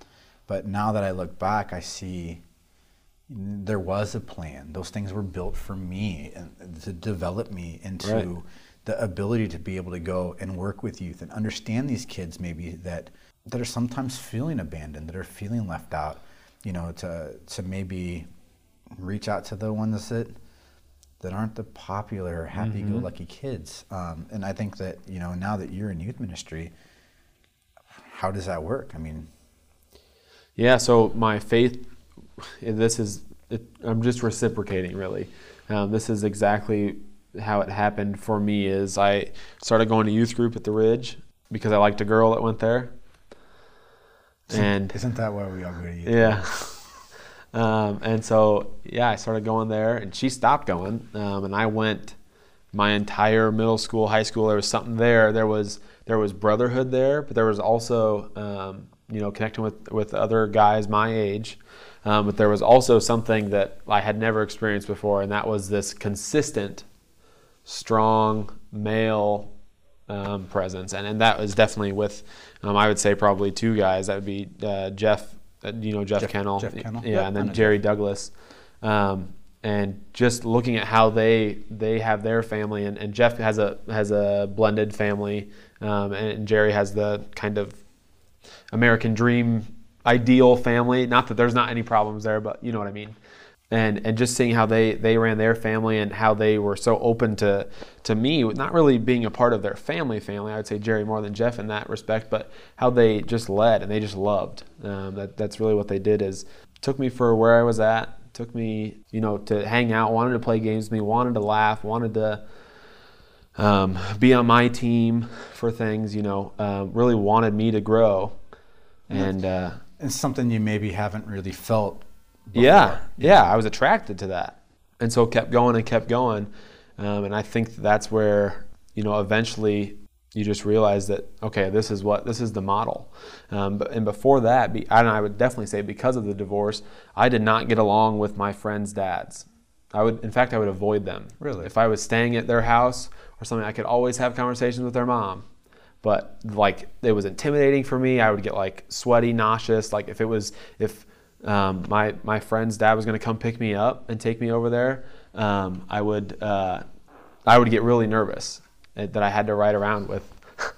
but 0.48 0.66
now 0.68 0.92
that 0.92 1.04
I 1.04 1.12
look 1.12 1.38
back, 1.40 1.74
I 1.74 1.80
see 1.80 2.42
there 3.30 3.80
was 3.80 4.14
a 4.14 4.20
plan. 4.20 4.72
Those 4.72 4.92
things 4.92 5.12
were 5.12 5.24
built 5.24 5.58
for 5.58 5.76
me 5.76 6.32
and 6.36 6.80
to 6.84 6.94
develop 6.94 7.52
me 7.52 7.80
into 7.84 8.14
Right. 8.14 8.44
the 8.86 9.02
ability 9.04 9.48
to 9.48 9.58
be 9.60 9.78
able 9.78 9.92
to 9.94 10.00
go 10.00 10.36
and 10.40 10.56
work 10.56 10.84
with 10.84 11.02
youth 11.02 11.24
and 11.24 11.32
understand 11.32 11.90
these 11.90 12.06
kids 12.06 12.40
maybe 12.40 12.72
that 12.84 13.10
that 13.48 13.60
are 13.60 13.66
sometimes 13.66 14.18
feeling 14.18 14.60
abandoned, 14.60 15.08
that 15.10 15.16
are 15.16 15.24
feeling 15.24 15.68
left 15.68 15.94
out. 15.94 16.22
You 16.64 16.74
know, 16.74 16.92
to 16.94 17.36
to 17.48 17.64
maybe 17.64 18.28
reach 19.00 19.28
out 19.28 19.44
to 19.46 19.56
the 19.56 19.74
ones 19.74 20.10
that 20.10 20.28
that 21.26 21.34
aren't 21.34 21.56
the 21.56 21.64
popular, 21.64 22.46
happy-go-lucky 22.46 23.26
kids. 23.26 23.84
Um, 23.90 24.28
and 24.32 24.46
I 24.46 24.54
think 24.54 24.78
that 24.78 25.00
you 25.08 25.20
know 25.20 25.34
now 25.34 25.58
that 25.58 25.72
you're 25.74 25.90
in 25.90 26.00
youth 26.00 26.20
ministry, 26.20 26.72
how 28.14 28.30
does 28.30 28.46
that 28.46 28.62
work? 28.62 28.92
I 28.94 29.00
mean, 29.00 29.28
Yeah, 30.56 30.78
so 30.78 31.12
my 31.16 31.40
faith, 31.40 31.84
this 32.62 33.00
is, 33.00 33.24
it, 33.50 33.64
I'm 33.84 34.04
just 34.04 34.22
reciprocating 34.22 34.96
really. 34.96 35.28
Um, 35.68 35.90
this 35.90 36.12
is 36.12 36.24
exactly 36.24 36.98
how 37.42 37.62
it 37.62 37.70
happened 37.70 38.20
for 38.20 38.40
me 38.40 38.68
is 38.68 38.98
I 38.98 39.32
started 39.64 39.90
going 39.90 40.06
to 40.06 40.12
youth 40.12 40.36
group 40.36 40.56
at 40.56 40.64
the 40.64 40.72
Ridge 40.72 41.18
because 41.52 41.72
I 41.72 41.78
liked 41.78 42.02
a 42.02 42.06
girl 42.06 42.32
that 42.36 42.44
went 42.44 42.60
there. 42.60 42.92
And 44.52 44.94
isn't 44.94 45.16
that 45.16 45.34
why 45.34 45.48
we 45.48 45.64
all 45.64 45.74
go 45.74 45.82
to 45.82 45.92
youth? 45.92 46.08
yeah. 46.08 46.46
Um, 47.56 48.00
and 48.04 48.24
so, 48.24 48.76
yeah, 48.84 49.10
I 49.10 49.16
started 49.16 49.46
going 49.46 49.70
there, 49.70 49.98
and 49.98 50.14
she 50.14 50.30
stopped 50.30 50.68
going, 50.68 51.08
um, 51.14 51.46
and 51.46 51.56
I 51.56 51.66
went 51.68 52.16
my 52.74 52.92
entire 52.92 53.52
middle 53.52 53.78
school, 53.78 54.10
high 54.10 54.24
school. 54.24 54.48
There 54.48 54.58
was 54.58 54.68
something 54.68 54.98
there. 54.98 55.32
There 55.32 55.48
was 55.48 55.80
there 56.06 56.20
was 56.20 56.34
brotherhood 56.34 56.92
there, 56.92 57.22
but 57.22 57.34
there 57.34 57.46
was 57.46 57.60
also 57.60 58.30
um, 58.36 58.90
you 59.10 59.22
know 59.22 59.32
connecting 59.32 59.64
with 59.64 59.92
with 59.92 60.14
other 60.14 60.48
guys 60.48 60.88
my 60.88 61.14
age. 61.14 61.58
Um, 62.04 62.28
but 62.28 62.38
there 62.38 62.50
was 62.50 62.62
also 62.62 63.00
something 63.00 63.50
that 63.50 63.80
I 63.88 64.02
had 64.02 64.20
never 64.20 64.44
experienced 64.44 64.88
before, 64.88 65.22
and 65.22 65.32
that 65.32 65.48
was 65.48 65.70
this 65.70 65.94
consistent, 65.94 66.84
strong 67.64 68.52
male 68.72 69.52
um, 70.10 70.46
presence, 70.46 70.94
and 70.94 71.08
and 71.08 71.22
that 71.22 71.40
was 71.40 71.56
definitely 71.56 71.94
with 71.94 72.24
um, 72.62 72.76
I 72.76 72.90
would 72.90 73.00
say 73.00 73.16
probably 73.16 73.52
two 73.52 73.78
guys. 73.78 74.08
That 74.08 74.16
would 74.16 74.26
be 74.26 74.50
uh, 74.62 74.90
Jeff, 74.90 75.35
you 75.74 75.94
know 75.94 76.04
Jeff, 76.04 76.22
Jeff- 76.22 76.32
Kennel, 76.32 76.60
Jeff 76.60 76.76
Kennel. 76.76 77.04
yeah, 77.06 77.12
Yep, 77.12 77.28
and 77.28 77.36
then 77.36 77.54
Jerry 77.54 77.78
Douglas, 77.78 78.32
um, 78.82 79.34
and 79.64 80.04
just 80.14 80.46
looking 80.46 80.76
at 80.78 80.86
how 80.86 81.10
they 81.10 81.60
they 81.70 82.00
have 82.00 82.24
their 82.24 82.44
family, 82.44 82.86
and, 82.86 82.98
and 82.98 83.14
Jeff 83.14 83.38
has 83.38 83.58
a 83.58 83.80
has 83.90 84.12
a 84.12 84.50
blended 84.54 84.96
family, 84.96 85.50
um, 85.82 86.14
and 86.14 86.48
Jerry 86.48 86.72
has 86.72 86.94
the 86.94 87.26
kind 87.36 87.58
of 87.58 87.74
American 88.72 89.14
dream 89.14 89.66
ideal 90.06 90.56
family. 90.56 91.08
Not 91.08 91.28
that 91.28 91.34
there's 91.36 91.56
not 91.56 91.70
any 91.70 91.84
problems 91.84 92.24
there, 92.24 92.40
but 92.40 92.64
you 92.64 92.72
know 92.72 92.80
what 92.80 92.88
I 92.88 92.92
mean. 92.92 93.16
And 93.72 94.06
and 94.06 94.16
just 94.18 94.36
seeing 94.36 94.54
how 94.54 94.68
they 94.68 94.94
they 94.94 95.18
ran 95.18 95.38
their 95.40 95.56
family 95.56 95.98
and 95.98 96.14
how 96.14 96.36
they 96.36 96.60
were 96.60 96.76
so 96.76 97.00
open 97.00 97.36
to 97.38 97.68
to 98.04 98.14
me, 98.16 98.44
not 98.44 98.74
really 98.74 99.00
being 99.00 99.26
a 99.26 99.32
part 99.32 99.54
of 99.54 99.64
their 99.64 99.76
family 99.76 100.20
family. 100.20 100.54
I 100.54 100.58
would 100.58 100.68
say 100.68 100.78
Jerry 100.78 101.04
more 101.04 101.20
than 101.22 101.34
Jeff 101.34 101.58
in 101.58 101.68
that 101.68 101.90
respect, 101.90 102.30
but 102.30 102.52
how 102.76 102.92
they 102.92 103.22
just 103.22 103.50
led 103.50 103.82
and 103.82 103.92
they 103.92 104.00
just 104.00 104.16
loved. 104.16 104.64
Um, 104.84 105.16
that 105.16 105.36
that's 105.36 105.60
really 105.60 105.74
what 105.74 105.88
they 105.88 105.98
did 105.98 106.22
is 106.22 106.46
took 106.82 107.00
me 107.00 107.10
for 107.10 107.36
where 107.36 107.58
I 107.60 107.64
was 107.64 107.80
at. 107.80 108.20
Took 108.34 108.54
me, 108.54 109.00
you 109.10 109.20
know, 109.22 109.40
to 109.40 109.68
hang 109.68 109.92
out. 109.92 110.12
Wanted 110.14 110.34
to 110.34 110.40
play 110.40 110.60
games 110.60 110.86
with 110.86 110.92
me. 110.92 111.02
Wanted 111.02 111.34
to 111.34 111.40
laugh. 111.40 111.84
Wanted 111.84 112.14
to 112.16 112.46
um, 113.58 113.98
be 114.20 114.34
on 114.36 114.46
my 114.46 114.68
team 114.68 115.28
for 115.54 115.72
things. 115.72 116.16
You 116.16 116.22
know, 116.22 116.54
um, 116.60 116.94
really 116.94 117.16
wanted 117.16 117.54
me 117.56 117.72
to 117.72 117.82
grow. 117.82 118.34
And 119.10 119.44
uh, 119.44 119.72
It's 120.00 120.16
something 120.16 120.52
you 120.52 120.60
maybe 120.60 120.92
haven't 120.92 121.26
really 121.26 121.52
felt. 121.52 122.04
Yeah, 122.54 123.00
yeah, 123.18 123.44
I 123.44 123.56
was 123.56 123.66
attracted 123.66 124.20
to 124.20 124.28
that, 124.28 124.62
and 125.00 125.12
so 125.12 125.26
kept 125.26 125.52
going 125.52 125.76
and 125.76 125.86
kept 125.86 126.08
going. 126.08 126.48
Um, 126.98 127.26
and 127.26 127.36
I 127.36 127.42
think 127.42 127.76
that's 127.76 128.12
where 128.12 128.66
you 128.94 129.04
know 129.04 129.20
eventually 129.20 129.98
you 130.36 130.44
just 130.44 130.66
realize 130.66 131.08
that 131.08 131.28
okay, 131.42 131.70
this 131.70 131.90
is 131.90 132.04
what 132.04 132.26
this 132.26 132.42
is 132.42 132.54
the 132.54 132.62
model. 132.62 133.12
Um, 133.52 133.78
but, 133.78 133.92
and 133.92 134.06
before 134.06 134.42
that, 134.42 134.74
be, 134.74 134.86
and 134.90 135.08
I 135.08 135.22
would 135.22 135.38
definitely 135.38 135.68
say 135.68 135.82
because 135.82 136.16
of 136.18 136.26
the 136.26 136.34
divorce, 136.34 136.84
I 137.16 137.30
did 137.30 137.42
not 137.42 137.70
get 137.70 137.78
along 137.78 138.20
with 138.20 138.38
my 138.38 138.52
friends' 138.52 138.94
dads. 138.94 139.46
I 139.94 140.04
would, 140.04 140.24
in 140.26 140.32
fact, 140.32 140.54
I 140.54 140.60
would 140.60 140.68
avoid 140.68 141.06
them. 141.06 141.28
Really? 141.40 141.66
If 141.66 141.78
I 141.78 141.88
was 141.88 142.04
staying 142.04 142.36
at 142.36 142.48
their 142.48 142.64
house 142.64 143.10
or 143.40 143.46
something, 143.46 143.66
I 143.66 143.72
could 143.72 143.86
always 143.86 144.18
have 144.18 144.36
conversations 144.36 144.84
with 144.84 144.94
their 144.94 145.06
mom. 145.06 145.46
But 146.02 146.40
like 146.44 146.90
it 147.02 147.14
was 147.14 147.26
intimidating 147.26 147.84
for 147.84 147.98
me. 147.98 148.20
I 148.20 148.30
would 148.30 148.44
get 148.44 148.54
like 148.54 148.84
sweaty, 148.90 149.32
nauseous. 149.32 149.94
Like 149.94 150.10
if 150.10 150.20
it 150.20 150.26
was 150.26 150.52
if 150.80 151.06
um, 151.44 151.86
my 151.90 152.16
my 152.24 152.40
friend's 152.40 152.78
dad 152.78 152.94
was 152.94 153.06
going 153.06 153.18
to 153.18 153.24
come 153.24 153.38
pick 153.38 153.60
me 153.60 153.76
up 153.76 154.10
and 154.10 154.20
take 154.20 154.40
me 154.40 154.52
over 154.52 154.70
there, 154.70 155.06
um, 155.34 155.86
I 155.90 156.02
would 156.02 156.42
uh, 156.42 156.84
I 157.46 157.58
would 157.58 157.70
get 157.70 157.84
really 157.84 158.08
nervous 158.08 158.62
that 158.96 159.22
I 159.22 159.30
had 159.30 159.48
to 159.48 159.56
ride 159.56 159.76
around 159.76 160.08
with 160.08 160.24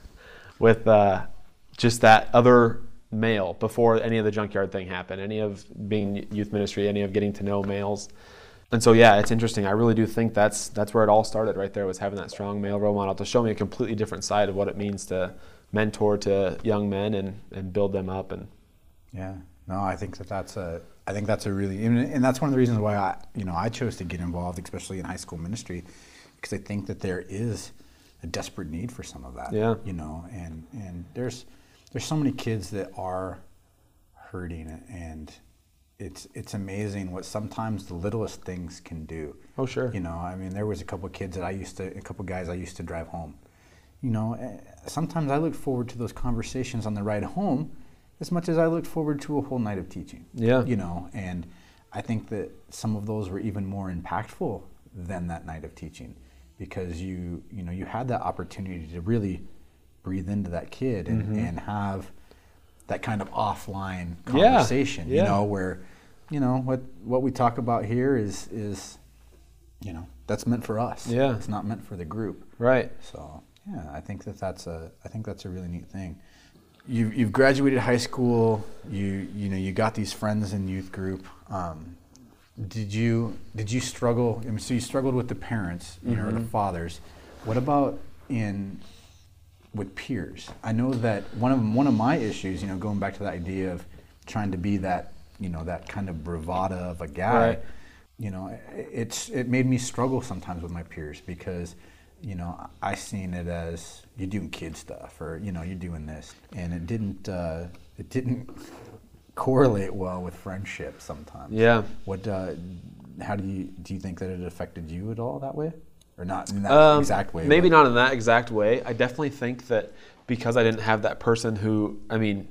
with 0.59 0.87
uh, 0.87 1.25
just 1.77 2.01
that 2.01 2.29
other 2.33 2.81
male 3.11 3.53
before 3.53 4.01
any 4.01 4.17
of 4.17 4.25
the 4.25 4.31
junkyard 4.31 4.71
thing 4.71 4.87
happened, 4.87 5.21
any 5.21 5.39
of 5.39 5.65
being 5.87 6.27
youth 6.31 6.51
ministry, 6.51 6.87
any 6.87 7.01
of 7.03 7.13
getting 7.13 7.31
to 7.33 7.43
know 7.43 7.63
males. 7.63 8.09
And 8.71 8.83
so 8.83 8.91
yeah, 8.91 9.17
it's 9.19 9.31
interesting. 9.31 9.65
I 9.65 9.71
really 9.71 9.93
do 9.93 10.05
think 10.05 10.33
that's 10.33 10.67
that's 10.69 10.93
where 10.93 11.03
it 11.03 11.09
all 11.09 11.23
started 11.23 11.55
right 11.55 11.73
there 11.73 11.85
was 11.85 11.99
having 11.99 12.17
that 12.17 12.31
strong 12.31 12.61
male 12.61 12.79
role 12.79 12.95
model 12.95 13.15
to 13.15 13.25
show 13.25 13.41
me 13.41 13.51
a 13.51 13.55
completely 13.55 13.95
different 13.95 14.23
side 14.23 14.49
of 14.49 14.55
what 14.55 14.67
it 14.67 14.75
means 14.75 15.05
to 15.05 15.33
mentor 15.71 16.17
to 16.17 16.57
young 16.63 16.89
men 16.89 17.13
and, 17.13 17.39
and 17.51 17.71
build 17.71 17.93
them 17.93 18.09
up 18.09 18.31
and 18.31 18.47
Yeah. 19.13 19.35
No, 19.67 19.81
I 19.81 19.95
think 19.95 20.17
that 20.17 20.29
that's 20.29 20.57
a. 20.57 20.81
I 21.05 21.13
think 21.13 21.25
that's 21.25 21.45
a 21.45 21.53
really, 21.53 21.85
and 21.85 22.21
that's 22.23 22.41
one 22.41 22.49
of 22.49 22.51
the 22.51 22.57
reasons 22.57 22.79
why 22.79 22.97
I, 22.97 23.17
you 23.33 23.45
know, 23.45 23.55
I 23.55 23.69
chose 23.69 23.95
to 23.97 24.03
get 24.03 24.19
involved, 24.19 24.59
especially 24.59 24.99
in 24.99 25.05
high 25.05 25.15
school 25.15 25.37
ministry, 25.37 25.85
because 26.35 26.51
I 26.51 26.57
think 26.57 26.87
that 26.87 26.99
there 26.99 27.23
is 27.29 27.71
a 28.23 28.27
desperate 28.27 28.69
need 28.69 28.91
for 28.91 29.03
some 29.03 29.23
of 29.23 29.35
that. 29.35 29.53
Yeah. 29.53 29.75
You 29.85 29.93
know, 29.93 30.25
and 30.31 30.65
and 30.73 31.05
there's 31.13 31.45
there's 31.91 32.05
so 32.05 32.15
many 32.17 32.31
kids 32.31 32.69
that 32.71 32.91
are 32.97 33.39
hurting, 34.13 34.81
and 34.89 35.31
it's 35.99 36.27
it's 36.33 36.53
amazing 36.53 37.11
what 37.11 37.25
sometimes 37.25 37.85
the 37.85 37.93
littlest 37.93 38.43
things 38.43 38.81
can 38.81 39.05
do. 39.05 39.35
Oh, 39.57 39.65
sure. 39.65 39.91
You 39.93 39.99
know, 39.99 40.15
I 40.15 40.35
mean, 40.35 40.49
there 40.53 40.65
was 40.65 40.81
a 40.81 40.85
couple 40.85 41.07
kids 41.09 41.35
that 41.37 41.43
I 41.43 41.51
used 41.51 41.77
to, 41.77 41.87
a 41.97 42.01
couple 42.01 42.25
guys 42.25 42.49
I 42.49 42.55
used 42.55 42.77
to 42.77 42.83
drive 42.83 43.07
home. 43.07 43.35
You 44.01 44.11
know, 44.11 44.33
eh, 44.33 44.57
sometimes 44.87 45.31
I 45.31 45.37
look 45.37 45.55
forward 45.55 45.89
to 45.89 45.97
those 45.97 46.11
conversations 46.11 46.85
on 46.85 46.93
the 46.93 47.03
ride 47.03 47.23
home 47.23 47.71
as 48.19 48.31
much 48.31 48.49
as 48.49 48.57
I 48.57 48.65
looked 48.67 48.87
forward 48.87 49.21
to 49.21 49.37
a 49.37 49.41
whole 49.41 49.59
night 49.59 49.77
of 49.77 49.89
teaching. 49.89 50.25
Yeah. 50.33 50.63
You 50.65 50.75
know, 50.75 51.09
and 51.13 51.45
I 51.93 52.01
think 52.01 52.29
that 52.29 52.51
some 52.69 52.95
of 52.95 53.05
those 53.05 53.29
were 53.29 53.39
even 53.39 53.65
more 53.65 53.91
impactful 53.91 54.61
than 54.95 55.27
that 55.27 55.45
night 55.45 55.63
of 55.63 55.75
teaching 55.75 56.15
because 56.57 57.01
you, 57.01 57.43
you 57.51 57.63
know, 57.63 57.71
you 57.71 57.85
had 57.85 58.07
that 58.07 58.21
opportunity 58.21 58.87
to 58.87 59.01
really 59.01 59.41
breathe 60.03 60.29
into 60.29 60.49
that 60.51 60.71
kid 60.71 61.07
and, 61.07 61.23
Mm-hmm. 61.23 61.39
and 61.39 61.59
have 61.61 62.11
that 62.87 63.01
kind 63.03 63.21
of 63.21 63.29
offline 63.31 64.15
Yeah, 64.33 64.51
conversation, 64.53 65.07
you 65.09 65.17
yeah. 65.17 65.23
know, 65.25 65.43
where, 65.43 65.81
you 66.31 66.39
know, 66.39 66.57
what, 66.57 66.81
what 67.03 67.21
we 67.21 67.31
talk 67.31 67.57
about 67.57 67.85
here 67.85 68.15
is, 68.17 68.47
is, 68.51 68.97
you 69.81 69.93
know, 69.93 70.07
that's 70.25 70.47
meant 70.47 70.63
for 70.65 70.79
us. 70.79 71.07
Yeah. 71.07 71.35
It's 71.35 71.47
not 71.49 71.65
meant 71.65 71.83
for 71.85 71.95
the 71.95 72.05
group. 72.05 72.43
right. 72.57 72.91
So 73.01 73.43
yeah, 73.69 73.85
I 73.93 73.99
think 73.99 74.23
that 74.23 74.39
that's 74.39 74.65
a 74.67 74.91
I 75.03 75.09
think 75.09 75.25
that's 75.25 75.43
a 75.45 75.49
really 75.49 75.67
neat 75.67 75.87
thing. 75.87 76.17
You 76.87 77.09
you've 77.09 77.31
graduated 77.31 77.79
high 77.79 77.97
school. 77.97 78.65
You 78.89 79.27
you 79.35 79.49
know 79.49 79.57
you 79.57 79.71
got 79.71 79.93
these 79.93 80.13
friends 80.13 80.53
in 80.53 80.67
youth 80.67 80.91
group. 80.91 81.25
Um, 81.49 81.97
did 82.67 82.93
you 82.93 83.37
did 83.55 83.71
you 83.71 83.79
struggle? 83.79 84.41
I 84.43 84.47
mean, 84.47 84.59
so 84.59 84.73
you 84.73 84.79
struggled 84.79 85.15
with 85.15 85.27
the 85.27 85.35
parents, 85.35 85.99
you 86.03 86.15
know, 86.15 86.27
or 86.27 86.31
the 86.31 86.39
fathers. 86.39 87.01
What 87.45 87.57
about 87.57 87.99
in 88.29 88.79
with 89.73 89.95
peers? 89.95 90.49
I 90.63 90.71
know 90.71 90.93
that 90.93 91.23
one 91.35 91.51
of 91.51 91.61
one 91.73 91.87
of 91.87 91.93
my 91.93 92.15
issues, 92.17 92.61
you 92.61 92.67
know, 92.67 92.77
going 92.77 92.99
back 92.99 93.13
to 93.15 93.23
the 93.23 93.29
idea 93.29 93.71
of 93.71 93.85
trying 94.25 94.51
to 94.51 94.57
be 94.57 94.77
that 94.77 95.13
you 95.39 95.49
know, 95.49 95.63
that 95.63 95.87
kind 95.87 96.09
of 96.09 96.23
bravado 96.23 96.75
of 96.75 97.01
a 97.01 97.07
guy. 97.07 97.47
Right. 97.47 97.59
You 98.19 98.31
know, 98.31 98.59
it's 98.75 99.29
it 99.29 99.47
made 99.47 99.67
me 99.67 99.77
struggle 99.77 100.21
sometimes 100.21 100.63
with 100.63 100.71
my 100.71 100.83
peers 100.83 101.21
because, 101.21 101.75
you 102.21 102.35
know, 102.35 102.59
I 102.81 102.95
seen 102.95 103.33
it 103.33 103.47
as 103.47 104.03
you're 104.17 104.27
doing 104.29 104.49
kid 104.49 104.75
stuff 104.75 105.19
or 105.21 105.39
you 105.43 105.51
know 105.51 105.61
you're 105.61 105.75
doing 105.75 106.05
this, 106.05 106.33
and 106.55 106.73
it 106.73 106.85
didn't 106.87 107.29
uh, 107.29 107.65
it 107.97 108.09
didn't 108.09 108.49
correlate 109.35 109.93
well 109.93 110.21
with 110.21 110.35
friendship 110.35 111.01
sometimes. 111.01 111.53
Yeah. 111.53 111.83
What? 112.05 112.27
Uh, 112.27 112.51
how 113.21 113.35
do 113.35 113.45
you 113.47 113.65
do? 113.65 113.93
You 113.93 113.99
think 113.99 114.19
that 114.19 114.29
it 114.29 114.41
affected 114.45 114.89
you 114.91 115.11
at 115.11 115.19
all 115.19 115.39
that 115.39 115.55
way, 115.55 115.71
or 116.17 116.25
not 116.25 116.49
in 116.51 116.63
that 116.63 116.71
Um, 116.71 116.99
exact 116.99 117.33
way? 117.33 117.45
Maybe 117.45 117.69
not 117.69 117.85
in 117.87 117.95
that 117.95 118.13
exact 118.13 118.51
way. 118.51 118.83
I 118.83 118.93
definitely 118.93 119.29
think 119.31 119.67
that 119.67 119.91
because 120.27 120.57
I 120.57 120.63
didn't 120.63 120.81
have 120.81 121.03
that 121.03 121.19
person 121.19 121.55
who, 121.55 121.99
I 122.09 122.17
mean, 122.17 122.47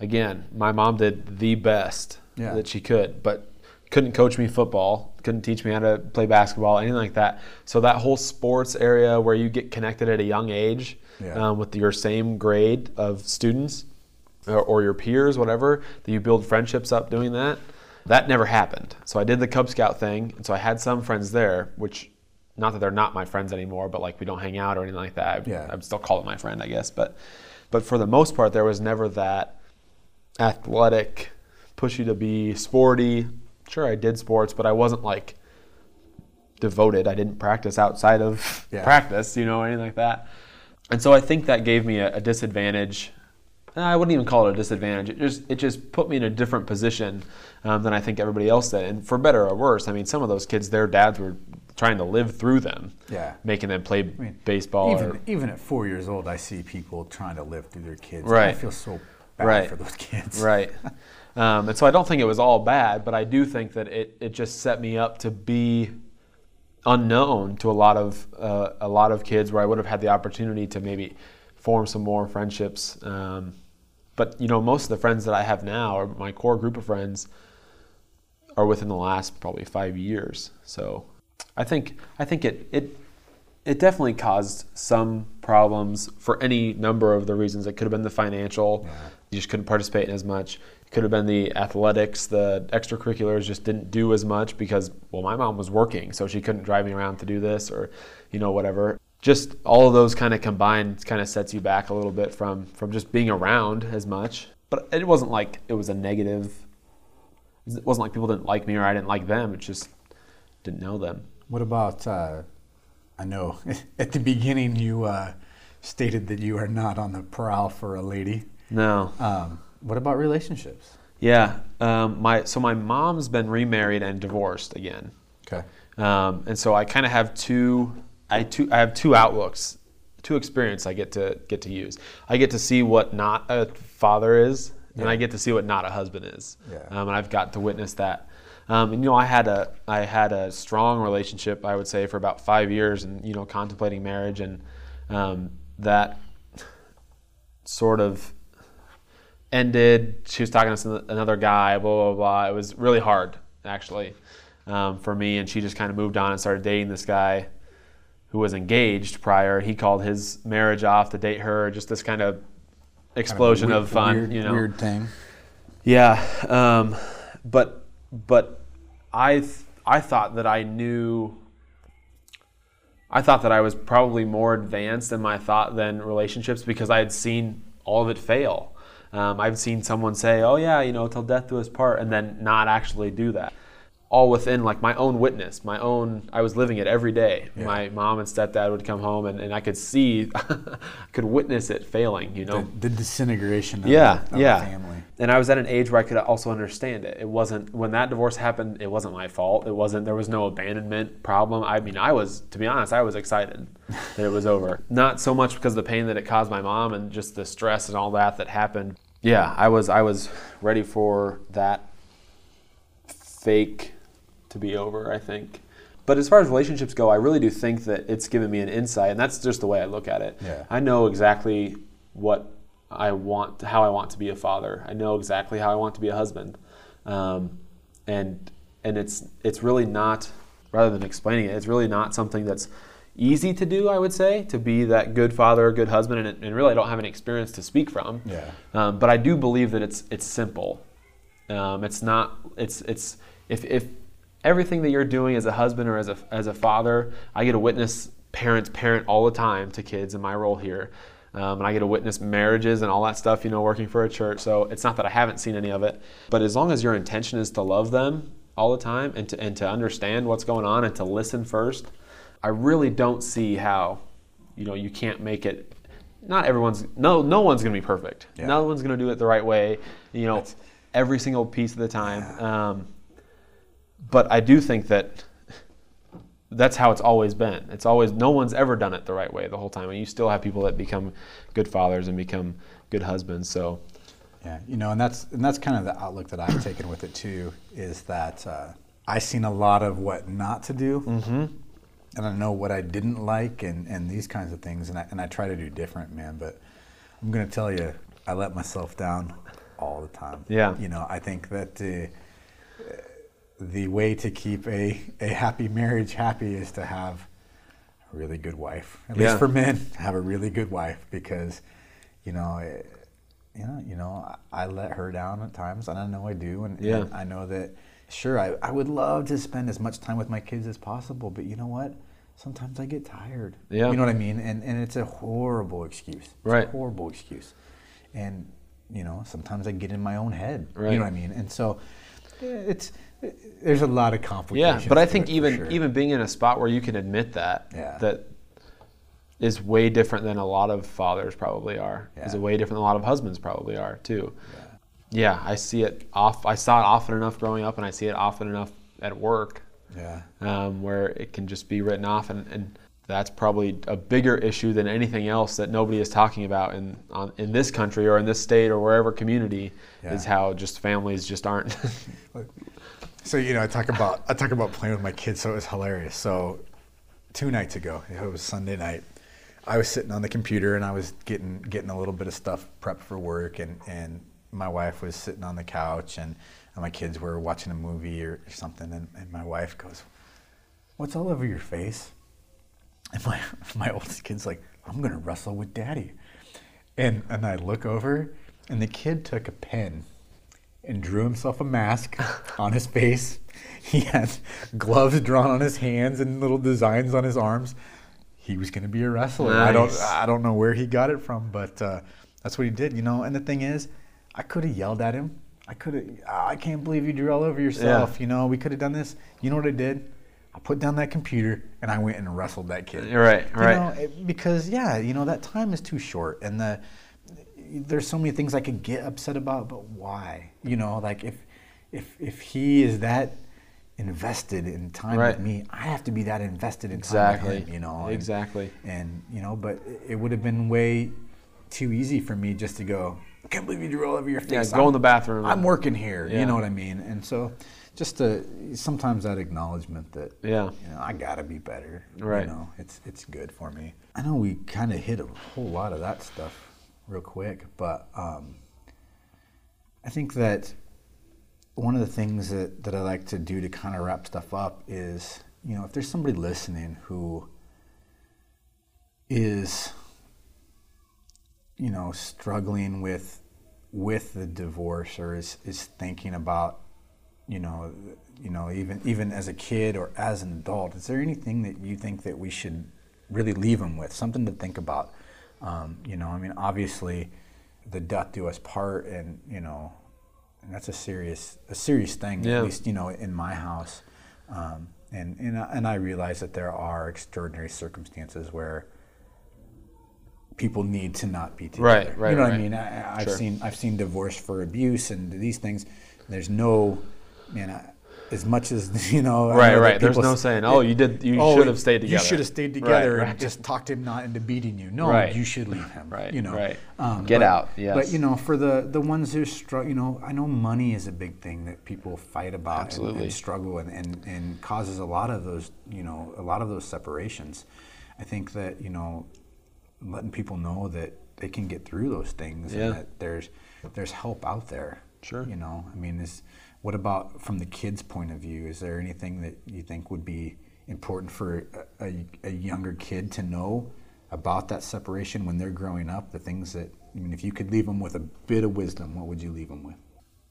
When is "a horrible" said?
324.96-325.84, 326.68-327.08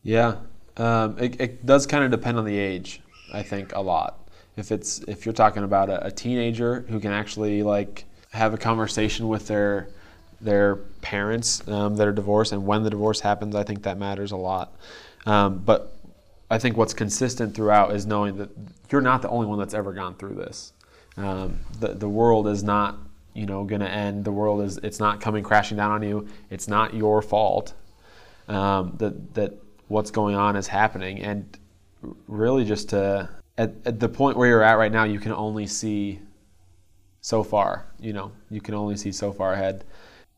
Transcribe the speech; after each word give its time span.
Yeah, 0.01 0.37
um, 0.77 1.17
it, 1.19 1.39
it 1.39 1.65
does 1.65 1.85
kind 1.85 2.03
of 2.03 2.11
depend 2.11 2.37
on 2.37 2.45
the 2.45 2.57
age. 2.57 3.01
I 3.33 3.41
think 3.43 3.73
a 3.75 3.81
lot. 3.81 4.29
If 4.55 4.71
it's 4.71 4.99
if 5.07 5.25
you're 5.25 5.33
talking 5.33 5.63
about 5.63 5.89
a, 5.89 6.05
a 6.07 6.11
teenager 6.11 6.85
who 6.89 6.99
can 6.99 7.11
actually 7.11 7.63
like 7.63 8.05
have 8.34 8.53
a 8.53 8.57
conversation 8.57 9.27
with 9.27 9.47
their 9.47 9.88
their 10.41 10.75
parents 11.01 11.65
um, 11.69 11.95
that 11.95 12.07
are 12.07 12.11
divorced, 12.11 12.51
and 12.51 12.65
when 12.65 12.84
the 12.84 12.89
divorce 12.89 13.21
happens, 13.21 13.55
I 13.55 13.63
think 13.63 13.84
that 13.84 13.97
matters 13.97 14.31
a 14.31 14.36
lot. 14.38 14.75
Um, 15.25 15.59
but 15.59 15.95
I 16.49 16.57
think 16.57 16.75
what's 16.75 16.93
consistent 16.93 17.55
throughout 17.55 17.95
is 17.95 18.05
knowing 18.05 18.38
that 18.38 18.49
you're 18.91 19.01
not 19.01 19.21
the 19.21 19.29
only 19.29 19.47
one 19.47 19.57
that's 19.57 19.73
ever 19.73 19.93
gone 19.93 20.15
through 20.15 20.36
this. 20.36 20.73
Um, 21.15 21.59
the 21.79 21.89
the 21.89 22.09
world 22.09 22.47
is 22.47 22.63
not 22.63 22.97
you 23.34 23.45
know 23.45 23.63
going 23.63 23.81
to 23.81 23.89
end. 23.89 24.25
The 24.25 24.31
world 24.31 24.61
is 24.61 24.77
it's 24.79 24.99
not 24.99 25.21
coming 25.21 25.43
crashing 25.43 25.77
down 25.77 25.91
on 25.91 26.03
you. 26.03 26.27
It's 26.49 26.67
not 26.67 26.93
your 26.93 27.21
fault 27.21 27.73
um, 28.47 28.95
that 28.97 29.34
that 29.36 29.53
what's 29.88 30.11
going 30.11 30.36
on 30.36 30.55
is 30.55 30.67
happening, 30.67 31.21
and 31.21 31.57
really 32.27 32.65
just 32.65 32.89
to 32.89 33.29
at, 33.57 33.73
at 33.86 33.99
the 33.99 34.09
point 34.09 34.38
where 34.38 34.47
you're 34.49 34.63
at 34.63 34.73
right 34.73 34.91
now, 34.91 35.03
you 35.03 35.19
can 35.19 35.31
only 35.31 35.67
see 35.67 36.19
so 37.24 37.41
far. 37.41 37.88
You 37.99 38.13
know, 38.13 38.32
you 38.51 38.61
can 38.61 38.76
only 38.76 38.95
see 38.97 39.11
so 39.11 39.32
far 39.32 39.53
ahead. 39.53 39.84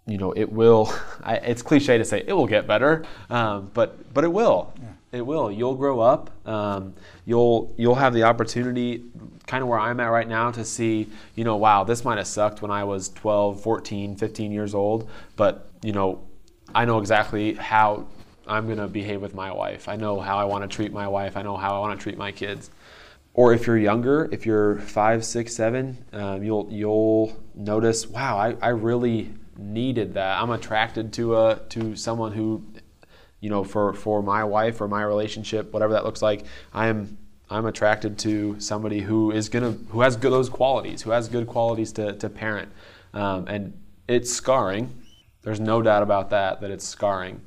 You 0.08 0.18
know, 0.18 0.32
it 0.32 0.50
will. 0.50 0.94
I, 1.24 1.36
it's 1.38 1.62
cliche 1.62 1.98
to 1.98 2.06
say 2.06 2.24
it 2.26 2.32
will 2.32 2.48
get 2.48 2.66
better, 2.66 3.04
um, 3.30 3.70
but 3.74 4.14
but 4.14 4.24
it 4.24 4.32
will. 4.32 4.72
Yeah. 4.82 4.88
It 5.12 5.26
will. 5.26 5.52
You'll 5.52 5.76
grow 5.76 6.00
up. 6.00 6.30
Um, 6.48 6.94
you'll 7.26 7.74
you'll 7.76 7.96
have 7.96 8.14
the 8.14 8.24
opportunity, 8.24 9.04
kind 9.48 9.64
of 9.64 9.68
where 9.68 9.80
I'm 9.80 10.00
at 10.00 10.08
right 10.08 10.28
now, 10.28 10.52
to 10.52 10.64
see. 10.64 11.10
You 11.34 11.44
know, 11.44 11.58
wow, 11.58 11.84
this 11.84 12.06
might 12.06 12.18
have 12.18 12.28
sucked 12.28 12.62
when 12.62 12.72
I 12.72 12.84
was 12.84 13.10
12, 13.10 13.62
14, 13.62 14.16
15 14.16 14.52
years 14.52 14.76
old, 14.76 15.10
but 15.36 15.70
you 15.82 15.92
know, 15.92 16.22
I 16.74 16.86
know 16.86 17.00
exactly 17.00 17.56
how 17.56 18.06
I'm 18.46 18.68
going 18.68 18.78
to 18.78 18.88
behave 18.88 19.22
with 19.22 19.34
my 19.34 19.52
wife. 19.52 19.90
I 19.90 19.96
know 19.96 20.20
how 20.20 20.38
I 20.38 20.44
want 20.44 20.70
to 20.70 20.76
treat 20.76 20.94
my 20.94 21.08
wife. 21.08 21.36
I 21.36 21.42
know 21.42 21.58
how 21.58 21.76
I 21.76 21.80
want 21.80 22.00
to 22.00 22.04
treat 22.04 22.18
my 22.18 22.32
kids 22.32 22.70
or 23.36 23.54
if 23.54 23.68
you're 23.68 23.78
younger, 23.78 24.30
if 24.32 24.46
you're 24.46 24.80
five, 24.80 25.26
six, 25.26 25.54
seven, 25.54 26.04
um, 26.14 26.42
you'll 26.42 26.68
you'll 26.72 27.38
notice, 27.54 28.08
wow, 28.08 28.38
I, 28.38 28.56
I 28.62 28.70
really 28.70 29.34
needed 29.58 30.14
that. 30.14 30.42
I'm 30.42 30.52
attracted 30.52 31.12
to 31.14 31.36
a 31.36 31.60
to 31.70 31.98
someone 31.98 32.32
who, 32.32 32.64
you 33.42 33.50
know, 33.50 33.66
for 33.66 33.94
for 33.94 34.24
my 34.24 34.46
wife 34.46 34.80
or 34.80 34.88
my 34.88 35.04
relationship, 35.04 35.74
whatever 35.74 35.94
that 35.94 36.06
looks 36.06 36.22
like, 36.22 36.46
I 36.74 36.88
am 36.88 37.18
I'm 37.50 37.66
attracted 37.66 38.18
to 38.20 38.58
somebody 38.62 39.02
who 39.02 39.32
is 39.32 39.50
gonna 39.50 39.72
who 39.90 40.00
has 40.00 40.16
good, 40.16 40.32
those 40.32 40.50
qualities, 40.50 41.02
who 41.02 41.12
has 41.12 41.28
good 41.28 41.46
qualities 41.46 41.92
to 41.94 42.14
to 42.14 42.30
parent, 42.30 42.70
um, 43.14 43.48
and 43.50 43.74
it's 44.08 44.32
scarring. 44.32 45.02
There's 45.42 45.60
no 45.60 45.82
doubt 45.82 46.04
about 46.04 46.30
that 46.30 46.62
that 46.62 46.72
it's 46.72 46.88
scarring. 46.88 47.42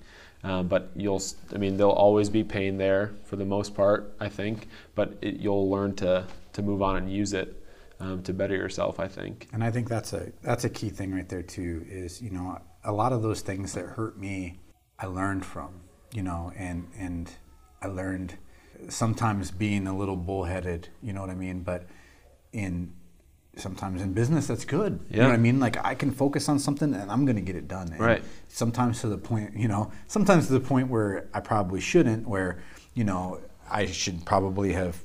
Um, 0.45 0.68
but 0.68 0.91
you'll, 0.95 1.22
I 1.53 1.59
mean, 1.59 1.76
there'll 1.76 1.93
always 1.93 2.30
be 2.30 2.45
pain 2.45 2.78
there 2.78 3.14
for 3.24 3.36
the 3.36 3.45
most 3.45 3.74
part, 3.74 4.14
I 4.20 4.28
think. 4.28 4.68
But 4.95 5.18
it, 5.20 5.36
you'll 5.36 5.68
learn 5.68 5.95
to 5.97 6.26
to 6.53 6.62
move 6.62 6.82
on 6.82 6.97
and 6.97 7.12
use 7.12 7.32
it 7.32 7.62
um, 8.01 8.22
to 8.22 8.32
better 8.32 8.55
yourself, 8.55 9.01
I 9.01 9.09
think. 9.09 9.49
And 9.53 9.62
I 9.62 9.70
think 9.70 9.89
that's 9.89 10.12
a 10.12 10.32
that's 10.43 10.64
a 10.64 10.70
key 10.70 10.91
thing 10.91 11.14
right 11.14 11.28
there 11.28 11.43
too. 11.43 11.84
Is 11.89 12.22
you 12.22 12.30
know 12.30 12.59
a 12.84 12.93
lot 12.93 13.12
of 13.12 13.22
those 13.22 13.41
things 13.41 13.72
that 13.74 13.84
hurt 13.84 14.18
me, 14.18 14.61
I 14.99 15.07
learned 15.07 15.45
from. 15.45 15.80
You 16.12 16.22
know, 16.22 16.53
and 16.57 16.89
and 16.97 17.30
I 17.82 17.89
learned 17.89 18.39
sometimes 18.89 19.51
being 19.51 19.86
a 19.86 19.97
little 19.97 20.16
bullheaded. 20.16 20.89
You 21.03 21.12
know 21.12 21.20
what 21.20 21.30
I 21.30 21.34
mean? 21.34 21.62
But 21.62 21.86
in 22.53 22.95
sometimes 23.59 24.02
in 24.02 24.12
business 24.12 24.46
that's 24.46 24.64
good. 24.64 25.00
Yeah. 25.11 25.16
You 25.16 25.22
know 25.22 25.28
what 25.28 25.34
I 25.34 25.38
mean? 25.38 25.61
Like 25.61 25.84
I 25.84 25.94
can 25.94 26.11
focus 26.11 26.48
on 26.48 26.59
something 26.59 26.94
and 26.94 27.11
I'm 27.11 27.24
going 27.24 27.36
to 27.36 27.42
get 27.42 27.56
it 27.56 27.68
done. 27.68 27.88
And 27.88 28.00
right. 28.00 28.22
Sometimes 28.48 29.00
to 29.00 29.09
the 29.09 29.18
point, 29.18 29.56
you 29.56 29.68
know, 29.68 29.90
sometimes 30.06 30.46
to 30.46 30.52
the 30.52 30.61
point 30.61 30.88
where 30.88 31.28
I 31.34 31.40
probably 31.40 31.80
shouldn't, 31.80 32.28
where, 32.28 32.61
you 32.94 33.04
know, 33.04 33.40
I 33.70 33.86
should 33.86 34.24
probably 34.24 34.72
have 34.72 35.02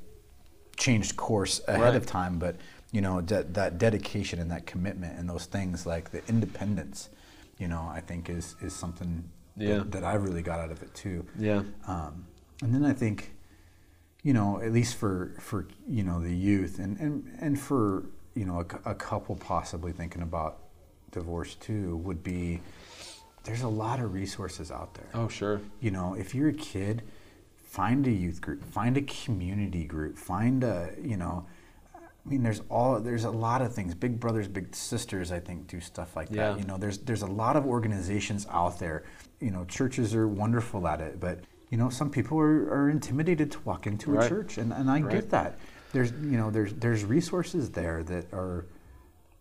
changed 0.78 1.18
course 1.18 1.62
ahead 1.68 1.82
right. 1.82 1.96
of 1.96 2.06
time. 2.06 2.40
But, 2.40 2.58
you 2.92 3.02
know, 3.02 3.22
de- 3.22 3.44
that 3.44 3.78
dedication 3.78 4.40
and 4.40 4.52
that 4.52 4.66
commitment 4.66 5.18
and 5.20 5.30
those 5.30 5.46
things 5.46 5.86
like 5.86 6.12
the 6.12 6.22
independence, 6.28 7.10
you 7.58 7.68
know, 7.68 7.90
I 7.92 8.02
think 8.02 8.30
is, 8.30 8.56
is 8.62 8.74
something 8.74 9.30
yeah. 9.58 9.80
that, 9.80 9.92
that 9.92 10.04
I 10.04 10.14
really 10.14 10.42
got 10.42 10.60
out 10.60 10.72
of 10.72 10.82
it 10.84 10.94
too. 10.94 11.26
Yeah. 11.38 11.64
Um, 11.88 12.28
and 12.62 12.74
then 12.74 12.86
I 12.86 12.94
think, 12.94 13.34
you 14.22 14.32
know, 14.34 14.62
at 14.62 14.72
least 14.72 14.96
for, 14.96 15.36
for, 15.40 15.68
you 15.88 16.04
know, 16.04 16.22
the 16.22 16.34
youth 16.34 16.80
and, 16.80 16.98
and, 17.00 17.38
and 17.42 17.60
for, 17.60 18.06
you 18.36 18.46
know, 18.46 18.66
a, 18.86 18.92
a 18.92 18.96
couple 18.96 19.36
possibly 19.36 19.92
thinking 19.92 20.22
about 20.22 20.60
divorce 21.12 21.56
too 21.56 21.98
would 21.98 22.24
be 22.24 22.62
there's 23.44 23.62
a 23.62 23.68
lot 23.68 24.00
of 24.00 24.14
resources 24.14 24.72
out 24.72 24.94
there. 24.94 25.10
Oh, 25.14 25.28
sure. 25.28 25.62
You 25.80 25.92
know, 25.92 26.16
if 26.16 26.34
you're 26.34 26.50
a 26.50 26.54
kid, 26.54 27.04
find 27.56 28.08
a 28.08 28.12
youth 28.12 28.42
group, 28.42 28.64
find 28.64 28.98
a 28.98 29.02
community 29.02 29.84
group, 29.84 30.18
find 30.18 30.64
a, 30.64 30.92
you 31.02 31.18
know, 31.18 31.46
I 31.96 32.30
mean, 32.30 32.42
there's 32.42 32.62
all 32.70 33.02
there's 33.02 33.26
a 33.26 33.32
lot 33.32 33.62
of 33.62 33.74
things. 33.74 33.94
Big 33.96 34.18
brothers, 34.18 34.48
big 34.48 34.74
sisters, 34.74 35.32
I 35.32 35.42
think, 35.42 35.68
do 35.68 35.82
stuff 35.82 36.16
like 36.16 36.30
yeah. 36.32 36.52
that. 36.52 36.60
You 36.60 36.66
know, 36.66 36.78
there's 36.78 37.00
there's 37.00 37.22
a 37.22 37.28
lot 37.28 37.58
of 37.58 37.66
organizations 37.66 38.48
out 38.50 38.80
there. 38.80 39.04
You 39.42 39.52
know, 39.52 39.66
churches 39.66 40.16
are 40.16 40.26
wonderful 40.26 40.88
at 40.88 41.02
it, 41.02 41.20
but 41.20 41.42
you 41.70 41.78
know, 41.78 41.90
some 41.90 42.10
people 42.10 42.40
are, 42.40 42.70
are 42.72 42.90
intimidated 42.90 43.52
to 43.52 43.60
walk 43.66 43.88
into 43.88 44.18
a 44.18 44.30
church, 44.30 44.58
and, 44.58 44.72
and 44.72 44.90
I 44.90 45.02
right. 45.02 45.12
get 45.12 45.32
that 45.32 45.60
there's 45.94 46.12
you 46.12 46.38
know 46.38 46.52
there's 46.52 46.74
there's 46.74 47.06
resources 47.06 47.70
there 47.70 48.04
that 48.04 48.32
are 48.34 48.66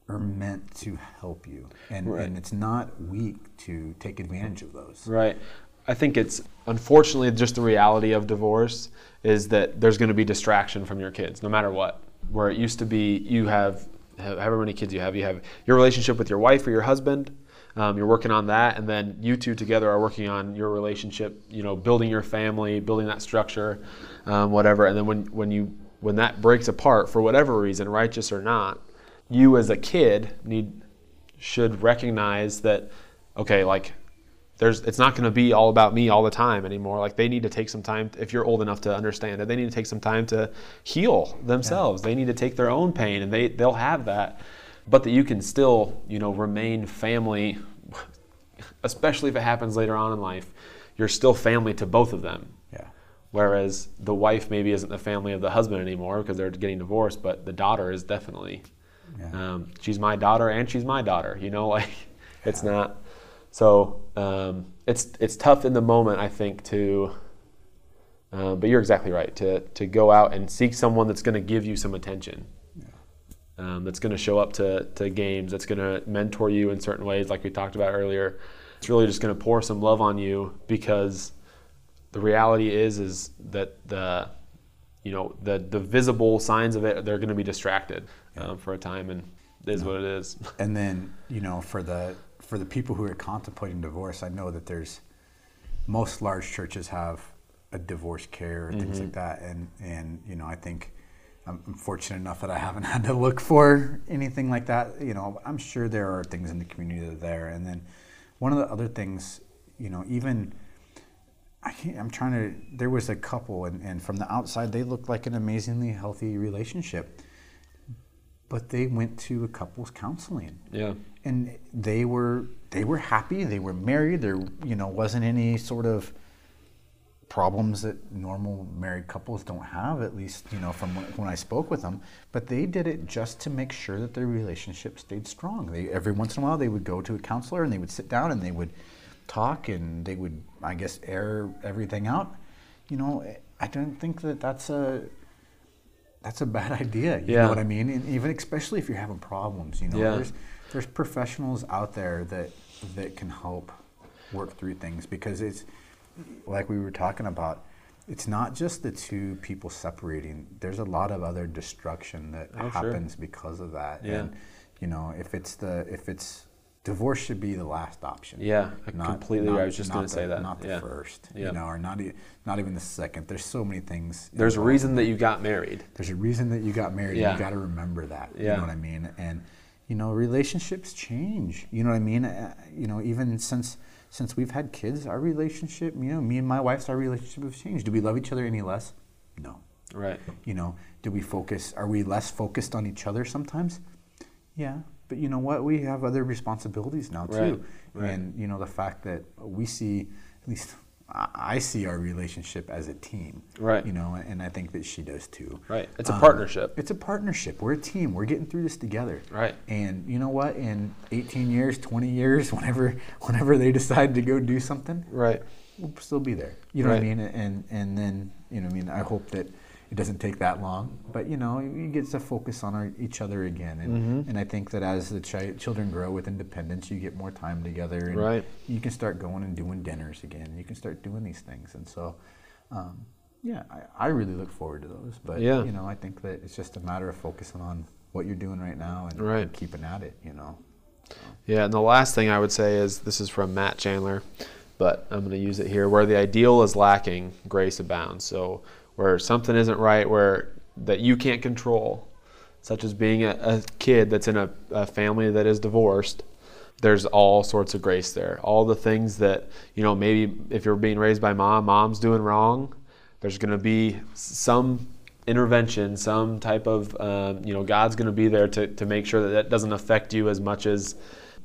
are 0.08 0.18
meant 0.18 0.74
to 0.76 0.96
help 1.18 1.46
you. 1.46 1.66
And 1.90 2.06
right. 2.06 2.24
and 2.24 2.36
it's 2.36 2.52
not 2.52 3.00
weak 3.02 3.36
to 3.58 3.94
take 3.98 4.20
advantage 4.20 4.62
of 4.62 4.72
those. 4.72 5.06
Right. 5.06 5.36
I 5.88 5.94
think 5.94 6.16
it's 6.16 6.42
unfortunately 6.66 7.30
just 7.32 7.56
the 7.56 7.60
reality 7.60 8.12
of 8.12 8.28
divorce 8.28 8.90
is 9.24 9.48
that 9.48 9.80
there's 9.80 9.98
going 9.98 10.08
to 10.08 10.14
be 10.14 10.24
distraction 10.24 10.84
from 10.84 11.00
your 11.00 11.10
kids 11.10 11.42
no 11.42 11.48
matter 11.48 11.72
what. 11.72 12.00
Where 12.30 12.50
it 12.50 12.56
used 12.56 12.78
to 12.78 12.86
be 12.86 13.16
you 13.18 13.46
have 13.46 13.88
however 14.18 14.58
many 14.58 14.72
kids 14.72 14.94
you 14.94 15.00
have 15.00 15.16
you 15.16 15.24
have 15.24 15.42
your 15.66 15.74
relationship 15.74 16.18
with 16.18 16.30
your 16.30 16.38
wife 16.38 16.64
or 16.66 16.70
your 16.70 16.82
husband 16.82 17.36
um, 17.74 17.96
you're 17.96 18.06
working 18.06 18.30
on 18.30 18.46
that 18.46 18.78
and 18.78 18.86
then 18.86 19.16
you 19.20 19.36
two 19.36 19.54
together 19.54 19.90
are 19.90 19.98
working 19.98 20.28
on 20.28 20.54
your 20.54 20.68
relationship 20.68 21.42
you 21.50 21.62
know 21.62 21.74
building 21.74 22.08
your 22.10 22.22
family 22.22 22.78
building 22.78 23.06
that 23.06 23.22
structure 23.22 23.82
um, 24.26 24.50
whatever. 24.50 24.86
And 24.86 24.96
then 24.96 25.06
when, 25.06 25.24
when 25.26 25.50
you 25.50 25.76
when 26.02 26.16
that 26.16 26.42
breaks 26.42 26.68
apart 26.68 27.08
for 27.08 27.22
whatever 27.22 27.58
reason, 27.58 27.88
righteous 27.88 28.32
or 28.32 28.42
not, 28.42 28.80
you 29.30 29.56
as 29.56 29.70
a 29.70 29.76
kid 29.76 30.34
need 30.44 30.82
should 31.38 31.80
recognize 31.82 32.60
that 32.60 32.90
okay, 33.36 33.64
like 33.64 33.92
there's 34.58 34.80
it's 34.80 34.98
not 34.98 35.12
going 35.12 35.24
to 35.24 35.30
be 35.30 35.52
all 35.52 35.68
about 35.70 35.94
me 35.94 36.08
all 36.08 36.24
the 36.24 36.30
time 36.30 36.66
anymore. 36.66 36.98
Like 36.98 37.16
they 37.16 37.28
need 37.28 37.44
to 37.44 37.48
take 37.48 37.68
some 37.68 37.82
time 37.82 38.10
if 38.18 38.32
you're 38.32 38.44
old 38.44 38.62
enough 38.62 38.80
to 38.82 38.94
understand 38.94 39.40
it. 39.40 39.48
They 39.48 39.56
need 39.56 39.70
to 39.70 39.74
take 39.74 39.86
some 39.86 40.00
time 40.00 40.26
to 40.26 40.50
heal 40.82 41.38
themselves. 41.46 42.02
Yeah. 42.02 42.10
They 42.10 42.14
need 42.16 42.26
to 42.26 42.34
take 42.34 42.56
their 42.56 42.68
own 42.68 42.92
pain 42.92 43.22
and 43.22 43.32
they 43.32 43.48
they'll 43.48 43.72
have 43.72 44.04
that. 44.06 44.40
But 44.88 45.04
that 45.04 45.10
you 45.10 45.22
can 45.22 45.40
still, 45.40 46.02
you 46.08 46.18
know, 46.18 46.32
remain 46.32 46.84
family 46.84 47.58
especially 48.82 49.30
if 49.30 49.36
it 49.36 49.42
happens 49.42 49.76
later 49.76 49.96
on 49.96 50.12
in 50.12 50.20
life. 50.20 50.50
You're 50.96 51.08
still 51.08 51.34
family 51.34 51.74
to 51.74 51.86
both 51.86 52.12
of 52.12 52.22
them 52.22 52.48
Whereas 53.32 53.88
the 53.98 54.14
wife 54.14 54.50
maybe 54.50 54.72
isn't 54.72 54.90
the 54.90 54.98
family 54.98 55.32
of 55.32 55.40
the 55.40 55.50
husband 55.50 55.80
anymore 55.80 56.20
because 56.20 56.36
they're 56.36 56.50
getting 56.50 56.78
divorced, 56.78 57.22
but 57.22 57.46
the 57.46 57.52
daughter 57.52 57.90
is 57.90 58.02
definitely. 58.02 58.62
Yeah. 59.18 59.30
Um, 59.32 59.68
she's 59.80 59.98
my 59.98 60.16
daughter 60.16 60.50
and 60.50 60.68
she's 60.68 60.84
my 60.84 61.00
daughter. 61.00 61.38
You 61.40 61.50
know, 61.50 61.68
like 61.78 61.90
it's 62.44 62.62
not. 62.62 63.02
So 63.50 64.02
um, 64.16 64.66
it's 64.86 65.08
it's 65.18 65.36
tough 65.36 65.64
in 65.64 65.72
the 65.72 65.80
moment, 65.80 66.20
I 66.20 66.28
think, 66.28 66.62
to. 66.64 67.12
Um, 68.32 68.60
but 68.60 68.68
you're 68.68 68.80
exactly 68.80 69.10
right 69.10 69.34
to 69.36 69.60
to 69.60 69.86
go 69.86 70.10
out 70.10 70.34
and 70.34 70.50
seek 70.50 70.74
someone 70.74 71.06
that's 71.06 71.22
going 71.22 71.34
to 71.34 71.40
give 71.40 71.64
you 71.64 71.74
some 71.74 71.94
attention. 71.94 72.44
Yeah. 72.76 72.84
Um, 73.56 73.84
that's 73.84 73.98
going 73.98 74.12
to 74.12 74.18
show 74.18 74.38
up 74.38 74.52
to, 74.54 74.84
to 74.94 75.08
games. 75.08 75.52
That's 75.52 75.66
going 75.66 75.78
to 75.78 76.06
mentor 76.06 76.50
you 76.50 76.70
in 76.70 76.80
certain 76.80 77.06
ways, 77.06 77.30
like 77.30 77.44
we 77.44 77.50
talked 77.50 77.76
about 77.76 77.94
earlier. 77.94 78.38
It's 78.76 78.90
really 78.90 79.06
just 79.06 79.22
going 79.22 79.34
to 79.34 79.40
pour 79.40 79.62
some 79.62 79.80
love 79.80 80.02
on 80.02 80.18
you 80.18 80.58
because 80.66 81.32
the 82.12 82.20
reality 82.20 82.70
is 82.70 82.98
is 82.98 83.30
that 83.50 83.76
the 83.88 84.28
you 85.02 85.12
know 85.12 85.34
the 85.42 85.58
the 85.58 85.80
visible 85.80 86.38
signs 86.38 86.76
of 86.76 86.84
it 86.84 87.04
they're 87.04 87.18
going 87.18 87.28
to 87.28 87.34
be 87.34 87.42
distracted 87.42 88.06
um, 88.36 88.56
for 88.56 88.74
a 88.74 88.78
time 88.78 89.10
and 89.10 89.22
it 89.66 89.72
is 89.72 89.84
what 89.84 89.96
it 89.96 90.04
is 90.04 90.36
and 90.58 90.76
then 90.76 91.12
you 91.28 91.40
know 91.40 91.60
for 91.60 91.82
the 91.82 92.14
for 92.40 92.58
the 92.58 92.64
people 92.64 92.94
who 92.94 93.04
are 93.04 93.14
contemplating 93.14 93.80
divorce 93.80 94.22
i 94.22 94.28
know 94.28 94.50
that 94.50 94.66
there's 94.66 95.00
most 95.86 96.22
large 96.22 96.50
churches 96.50 96.88
have 96.88 97.20
a 97.72 97.78
divorce 97.78 98.26
care 98.26 98.68
or 98.68 98.72
things 98.72 98.96
mm-hmm. 98.96 99.04
like 99.04 99.12
that 99.12 99.40
and 99.40 99.68
and 99.80 100.22
you 100.26 100.36
know 100.36 100.46
i 100.46 100.54
think 100.54 100.92
I'm 101.46 101.74
fortunate 101.74 102.18
enough 102.18 102.40
that 102.42 102.50
I 102.50 102.58
haven't 102.58 102.82
had 102.94 103.04
to 103.04 103.14
look 103.14 103.40
for 103.40 104.00
anything 104.08 104.50
like 104.50 104.66
that. 104.66 105.00
You 105.00 105.14
know, 105.14 105.40
I'm 105.44 105.58
sure 105.58 105.88
there 105.88 106.10
are 106.16 106.24
things 106.24 106.50
in 106.50 106.58
the 106.58 106.64
community 106.64 107.00
that 107.06 107.12
are 107.12 107.16
there. 107.16 107.48
And 107.48 107.66
then 107.66 107.82
one 108.38 108.52
of 108.52 108.58
the 108.58 108.66
other 108.66 108.88
things, 108.88 109.40
you 109.78 109.90
know, 109.90 110.04
even 110.08 110.54
I 111.64 111.72
can't, 111.72 111.98
I'm 111.98 112.10
trying 112.10 112.32
to. 112.32 112.76
There 112.76 112.90
was 112.90 113.08
a 113.08 113.16
couple, 113.16 113.66
and, 113.66 113.82
and 113.82 114.02
from 114.02 114.16
the 114.16 114.32
outside, 114.32 114.72
they 114.72 114.82
looked 114.82 115.08
like 115.08 115.26
an 115.26 115.34
amazingly 115.34 115.90
healthy 115.92 116.36
relationship. 116.36 117.20
But 118.48 118.68
they 118.68 118.86
went 118.86 119.18
to 119.20 119.44
a 119.44 119.48
couples 119.48 119.90
counseling. 119.90 120.58
Yeah. 120.72 120.94
And 121.24 121.56
they 121.72 122.04
were 122.04 122.46
they 122.70 122.84
were 122.84 122.98
happy. 122.98 123.44
They 123.44 123.60
were 123.60 123.72
married. 123.72 124.22
There 124.22 124.36
you 124.64 124.74
know 124.74 124.88
wasn't 124.88 125.24
any 125.24 125.56
sort 125.56 125.86
of 125.86 126.12
problems 127.28 127.80
that 127.80 128.12
normal 128.12 128.66
married 128.76 129.06
couples 129.06 129.42
don't 129.44 129.64
have. 129.64 130.02
At 130.02 130.16
least 130.16 130.44
you 130.52 130.58
know 130.58 130.72
from 130.72 130.94
when, 130.96 131.04
when 131.12 131.28
I 131.28 131.36
spoke 131.36 131.70
with 131.70 131.80
them. 131.80 132.02
But 132.32 132.48
they 132.48 132.66
did 132.66 132.88
it 132.88 133.06
just 133.06 133.40
to 133.42 133.50
make 133.50 133.72
sure 133.72 134.00
that 134.00 134.14
their 134.14 134.26
relationship 134.26 134.98
stayed 134.98 135.28
strong. 135.28 135.66
They 135.70 135.88
every 135.88 136.12
once 136.12 136.36
in 136.36 136.42
a 136.42 136.46
while 136.46 136.58
they 136.58 136.68
would 136.68 136.84
go 136.84 137.00
to 137.00 137.14
a 137.14 137.18
counselor 137.20 137.62
and 137.62 137.72
they 137.72 137.78
would 137.78 137.90
sit 137.90 138.08
down 138.08 138.32
and 138.32 138.42
they 138.42 138.50
would 138.50 138.70
talk 139.26 139.68
and 139.68 140.04
they 140.04 140.14
would, 140.14 140.42
I 140.62 140.74
guess, 140.74 141.00
air 141.04 141.48
everything 141.62 142.06
out. 142.06 142.34
You 142.88 142.96
know, 142.96 143.24
I 143.60 143.66
don't 143.68 143.96
think 143.96 144.20
that 144.22 144.40
that's 144.40 144.70
a 144.70 145.04
that's 146.22 146.40
a 146.40 146.46
bad 146.46 146.72
idea. 146.80 147.18
You 147.20 147.34
yeah. 147.34 147.42
know 147.42 147.48
what 147.48 147.58
I 147.58 147.64
mean? 147.64 147.88
And 147.90 148.08
even 148.08 148.30
especially 148.36 148.78
if 148.78 148.88
you're 148.88 148.98
having 148.98 149.18
problems, 149.18 149.80
you 149.80 149.88
know, 149.88 149.98
yeah. 149.98 150.10
there's 150.16 150.32
there's 150.72 150.86
professionals 150.86 151.64
out 151.68 151.94
there 151.94 152.24
that 152.24 152.50
that 152.96 153.16
can 153.16 153.28
help 153.30 153.70
work 154.32 154.56
through 154.56 154.74
things 154.74 155.06
because 155.06 155.40
it's 155.42 155.64
like 156.46 156.68
we 156.68 156.78
were 156.78 156.90
talking 156.90 157.26
about, 157.26 157.64
it's 158.08 158.26
not 158.26 158.54
just 158.54 158.82
the 158.82 158.90
two 158.90 159.38
people 159.42 159.70
separating. 159.70 160.46
There's 160.60 160.78
a 160.78 160.84
lot 160.84 161.10
of 161.10 161.22
other 161.22 161.46
destruction 161.46 162.32
that 162.32 162.50
Oh, 162.54 162.58
sure. 162.60 162.70
happens 162.70 163.14
because 163.14 163.60
of 163.60 163.72
that. 163.72 164.04
Yeah. 164.04 164.20
And 164.20 164.36
you 164.80 164.88
know, 164.88 165.14
if 165.16 165.34
it's 165.34 165.54
the 165.54 165.86
if 165.88 166.08
it's 166.08 166.46
divorce 166.84 167.18
should 167.20 167.40
be 167.40 167.54
the 167.54 167.64
last 167.64 168.02
option. 168.04 168.40
Yeah, 168.40 168.70
I 168.86 168.90
completely- 168.90 169.48
I 169.48 169.64
was 169.64 169.76
just 169.76 169.90
not 169.90 169.96
gonna 169.96 170.08
say 170.08 170.26
that, 170.26 170.42
Not 170.42 170.60
the 170.60 170.68
yeah. 170.68 170.80
first. 170.80 171.28
Yeah. 171.34 171.46
You 171.46 171.52
know, 171.52 171.64
or 171.64 171.78
not 171.78 172.00
e- 172.00 172.12
not 172.44 172.58
even 172.58 172.74
the 172.74 172.80
second. 172.80 173.28
There's 173.28 173.44
so 173.44 173.64
many 173.64 173.80
things. 173.80 174.30
There's 174.32 174.56
a 174.56 174.60
reason 174.60 174.96
that 174.96 175.04
you 175.04 175.16
got 175.16 175.42
married. 175.42 175.84
There's 175.94 176.10
a 176.10 176.16
reason 176.16 176.50
that 176.50 176.62
you 176.62 176.72
got 176.72 176.94
married. 176.94 177.18
Yeah. 177.18 177.32
You 177.34 177.38
got 177.38 177.50
to 177.50 177.58
remember 177.58 178.06
that. 178.06 178.30
Yeah. 178.36 178.42
You 178.52 178.56
know 178.56 178.62
what 178.62 178.70
I 178.70 178.76
mean? 178.76 179.08
And 179.18 179.42
you 179.88 179.96
know, 179.96 180.10
relationships 180.12 180.92
change. 180.92 181.66
You 181.70 181.84
know 181.84 181.90
what 181.90 181.96
I 181.96 182.00
mean? 182.00 182.24
Uh, 182.24 182.54
you 182.74 182.86
know, 182.86 183.00
even 183.00 183.38
since 183.38 183.76
since 184.10 184.36
we've 184.36 184.50
had 184.50 184.72
kids, 184.72 185.06
our 185.06 185.20
relationship, 185.20 185.94
you 185.96 186.12
know, 186.12 186.20
me 186.20 186.36
and 186.38 186.46
my 186.48 186.60
wife's 186.60 186.88
our 186.88 186.96
relationship 186.96 187.44
has 187.44 187.56
changed. 187.60 187.86
Do 187.86 187.92
we 187.92 188.00
love 188.00 188.18
each 188.18 188.32
other 188.32 188.44
any 188.44 188.60
less? 188.62 188.92
No. 189.38 189.60
Right. 189.94 190.20
You 190.44 190.54
know, 190.54 190.74
do 191.02 191.10
we 191.10 191.20
focus? 191.20 191.72
Are 191.76 191.86
we 191.86 192.02
less 192.02 192.30
focused 192.30 192.74
on 192.74 192.86
each 192.86 193.06
other 193.06 193.24
sometimes? 193.24 193.80
Yeah, 194.56 194.78
but 195.12 195.18
you 195.18 195.28
know 195.28 195.38
what? 195.38 195.62
We 195.62 195.82
have 195.82 196.04
other 196.04 196.24
responsibilities 196.24 197.10
now 197.12 197.26
too, 197.26 197.34
Right, 197.36 197.60
right. 197.92 198.10
and 198.12 198.34
you 198.34 198.46
know 198.46 198.58
the 198.58 198.64
fact 198.80 199.02
that 199.04 199.22
we 199.38 199.66
see, 199.66 200.08
at 200.42 200.48
least 200.48 200.74
I 201.14 201.58
see 201.58 201.84
our 201.84 201.98
relationship 201.98 202.70
as 202.70 202.88
a 202.88 202.94
team. 202.94 203.42
Right. 203.60 203.84
You 203.84 203.92
know, 203.92 204.14
and 204.26 204.42
I 204.42 204.48
think 204.48 204.72
that 204.72 204.86
she 204.86 205.02
does 205.02 205.26
too. 205.26 205.60
Right. 205.68 205.86
It's 205.98 206.08
a 206.08 206.14
Um, 206.14 206.20
partnership. 206.20 206.72
It's 206.78 206.90
a 206.90 206.94
partnership. 206.94 207.60
We're 207.60 207.74
a 207.74 207.76
team. 207.76 208.14
We're 208.14 208.24
getting 208.24 208.46
through 208.46 208.62
this 208.62 208.78
together. 208.78 209.20
Right. 209.30 209.54
And 209.68 210.08
you 210.08 210.18
know 210.18 210.30
what? 210.30 210.56
In 210.56 210.94
18 211.10 211.50
years, 211.50 211.76
20 211.76 212.08
years, 212.08 212.50
whenever 212.56 212.96
whenever 213.20 213.58
they 213.58 213.70
decide 213.70 214.14
to 214.14 214.22
go 214.22 214.40
do 214.40 214.58
something, 214.58 215.04
Right. 215.10 215.42
we'll 215.78 215.92
still 216.00 216.20
be 216.20 216.32
there. 216.32 216.54
You 216.72 216.84
know 216.84 216.88
what 216.88 216.94
I 217.04 217.06
Right. 217.06 217.16
mean? 217.18 217.20
And 217.20 217.64
and 217.70 217.98
then 217.98 218.32
you 218.50 218.62
know, 218.62 218.68
I 218.68 218.72
mean, 218.72 218.88
I 218.88 219.00
hope 219.00 219.30
that 219.32 219.48
it 219.92 219.96
doesn't 219.96 220.18
take 220.20 220.38
that 220.38 220.62
long. 220.62 220.98
But 221.12 221.28
you 221.28 221.36
know, 221.36 221.60
you 221.60 221.86
get 221.88 222.08
to 222.12 222.18
focus 222.18 222.64
on 222.64 222.74
our, 222.74 222.90
each 222.98 223.20
other 223.20 223.44
again. 223.44 223.78
And 223.80 223.92
Mm-hmm. 223.92 224.30
and 224.30 224.38
I 224.38 224.44
think 224.44 224.70
that 224.70 224.82
as 224.82 225.10
the 225.10 225.20
chi- 225.20 225.52
children 225.58 225.90
grow 225.90 226.10
with 226.10 226.26
independence, 226.26 226.90
you 226.90 226.98
get 226.98 227.14
more 227.14 227.30
time 227.30 227.62
together. 227.62 227.98
And 228.08 228.16
Right. 228.16 228.44
You 228.66 228.80
can 228.80 228.90
start 228.90 229.18
going 229.18 229.42
and 229.44 229.54
doing 229.54 229.82
dinners 229.82 230.24
again. 230.24 230.54
You 230.56 230.64
can 230.64 230.76
start 230.76 231.02
doing 231.02 231.22
these 231.22 231.40
things. 231.40 231.74
And 231.74 231.86
so. 231.86 232.16
Um, 232.70 233.04
yeah, 233.44 233.64
I, 233.70 234.04
I 234.04 234.06
really 234.06 234.34
look 234.34 234.50
forward 234.52 234.82
to 234.82 234.88
those. 234.88 235.18
But 235.24 235.40
Yeah. 235.40 235.62
you 235.64 235.72
know, 235.72 235.84
I 235.84 235.94
think 235.96 236.22
that 236.22 236.40
it's 236.44 236.56
just 236.56 236.76
a 236.76 236.80
matter 236.80 237.08
of 237.10 237.16
focusing 237.16 237.60
on 237.60 237.84
what 238.12 238.24
you're 238.24 238.36
doing 238.46 238.60
right 238.60 238.78
now 238.78 239.08
and, 239.10 239.20
Right. 239.20 239.42
and 239.42 239.52
keeping 239.52 239.84
at 239.84 240.02
it. 240.02 240.16
You 240.24 240.32
know. 240.32 240.56
Yeah, 241.44 241.64
and 241.64 241.72
the 241.74 241.80
last 241.82 242.14
thing 242.14 242.30
I 242.30 242.38
would 242.38 242.52
say 242.52 242.76
is 242.76 243.00
this 243.00 243.20
is 243.20 243.28
from 243.28 243.52
Matt 243.52 243.76
Chandler, 243.76 244.22
but 244.78 245.06
I'm 245.10 245.20
going 245.20 245.32
to 245.32 245.36
use 245.38 245.58
it 245.58 245.66
here. 245.66 245.86
Where 245.88 246.06
the 246.06 246.16
ideal 246.16 246.62
is 246.62 246.74
lacking, 246.76 247.32
grace 247.48 247.78
abounds. 247.80 248.24
So 248.24 248.62
where 248.96 249.18
something 249.18 249.56
isn't 249.56 249.78
right, 249.78 250.08
where 250.08 250.52
that 250.76 251.00
you 251.00 251.16
can't 251.16 251.42
control, 251.42 252.08
such 252.60 252.84
as 252.84 252.94
being 252.94 253.24
a, 253.24 253.30
a 253.40 253.62
kid 253.78 254.10
that's 254.10 254.28
in 254.28 254.36
a, 254.36 254.50
a 254.70 254.86
family 254.86 255.30
that 255.30 255.46
is 255.46 255.58
divorced, 255.60 256.22
there's 256.80 257.06
all 257.06 257.42
sorts 257.44 257.74
of 257.74 257.82
grace 257.82 258.12
there. 258.12 258.40
All 258.42 258.64
the 258.64 258.74
things 258.74 259.18
that 259.18 259.48
you 259.74 259.82
know, 259.82 259.94
maybe 259.94 260.36
if 260.50 260.64
you're 260.64 260.76
being 260.76 260.98
raised 260.98 261.20
by 261.22 261.32
mom, 261.32 261.64
mom's 261.66 261.98
doing 261.98 262.22
wrong. 262.22 262.74
There's 263.20 263.38
going 263.38 263.52
to 263.52 263.58
be 263.58 264.00
some 264.14 264.88
intervention, 265.28 265.96
some 265.96 266.40
type 266.40 266.66
of 266.66 267.00
um, 267.00 267.44
you 267.44 267.54
know, 267.54 267.62
God's 267.62 267.94
going 267.94 268.06
to 268.06 268.12
be 268.12 268.26
there 268.26 268.48
to, 268.48 268.66
to 268.66 268.84
make 268.86 269.06
sure 269.06 269.22
that 269.22 269.28
that 269.28 269.48
doesn't 269.48 269.72
affect 269.72 270.12
you 270.12 270.28
as 270.28 270.40
much 270.40 270.66
as 270.66 270.96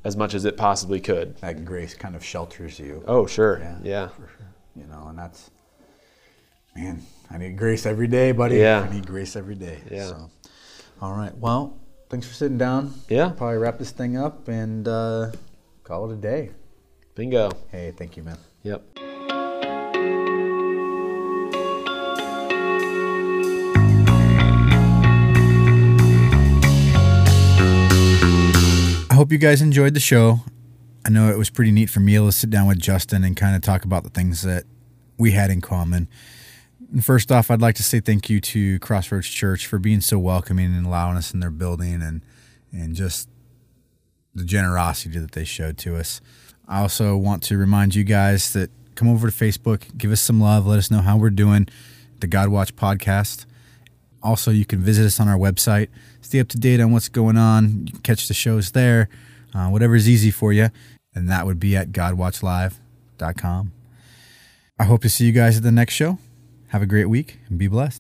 as 0.04 0.16
much 0.16 0.34
as 0.34 0.46
it 0.46 0.58
possibly 0.58 1.00
could. 1.00 1.36
That 1.38 1.66
grace 1.66 1.94
kind 1.94 2.16
of 2.16 2.24
shelters 2.24 2.80
you. 2.80 3.04
Oh, 3.08 3.26
sure. 3.28 3.60
Yeah, 3.60 3.78
Yeah. 3.84 4.08
for 4.08 4.22
sure. 4.22 4.48
You 4.76 4.86
know, 4.86 5.08
and 5.10 5.18
that's 5.20 5.52
man. 6.76 7.02
I 7.30 7.38
need 7.38 7.58
grace 7.58 7.86
every 7.86 8.08
day, 8.08 8.32
buddy. 8.32 8.58
Yeah. 8.58 8.88
I 8.90 8.94
need 8.94 9.06
grace 9.06 9.36
every 9.36 9.56
day. 9.56 9.80
Yeah. 9.92 10.08
So, 10.08 10.30
all 11.02 11.14
right. 11.14 11.36
Well, 11.38 11.78
thanks 12.10 12.26
for 12.26 12.34
sitting 12.34 12.58
down. 12.58 12.94
Yeah. 13.10 13.30
Probably 13.30 13.58
wrap 13.58 13.80
this 13.80 13.92
thing 13.92 14.18
up 14.18 14.48
and 14.48 14.88
uh, 14.88 15.32
call 15.84 16.10
it 16.10 16.14
a 16.14 16.18
day. 16.18 16.52
Bingo. 17.16 17.52
Hey, 17.70 17.92
thank 17.92 18.16
you, 18.16 18.24
man. 18.24 18.38
Yep. 18.64 18.84
I 29.10 29.14
hope 29.14 29.32
you 29.32 29.38
guys 29.38 29.62
enjoyed 29.62 29.94
the 29.96 30.00
show. 30.00 30.42
I 31.04 31.10
know 31.10 31.30
it 31.30 31.38
was 31.38 31.50
pretty 31.50 31.72
neat 31.72 31.90
for 31.90 32.00
me 32.00 32.16
to 32.16 32.32
sit 32.32 32.50
down 32.50 32.68
with 32.68 32.80
Justin 32.80 33.24
and 33.24 33.36
kind 33.36 33.56
of 33.56 33.62
talk 33.62 33.84
about 33.84 34.04
the 34.04 34.10
things 34.10 34.44
that 34.44 34.64
we 35.18 35.32
had 35.32 35.50
in 35.50 35.60
common. 35.60 36.08
First 37.02 37.32
off, 37.32 37.52
I'd 37.52 37.62
like 37.62 37.76
to 37.76 37.84
say 37.84 38.00
thank 38.00 38.30
you 38.30 38.40
to 38.40 38.80
Crossroads 38.80 39.28
Church 39.28 39.68
for 39.68 39.78
being 39.78 40.00
so 40.00 40.18
welcoming 40.18 40.74
and 40.74 40.86
allowing 40.86 41.18
us 41.18 41.34
in 41.34 41.42
their 41.42 41.52
building 41.52 42.02
and 42.02 42.22
and 42.72 42.96
just 42.96 43.28
the 44.34 44.46
generosity 44.46 45.20
that 45.20 45.32
they 45.32 45.44
showed 45.44 45.78
to 45.80 45.98
us. 45.98 46.22
I 46.68 46.82
also 46.82 47.18
want 47.18 47.44
to 47.44 47.58
remind 47.58 47.96
you 47.96 48.04
guys 48.04 48.54
that 48.54 48.70
come 48.96 49.08
over 49.08 49.30
to 49.30 49.34
Facebook, 49.36 49.98
give 49.98 50.12
us 50.12 50.22
some 50.22 50.40
love, 50.40 50.66
let 50.66 50.80
us 50.80 50.92
know 50.92 51.02
how 51.02 51.18
we're 51.18 51.30
doing. 51.30 51.68
The 52.20 52.28
God 52.28 52.50
Watch 52.50 52.76
podcast. 52.76 53.46
Also, 54.24 54.52
you 54.52 54.66
can 54.66 54.80
visit 54.80 55.06
us 55.06 55.20
on 55.20 55.28
our 55.28 55.38
website, 55.38 55.90
stay 56.22 56.40
up 56.40 56.48
to 56.50 56.58
date 56.58 56.80
on 56.80 56.92
what's 56.92 57.10
going 57.10 57.38
on. 57.38 57.86
You 57.86 57.94
can 57.94 58.02
catch 58.02 58.28
the 58.28 58.34
shows 58.34 58.72
there, 58.72 59.10
uh, 59.54 59.70
whatever's 59.70 60.10
easy 60.10 60.32
for 60.32 60.52
you. 60.52 60.70
And 61.14 61.30
that 61.30 61.46
would 61.46 61.60
be 61.60 61.76
at 61.76 61.92
godwatchlive.com. 61.92 63.72
I 64.80 64.84
hope 64.84 65.02
to 65.02 65.10
see 65.10 65.26
you 65.26 65.32
guys 65.32 65.58
at 65.58 65.64
the 65.64 65.72
next 65.72 65.94
show. 65.94 66.20
Have 66.72 66.82
a 66.82 66.86
great 66.86 67.06
week 67.06 67.40
and 67.48 67.58
be 67.58 67.70
blessed. 67.70 67.96